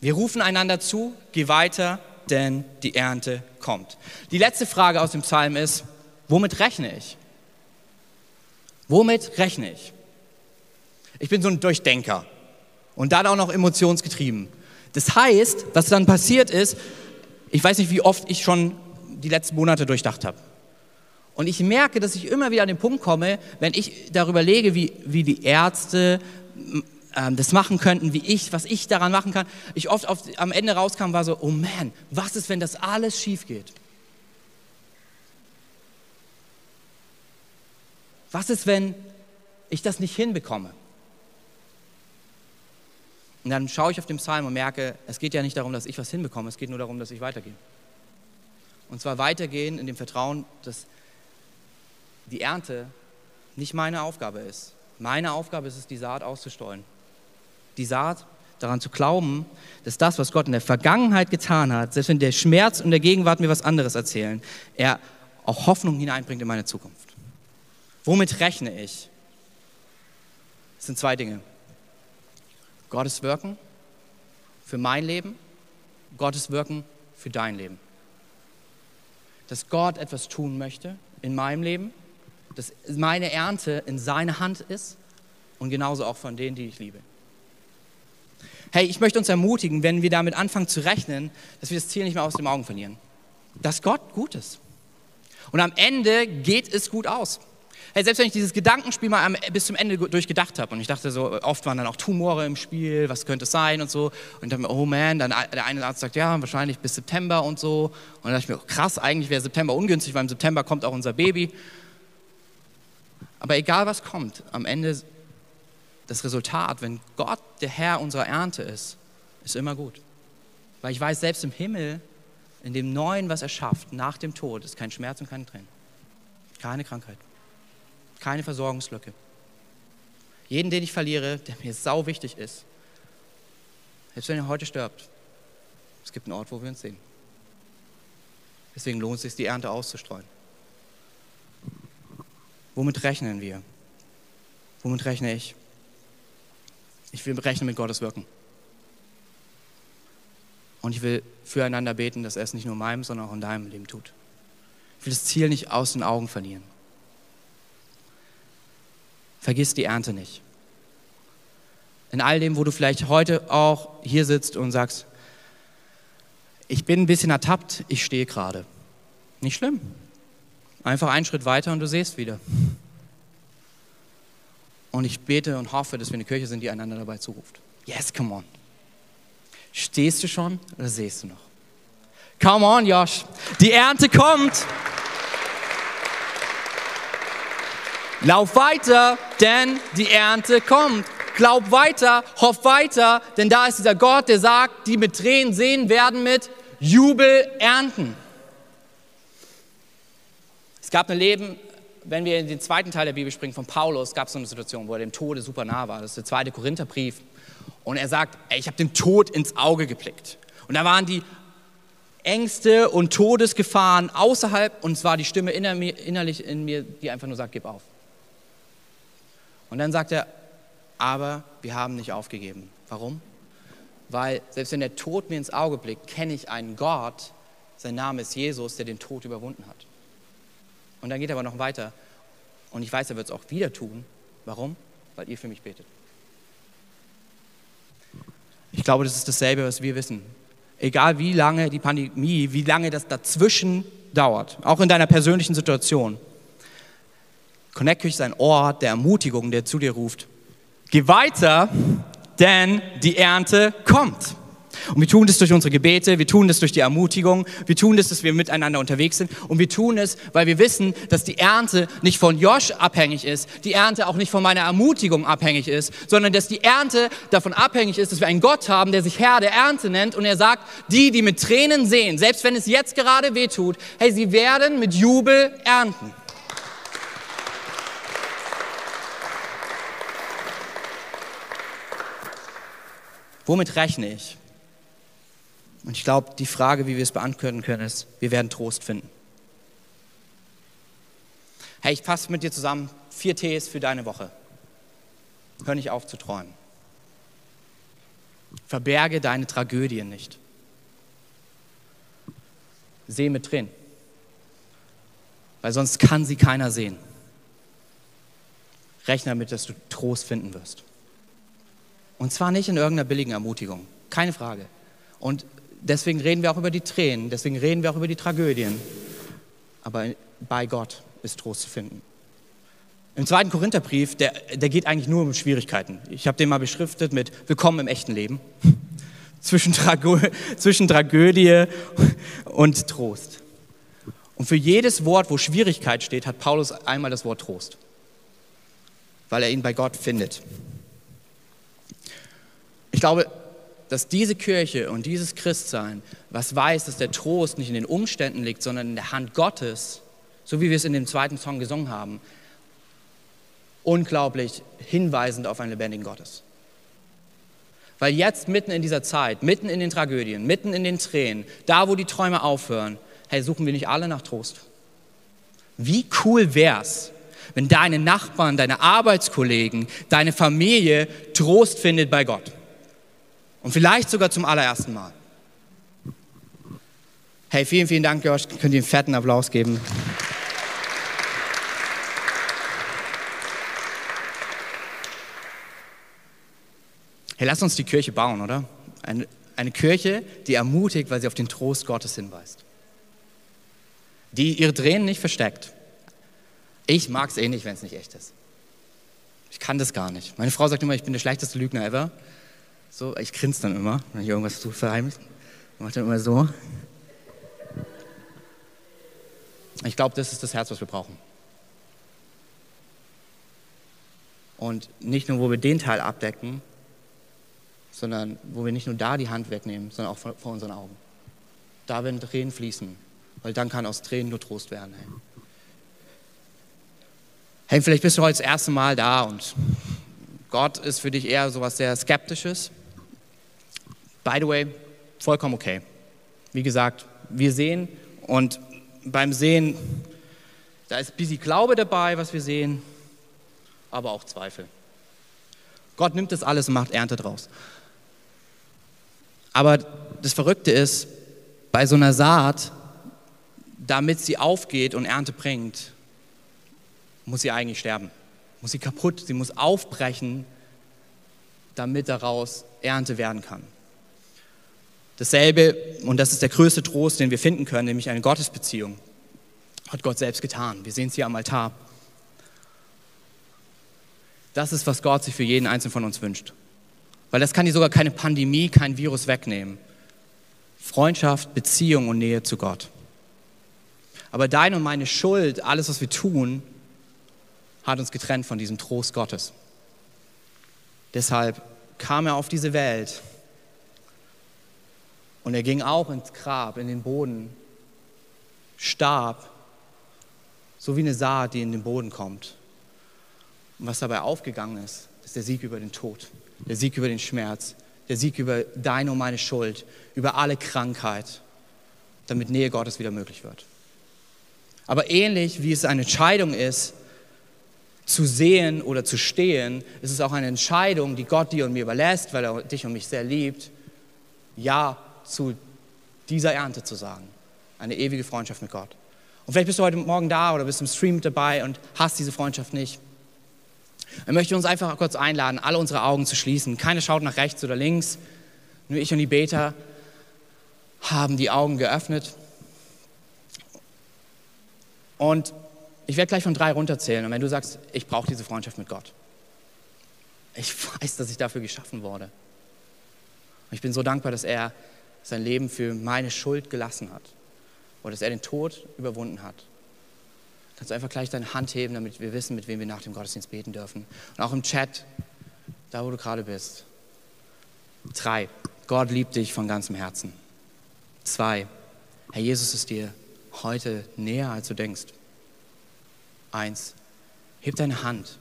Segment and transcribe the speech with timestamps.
[0.01, 1.99] Wir rufen einander zu, geh weiter,
[2.29, 3.97] denn die Ernte kommt.
[4.31, 5.83] Die letzte Frage aus dem Psalm ist,
[6.27, 7.17] womit rechne ich?
[8.87, 9.93] Womit rechne ich?
[11.19, 12.25] Ich bin so ein Durchdenker
[12.95, 14.47] und dann auch noch emotionsgetrieben.
[14.93, 16.77] Das heißt, was dann passiert ist,
[17.51, 18.75] ich weiß nicht, wie oft ich schon
[19.07, 20.37] die letzten Monate durchdacht habe.
[21.35, 24.73] Und ich merke, dass ich immer wieder an den Punkt komme, wenn ich darüber lege,
[24.73, 26.19] wie, wie die Ärzte
[27.15, 29.47] äh, das machen könnten, wie ich, was ich daran machen kann.
[29.73, 33.19] Ich oft auf, am Ende rauskam, war so, oh man, was ist, wenn das alles
[33.19, 33.73] schief geht?
[38.31, 38.93] Was ist, wenn
[39.69, 40.71] ich das nicht hinbekomme?
[43.43, 45.85] Und dann schaue ich auf den Psalm und merke, es geht ja nicht darum, dass
[45.85, 47.53] ich was hinbekomme, es geht nur darum, dass ich weitergehe.
[48.89, 50.85] Und zwar weitergehen in dem Vertrauen, dass
[52.25, 52.87] die Ernte
[53.55, 54.73] nicht meine Aufgabe ist.
[54.99, 56.83] Meine Aufgabe ist es, die Saat auszustreuen.
[57.77, 58.25] Die Saat
[58.59, 59.45] daran zu glauben,
[59.83, 62.99] dass das, was Gott in der Vergangenheit getan hat, selbst wenn der Schmerz und der
[62.99, 64.41] Gegenwart mir was anderes erzählen,
[64.75, 64.99] er
[65.45, 67.13] auch Hoffnung hineinbringt in meine Zukunft.
[68.03, 69.09] Womit rechne ich?
[70.77, 71.39] Das sind zwei Dinge.
[72.89, 73.57] Gottes Wirken
[74.65, 75.35] für mein Leben,
[76.17, 76.83] Gottes Wirken
[77.15, 77.79] für dein Leben.
[79.47, 81.93] Dass Gott etwas tun möchte in meinem Leben,
[82.55, 84.97] dass meine Ernte in seiner Hand ist
[85.59, 86.99] und genauso auch von denen, die ich liebe.
[88.75, 92.03] Hey, ich möchte uns ermutigen, wenn wir damit anfangen zu rechnen, dass wir das Ziel
[92.03, 92.97] nicht mehr aus den Augen verlieren.
[93.61, 94.59] Dass Gott gut ist.
[95.53, 97.39] Und am Ende geht es gut aus.
[97.93, 101.09] Hey, selbst wenn ich dieses Gedankenspiel mal bis zum Ende durchgedacht habe und ich dachte
[101.09, 104.11] so, oft waren dann auch Tumore im Spiel, was könnte es sein und so.
[104.41, 107.93] Und dann, oh man, dann der eine Arzt sagt, ja, wahrscheinlich bis September und so.
[108.17, 110.83] Und dann dachte ich mir, oh, krass, eigentlich wäre September ungünstig, weil im September kommt
[110.83, 111.49] auch unser Baby.
[113.39, 115.01] Aber egal was kommt, am Ende
[116.07, 118.97] das Resultat, wenn Gott der Herr unserer Ernte ist,
[119.43, 120.01] ist immer gut.
[120.81, 121.99] Weil ich weiß, selbst im Himmel,
[122.63, 125.67] in dem Neuen, was er schafft, nach dem Tod, ist kein Schmerz und keine Tränen.
[126.59, 127.17] Keine Krankheit.
[128.19, 129.13] Keine Versorgungslücke.
[130.47, 132.65] Jeden, den ich verliere, der mir sau wichtig ist,
[134.13, 135.09] selbst wenn er heute stirbt,
[136.03, 136.97] es gibt einen Ort, wo wir uns sehen.
[138.75, 140.23] Deswegen lohnt es sich, die Ernte auszustreuen.
[142.75, 143.61] Womit rechnen wir?
[144.83, 145.55] Womit rechne ich?
[147.15, 148.25] Ich will rechnen mit Gottes Wirken.
[150.81, 153.39] Und ich will füreinander beten, dass er es nicht nur in meinem, sondern auch in
[153.39, 154.11] deinem Leben tut.
[154.99, 156.61] Ich will das Ziel nicht aus den Augen verlieren.
[159.39, 160.41] Vergiss die Ernte nicht.
[162.11, 165.05] In all dem, wo du vielleicht heute auch hier sitzt und sagst,
[166.67, 168.65] ich bin ein bisschen ertappt, ich stehe gerade.
[169.39, 169.79] Nicht schlimm.
[170.83, 172.41] Einfach einen Schritt weiter und du siehst wieder.
[174.95, 177.59] Und ich bete und hoffe, dass wir eine Kirche sind, die einander dabei zuruft.
[177.85, 178.45] Yes, come on.
[179.73, 181.41] Stehst du schon oder siehst du noch?
[182.41, 183.25] Come on, Josh.
[183.59, 184.65] Die Ernte kommt.
[188.21, 191.05] Lauf weiter, denn die Ernte kommt.
[191.35, 195.89] Glaub weiter, hoff weiter, denn da ist dieser Gott, der sagt, die mit Tränen sehen
[195.89, 198.15] werden mit Jubel ernten.
[200.81, 201.57] Es gab ein Leben,
[202.07, 204.47] wenn wir in den zweiten Teil der Bibel springen, von Paulus, gab es so eine
[204.47, 206.01] Situation, wo er dem Tode super nah war.
[206.01, 207.21] Das ist der zweite Korintherbrief.
[207.83, 210.37] Und er sagt, ey, ich habe dem Tod ins Auge geblickt.
[210.67, 211.21] Und da waren die
[212.23, 217.35] Ängste und Todesgefahren außerhalb und es war die Stimme innerlich in mir, die einfach nur
[217.35, 217.83] sagt, gib auf.
[219.69, 220.25] Und dann sagt er,
[220.97, 222.71] aber wir haben nicht aufgegeben.
[222.89, 223.21] Warum?
[224.09, 227.31] Weil selbst wenn der Tod mir ins Auge blickt, kenne ich einen Gott,
[227.77, 229.84] sein Name ist Jesus, der den Tod überwunden hat.
[231.05, 231.93] Und dann geht er aber noch weiter.
[232.71, 234.03] Und ich weiß, er wird es auch wieder tun.
[234.45, 234.75] Warum?
[235.15, 235.85] Weil ihr für mich betet.
[238.71, 240.23] Ich glaube, das ist dasselbe, was wir wissen.
[240.79, 243.85] Egal wie lange die Pandemie, wie lange das dazwischen
[244.15, 246.17] dauert, auch in deiner persönlichen Situation.
[247.75, 250.25] Connect Kirche ist ein Ort der Ermutigung, der zu dir ruft.
[250.89, 251.69] Geh weiter,
[252.39, 254.35] denn die Ernte kommt.
[254.93, 257.97] Und wir tun das durch unsere Gebete, wir tun das durch die Ermutigung, wir tun
[257.97, 261.37] das, dass wir miteinander unterwegs sind und wir tun es, weil wir wissen, dass die
[261.37, 265.93] Ernte nicht von Josh abhängig ist, die Ernte auch nicht von meiner Ermutigung abhängig ist,
[266.07, 269.39] sondern dass die Ernte davon abhängig ist, dass wir einen Gott haben, der sich Herr
[269.39, 272.95] der Ernte nennt und er sagt, die, die mit Tränen sehen, selbst wenn es jetzt
[272.95, 276.13] gerade weh tut, hey, sie werden mit Jubel ernten.
[283.45, 284.37] Womit rechne ich?
[285.85, 289.09] Und ich glaube, die Frage, wie wir es beantworten können, ist, wir werden Trost finden.
[291.81, 294.31] Hey, ich fasse mit dir zusammen vier Ts für deine Woche.
[295.63, 296.51] Hör nicht auf zu träumen.
[298.67, 300.39] Verberge deine Tragödien nicht.
[303.07, 303.69] Seh mit Tränen.
[305.61, 306.97] Weil sonst kann sie keiner sehen.
[309.07, 310.83] Rechne damit, dass du Trost finden wirst.
[312.17, 313.85] Und zwar nicht in irgendeiner billigen Ermutigung.
[314.09, 314.65] Keine Frage.
[315.19, 315.45] Und
[315.85, 318.79] deswegen reden wir auch über die Tränen, deswegen reden wir auch über die Tragödien.
[319.83, 320.07] Aber
[320.41, 322.01] bei Gott ist Trost zu finden.
[323.15, 325.99] Im zweiten Korintherbrief, der, der geht eigentlich nur um Schwierigkeiten.
[326.09, 328.39] Ich habe den mal beschriftet mit Willkommen im echten Leben.
[329.39, 330.19] Zwischen, Tragö
[330.57, 331.65] zwischen Tragödie
[332.45, 333.43] und Trost.
[334.37, 337.77] Und für jedes Wort, wo Schwierigkeit steht, hat Paulus einmal das Wort Trost.
[339.29, 340.41] Weil er ihn bei Gott findet.
[342.91, 343.27] Ich glaube,
[343.89, 348.43] dass diese Kirche und dieses Christsein, was weiß, dass der Trost nicht in den Umständen
[348.43, 350.01] liegt, sondern in der Hand Gottes,
[350.43, 352.19] so wie wir es in dem zweiten Song gesungen haben,
[353.83, 356.43] unglaublich hinweisend auf einen lebendigen Gottes.
[357.99, 361.87] Weil jetzt mitten in dieser Zeit, mitten in den Tragödien, mitten in den Tränen, da
[361.87, 362.97] wo die Träume aufhören,
[363.29, 364.61] hey, suchen wir nicht alle nach Trost?
[365.77, 367.11] Wie cool wär's,
[367.53, 372.51] wenn deine Nachbarn, deine Arbeitskollegen, deine Familie Trost findet bei Gott?
[373.65, 375.11] Und vielleicht sogar zum allerersten Mal.
[377.49, 378.47] Hey, vielen, vielen Dank, Josh.
[378.47, 379.81] Könnt ihr einen fetten Applaus geben?
[387.37, 388.65] Hey, lass uns die Kirche bauen, oder?
[389.01, 392.59] Eine, eine Kirche, die ermutigt, weil sie auf den Trost Gottes hinweist.
[394.31, 395.73] Die ihre Tränen nicht versteckt.
[396.85, 398.31] Ich mag es eh nicht, wenn es nicht echt ist.
[399.49, 400.37] Ich kann das gar nicht.
[400.37, 402.11] Meine Frau sagt immer, ich bin der schlechteste Lügner ever.
[402.97, 405.15] So, ich grinse dann immer, wenn ich irgendwas zu verheimlich.
[405.17, 406.47] Ich mache dann immer so.
[409.83, 411.17] Ich glaube, das ist das Herz, was wir brauchen.
[414.57, 416.61] Und nicht nur, wo wir den Teil abdecken,
[417.91, 420.95] sondern wo wir nicht nur da die Hand wegnehmen, sondern auch vor, unseren Augen.
[421.87, 422.95] Da werden Tränen fließen,
[423.43, 424.95] weil dann kann aus Tränen nur Trost werden.
[424.97, 425.07] Hey.
[427.67, 429.53] hey, vielleicht bist du heute das erste Mal da und
[430.49, 432.71] Gott ist für dich eher so was sehr Skeptisches.
[434.25, 434.65] By the way,
[435.19, 435.81] vollkommen okay.
[436.51, 437.87] Wie gesagt, wir sehen
[438.23, 438.59] und
[439.05, 439.77] beim Sehen,
[440.89, 442.81] da ist ein bisschen Glaube dabei, was wir sehen,
[443.91, 444.65] aber auch Zweifel.
[445.95, 447.49] Gott nimmt das alles und macht Ernte draus.
[449.53, 451.07] Aber das Verrückte ist,
[451.71, 452.71] bei so einer Saat,
[453.77, 455.91] damit sie aufgeht und Ernte bringt,
[457.25, 458.09] muss sie eigentlich sterben.
[458.61, 460.45] Muss sie kaputt, sie muss aufbrechen,
[461.75, 463.74] damit daraus Ernte werden kann.
[465.17, 468.97] Dasselbe, und das ist der größte Trost, den wir finden können, nämlich eine Gottesbeziehung,
[469.87, 470.83] hat Gott selbst getan.
[470.83, 471.71] Wir sehen es hier am Altar.
[474.53, 476.53] Das ist, was Gott sich für jeden Einzelnen von uns wünscht.
[477.31, 479.77] Weil das kann dir sogar keine Pandemie, kein Virus wegnehmen.
[480.79, 482.89] Freundschaft, Beziehung und Nähe zu Gott.
[484.31, 486.61] Aber deine und meine Schuld, alles, was wir tun,
[487.83, 489.53] hat uns getrennt von diesem Trost Gottes.
[491.13, 491.61] Deshalb
[491.97, 493.21] kam er auf diese Welt
[495.45, 497.49] und er ging auch ins Grab, in den Boden,
[498.75, 499.49] starb,
[500.77, 502.55] so wie eine Saat, die in den Boden kommt.
[503.79, 506.27] Und was dabei aufgegangen ist, ist der Sieg über den Tod
[506.59, 507.75] der Sieg über den Schmerz,
[508.07, 509.85] der Sieg über deine und meine Schuld,
[510.15, 511.41] über alle Krankheit,
[512.27, 513.65] damit Nähe Gottes wieder möglich wird.
[514.87, 516.93] Aber ähnlich wie es eine Entscheidung ist,
[518.05, 521.81] zu sehen oder zu stehen, ist es auch eine Entscheidung, die Gott dir und mir
[521.81, 523.71] überlässt, weil er dich und mich sehr liebt,
[524.55, 525.55] Ja zu
[526.29, 527.27] dieser Ernte zu sagen.
[527.79, 528.95] Eine ewige Freundschaft mit Gott.
[529.45, 532.31] Und vielleicht bist du heute Morgen da oder bist im Stream dabei und hast diese
[532.31, 532.99] Freundschaft nicht.
[534.25, 536.77] Er möchte uns einfach kurz einladen, alle unsere Augen zu schließen.
[536.77, 538.17] Keiner schaut nach rechts oder links.
[538.87, 539.73] Nur ich und die Beter
[541.01, 542.33] haben die Augen geöffnet.
[545.17, 545.53] Und
[546.07, 547.25] ich werde gleich von drei runterzählen.
[547.25, 549.13] Und wenn du sagst, ich brauche diese Freundschaft mit Gott,
[550.55, 552.25] ich weiß, dass ich dafür geschaffen wurde.
[552.25, 554.71] Und ich bin so dankbar, dass er
[555.25, 557.23] sein Leben für meine Schuld gelassen hat.
[558.03, 559.55] Oder dass er den Tod überwunden hat.
[560.75, 563.13] Kannst du einfach gleich deine Hand heben, damit wir wissen, mit wem wir nach dem
[563.13, 564.05] Gottesdienst beten dürfen.
[564.37, 565.03] Und auch im Chat,
[565.89, 566.85] da wo du gerade bist.
[568.13, 568.49] Drei,
[568.85, 570.31] Gott liebt dich von ganzem Herzen.
[571.23, 571.65] Zwei,
[572.31, 573.11] Herr Jesus ist dir
[573.63, 575.05] heute näher, als du denkst.
[576.51, 576.93] Eins,
[577.61, 578.37] heb deine Hand,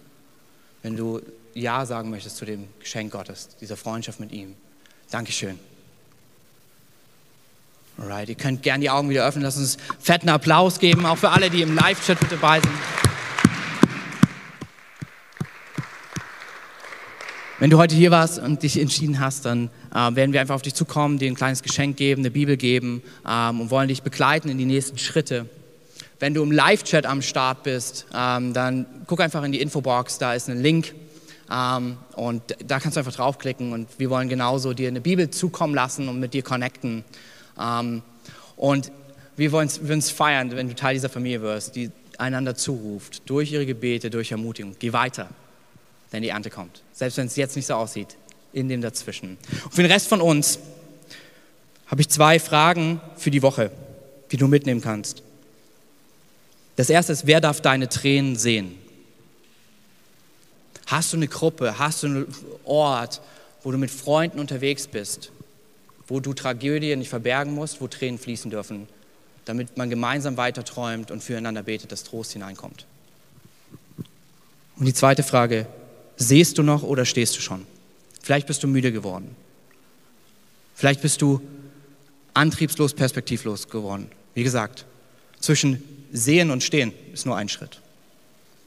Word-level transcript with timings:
wenn 0.83 0.97
du 0.97 1.23
Ja 1.55 1.87
sagen 1.87 2.11
möchtest 2.11 2.37
zu 2.37 2.45
dem 2.45 2.69
Geschenk 2.79 3.13
Gottes, 3.13 3.57
dieser 3.59 3.79
Freundschaft 3.79 4.21
mit 4.21 4.33
ihm. 4.33 4.55
Dankeschön. 5.11 5.59
Alright, 7.97 8.29
ihr 8.29 8.35
könnt 8.35 8.65
gerne 8.65 8.81
die 8.81 8.91
Augen 8.91 9.09
wieder 9.09 9.25
öffnen. 9.25 9.45
Lasst 9.45 9.59
uns 9.59 9.77
fetten 10.01 10.29
Applaus 10.29 10.81
geben, 10.81 11.07
auch 11.07 11.17
für 11.17 11.31
alle, 11.31 11.49
die 11.49 11.63
im 11.63 11.77
Live-Chat 11.77 12.21
mit 12.21 12.33
dabei 12.33 12.61
sind. 12.61 12.73
Wenn 17.61 17.71
du 17.71 17.79
heute 17.79 17.95
hier 17.95 18.11
warst 18.11 18.41
und 18.41 18.65
dich 18.65 18.81
entschieden 18.81 19.21
hast, 19.21 19.45
dann 19.45 19.71
äh, 19.95 20.15
werden 20.17 20.33
wir 20.33 20.41
einfach 20.41 20.57
auf 20.57 20.63
dich 20.63 20.75
zukommen, 20.75 21.19
dir 21.19 21.31
ein 21.31 21.37
kleines 21.37 21.63
Geschenk 21.63 21.97
geben, 21.97 22.23
eine 22.23 22.33
Bibel 22.33 22.57
geben 22.57 23.01
ähm, 23.27 23.61
und 23.61 23.71
wollen 23.71 23.87
dich 23.87 24.03
begleiten 24.03 24.49
in 24.49 24.59
die 24.59 24.65
nächsten 24.65 24.99
Schritte. 24.99 25.49
Wenn 26.19 26.35
du 26.35 26.43
im 26.43 26.51
Live-Chat 26.51 27.07
am 27.07 27.23
Start 27.23 27.63
bist, 27.63 28.07
ähm, 28.13 28.53
dann 28.55 28.87
guck 29.07 29.21
einfach 29.21 29.45
in 29.45 29.53
die 29.53 29.61
Infobox, 29.61 30.19
da 30.19 30.35
ist 30.35 30.51
ein 30.51 30.61
Link 30.61 30.95
ähm, 31.49 31.97
und 32.17 32.43
da 32.67 32.81
kannst 32.81 32.97
du 32.97 33.01
einfach 33.01 33.15
draufklicken 33.15 33.73
und 33.73 33.89
wir 33.99 34.11
wollen 34.11 34.29
genauso 34.29 34.75
dir 34.75 34.89
eine 34.89 35.01
Bibel 35.01 35.31
zukommen 35.31 35.77
lassen 35.77 36.09
und 36.09 36.19
mit 36.19 36.35
dir 36.35 36.43
connecten. 36.43 37.05
Ähm, 37.59 38.03
und 38.57 38.91
wir 39.37 39.53
wollen 39.53 39.69
es 39.69 40.11
feiern, 40.11 40.51
wenn 40.53 40.69
du 40.69 40.75
Teil 40.75 40.95
dieser 40.95 41.09
Familie 41.09 41.43
wirst, 41.43 41.75
die 41.75 41.91
einander 42.19 42.55
zuruft, 42.55 43.23
durch 43.27 43.53
ihre 43.53 43.67
Gebete, 43.67 44.11
durch 44.11 44.31
Ermutigung. 44.31 44.77
Geh 44.79 44.93
weiter, 44.93 45.29
denn 46.13 46.23
die 46.23 46.29
Ernte 46.29 46.51
kommt. 46.51 46.83
Selbst 46.93 47.17
wenn 47.17 47.27
es 47.27 47.37
jetzt 47.37 47.57
nicht 47.57 47.67
so 47.67 47.75
aussieht, 47.75 48.17
in 48.53 48.69
dem 48.69 48.81
dazwischen. 48.81 49.37
Und 49.65 49.75
für 49.75 49.83
den 49.83 49.91
Rest 49.91 50.09
von 50.09 50.21
uns 50.21 50.59
habe 51.87 52.01
ich 52.01 52.09
zwei 52.09 52.39
Fragen 52.39 53.01
für 53.17 53.31
die 53.31 53.43
Woche, 53.43 53.71
die 54.31 54.37
du 54.37 54.47
mitnehmen 54.47 54.81
kannst. 54.81 55.23
Das 56.77 56.91
erste 56.91 57.13
ist, 57.13 57.27
wer 57.27 57.41
darf 57.41 57.61
deine 57.61 57.89
Tränen 57.89 58.37
sehen? 58.37 58.79
Hast 60.87 61.13
du 61.13 61.17
eine 61.17 61.29
Gruppe, 61.29 61.79
hast 61.79 62.03
du 62.03 62.07
einen 62.07 62.35
Ort, 62.65 63.21
wo 63.63 63.71
du 63.73 63.79
mit 63.79 63.91
Freunden 63.91 64.39
unterwegs 64.39 64.87
bist, 64.87 65.31
wo 66.07 66.21
du 66.21 66.35
Tragödien 66.35 66.99
nicht 66.99 67.09
verbergen 67.09 67.55
musst, 67.55 67.81
wo 67.81 67.89
Tränen 67.89 68.19
fließen 68.19 68.51
dürfen, 68.51 68.89
damit 69.45 69.77
man 69.77 69.91
gemeinsam 69.91 70.37
weiter 70.37 70.65
träumt 70.65 71.11
und 71.11 71.23
füreinander 71.23 71.63
betet, 71.63 71.93
dass 71.93 72.05
Trost 72.05 72.33
hineinkommt. 72.33 72.87
Und 74.77 74.87
die 74.87 74.95
zweite 74.95 75.23
Frage, 75.23 75.67
sehst 76.17 76.59
du 76.59 76.63
noch 76.63 76.83
oder 76.83 77.05
stehst 77.05 77.37
du 77.37 77.41
schon? 77.41 77.67
Vielleicht 78.23 78.47
bist 78.47 78.63
du 78.63 78.69
müde 78.69 78.93
geworden. 78.93 79.37
Vielleicht 80.75 81.03
bist 81.03 81.23
du 81.23 81.41
antriebslos, 82.33 82.95
perspektivlos 82.95 83.69
geworden. 83.69 84.11
Wie 84.35 84.43
gesagt, 84.43 84.85
zwischen 85.39 85.83
Sehen 86.13 86.51
und 86.51 86.63
Stehen 86.63 86.93
ist 87.13 87.27
nur 87.27 87.37
ein 87.37 87.49
Schritt. 87.49 87.81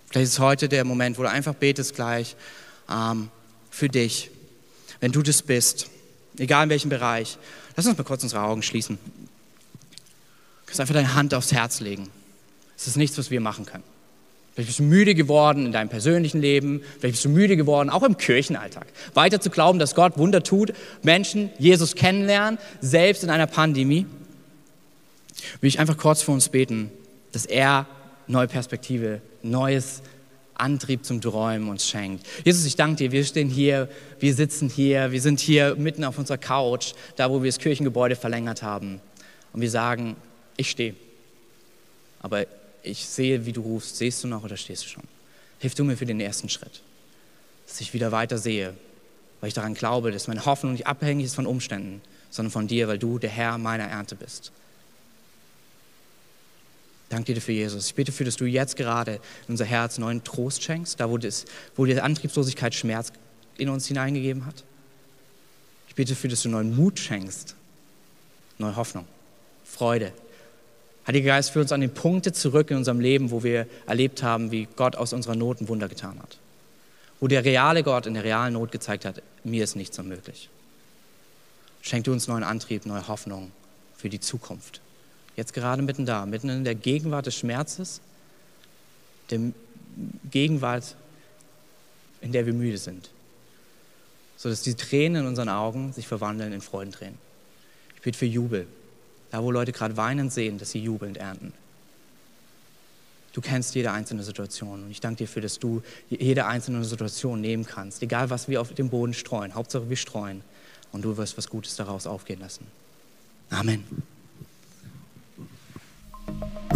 Vielleicht 0.09 0.31
ist 0.31 0.39
heute 0.39 0.69
der 0.69 0.85
Moment, 0.85 1.17
wo 1.17 1.23
du 1.23 1.29
einfach 1.29 1.53
betest 1.53 1.95
gleich 1.95 2.35
ähm, 2.89 3.29
für 3.69 3.89
dich. 3.89 4.31
Wenn 5.01 5.11
du 5.11 5.21
das 5.21 5.41
bist, 5.41 5.89
egal 6.39 6.65
in 6.65 6.69
welchem 6.69 6.89
Bereich. 6.89 7.37
Lass 7.75 7.85
uns 7.85 7.97
mal 7.97 8.03
kurz 8.03 8.23
unsere 8.23 8.41
Augen 8.41 8.61
schließen. 8.61 8.97
Du 8.97 10.65
kannst 10.65 10.79
einfach 10.79 10.93
deine 10.93 11.15
Hand 11.15 11.33
aufs 11.33 11.51
Herz 11.51 11.79
legen. 11.79 12.09
Es 12.77 12.87
ist 12.87 12.97
nichts, 12.97 13.17
was 13.17 13.31
wir 13.31 13.41
machen 13.41 13.65
können. 13.65 13.83
Vielleicht 14.53 14.69
bist 14.69 14.79
du 14.79 14.83
müde 14.83 15.13
geworden 15.13 15.67
in 15.67 15.71
deinem 15.71 15.89
persönlichen 15.89 16.41
Leben, 16.41 16.81
vielleicht 16.99 17.13
bist 17.13 17.25
du 17.25 17.29
müde 17.29 17.57
geworden, 17.57 17.91
auch 17.91 18.01
im 18.01 18.17
Kirchenalltag. 18.17 18.87
Weiter 19.13 19.39
zu 19.39 19.51
glauben, 19.51 19.77
dass 19.77 19.93
Gott 19.93 20.17
Wunder 20.17 20.41
tut, 20.41 20.73
Menschen 21.03 21.51
Jesus 21.59 21.93
kennenlernen, 21.93 22.57
selbst 22.81 23.23
in 23.23 23.29
einer 23.29 23.45
Pandemie. 23.45 24.07
Will 25.61 25.67
ich 25.67 25.79
einfach 25.79 25.97
kurz 25.97 26.23
für 26.23 26.31
uns 26.31 26.49
beten, 26.49 26.89
dass 27.33 27.45
er 27.45 27.85
neue 28.25 28.47
Perspektive, 28.47 29.21
neues 29.43 30.01
Antrieb 30.59 31.05
zum 31.05 31.21
Träumen 31.21 31.69
uns 31.69 31.87
schenkt. 31.87 32.25
Jesus, 32.43 32.65
ich 32.65 32.75
danke 32.75 32.97
dir, 32.97 33.11
wir 33.11 33.23
stehen 33.23 33.49
hier, 33.49 33.89
wir 34.19 34.33
sitzen 34.33 34.69
hier, 34.69 35.11
wir 35.11 35.21
sind 35.21 35.39
hier 35.39 35.75
mitten 35.75 36.03
auf 36.03 36.17
unserer 36.17 36.37
Couch, 36.37 36.93
da 37.15 37.29
wo 37.29 37.43
wir 37.43 37.49
das 37.49 37.59
Kirchengebäude 37.59 38.15
verlängert 38.15 38.63
haben. 38.63 38.99
Und 39.53 39.61
wir 39.61 39.69
sagen, 39.69 40.15
ich 40.57 40.69
stehe. 40.69 40.95
Aber 42.19 42.45
ich 42.83 43.05
sehe, 43.05 43.45
wie 43.45 43.53
du 43.53 43.61
rufst. 43.61 43.97
Sehst 43.97 44.23
du 44.23 44.27
noch 44.27 44.43
oder 44.43 44.57
stehst 44.57 44.85
du 44.85 44.89
schon? 44.89 45.03
Hilf 45.59 45.75
du 45.75 45.83
mir 45.83 45.97
für 45.97 46.05
den 46.05 46.19
ersten 46.19 46.49
Schritt, 46.49 46.81
dass 47.67 47.81
ich 47.81 47.93
wieder 47.93 48.11
weiter 48.11 48.37
sehe, 48.37 48.73
weil 49.41 49.47
ich 49.49 49.53
daran 49.53 49.73
glaube, 49.73 50.11
dass 50.11 50.27
meine 50.27 50.45
Hoffnung 50.45 50.73
nicht 50.73 50.87
abhängig 50.87 51.25
ist 51.25 51.35
von 51.35 51.47
Umständen, 51.47 52.01
sondern 52.29 52.51
von 52.51 52.67
dir, 52.67 52.87
weil 52.87 52.99
du 52.99 53.19
der 53.19 53.29
Herr 53.29 53.57
meiner 53.57 53.85
Ernte 53.85 54.15
bist. 54.15 54.51
Danke 57.09 57.27
dir 57.27 57.35
dafür, 57.35 57.53
Jesus. 57.53 57.87
Ich 57.87 57.95
bete 57.95 58.11
dafür, 58.11 58.25
dass 58.25 58.35
du 58.35 58.45
jetzt 58.45 58.75
gerade 58.75 59.13
in 59.13 59.53
unser 59.53 59.65
Herz 59.65 59.97
neuen 59.97 60.23
Trost 60.23 60.63
schenkst, 60.63 60.99
da 60.99 61.09
wo, 61.09 61.17
das, 61.17 61.45
wo 61.75 61.85
die 61.85 61.99
Antriebslosigkeit 61.99 62.75
Schmerz 62.75 63.13
in 63.57 63.69
uns 63.69 63.87
hineingegeben 63.87 64.45
hat. 64.45 64.63
Ich 65.87 65.95
bete 65.95 66.13
dafür, 66.13 66.29
dass 66.29 66.43
du 66.43 66.49
neuen 66.49 66.75
Mut 66.75 66.99
schenkst, 66.99 67.55
neue 68.57 68.75
Hoffnung, 68.75 69.05
Freude. 69.63 70.11
Heiliger 71.07 71.27
Geist, 71.27 71.51
führ 71.51 71.61
uns 71.61 71.71
an 71.71 71.79
den 71.79 71.93
Punkte 71.93 72.33
zurück 72.33 72.69
in 72.71 72.77
unserem 72.77 72.99
Leben, 72.99 73.31
wo 73.31 73.41
wir 73.41 73.67
erlebt 73.85 74.21
haben, 74.21 74.51
wie 74.51 74.67
Gott 74.75 74.97
aus 74.97 75.13
unserer 75.13 75.35
Not 75.35 75.61
ein 75.61 75.69
Wunder 75.69 75.87
getan 75.87 76.19
hat. 76.21 76.37
Wo 77.21 77.27
der 77.27 77.45
reale 77.45 77.83
Gott 77.83 78.05
in 78.05 78.15
der 78.15 78.25
realen 78.25 78.53
Not 78.53 78.73
gezeigt 78.73 79.05
hat, 79.05 79.23
mir 79.45 79.63
ist 79.63 79.77
nichts 79.77 79.97
unmöglich. 79.97 80.49
Schenk 81.81 82.03
du 82.03 82.11
uns 82.11 82.27
neuen 82.27 82.43
Antrieb, 82.43 82.85
neue 82.85 83.07
Hoffnung 83.07 83.53
für 83.95 84.09
die 84.09 84.19
Zukunft 84.19 84.81
jetzt 85.37 85.53
gerade 85.53 85.81
mitten 85.81 86.05
da, 86.05 86.25
mitten 86.25 86.49
in 86.49 86.65
der 86.65 86.75
Gegenwart 86.75 87.27
des 87.27 87.35
Schmerzes, 87.35 88.01
der 89.29 89.39
Gegenwart, 90.29 90.95
in 92.19 92.31
der 92.33 92.45
wir 92.45 92.53
müde 92.53 92.77
sind, 92.77 93.09
sodass 94.35 94.63
die 94.63 94.73
Tränen 94.73 95.21
in 95.21 95.27
unseren 95.27 95.49
Augen 95.49 95.93
sich 95.93 96.07
verwandeln 96.07 96.51
in 96.51 96.61
Freudentränen. 96.61 97.17
Ich 97.95 98.01
bete 98.01 98.17
für 98.17 98.25
Jubel, 98.25 98.67
da 99.31 99.41
wo 99.41 99.51
Leute 99.51 99.71
gerade 99.71 99.95
weinen 99.95 100.29
sehen, 100.29 100.57
dass 100.57 100.71
sie 100.71 100.79
jubelnd 100.79 101.17
ernten. 101.17 101.53
Du 103.33 103.41
kennst 103.41 103.75
jede 103.75 103.91
einzelne 103.91 104.23
Situation 104.23 104.83
und 104.83 104.89
ich 104.89 104.99
danke 104.99 105.19
dir 105.19 105.27
für, 105.27 105.41
dass 105.41 105.59
du 105.59 105.83
jede 106.09 106.47
einzelne 106.47 106.83
Situation 106.83 107.39
nehmen 107.39 107.65
kannst, 107.65 108.01
egal 108.01 108.31
was 108.31 108.47
wir 108.47 108.59
auf 108.59 108.73
dem 108.73 108.89
Boden 108.89 109.13
streuen. 109.13 109.53
Hauptsache 109.53 109.87
wir 109.87 109.97
streuen 109.97 110.41
und 110.91 111.05
du 111.05 111.17
wirst 111.17 111.37
was 111.37 111.47
Gutes 111.47 111.75
daraus 111.75 112.07
aufgehen 112.07 112.39
lassen. 112.39 112.65
Amen. 113.51 113.83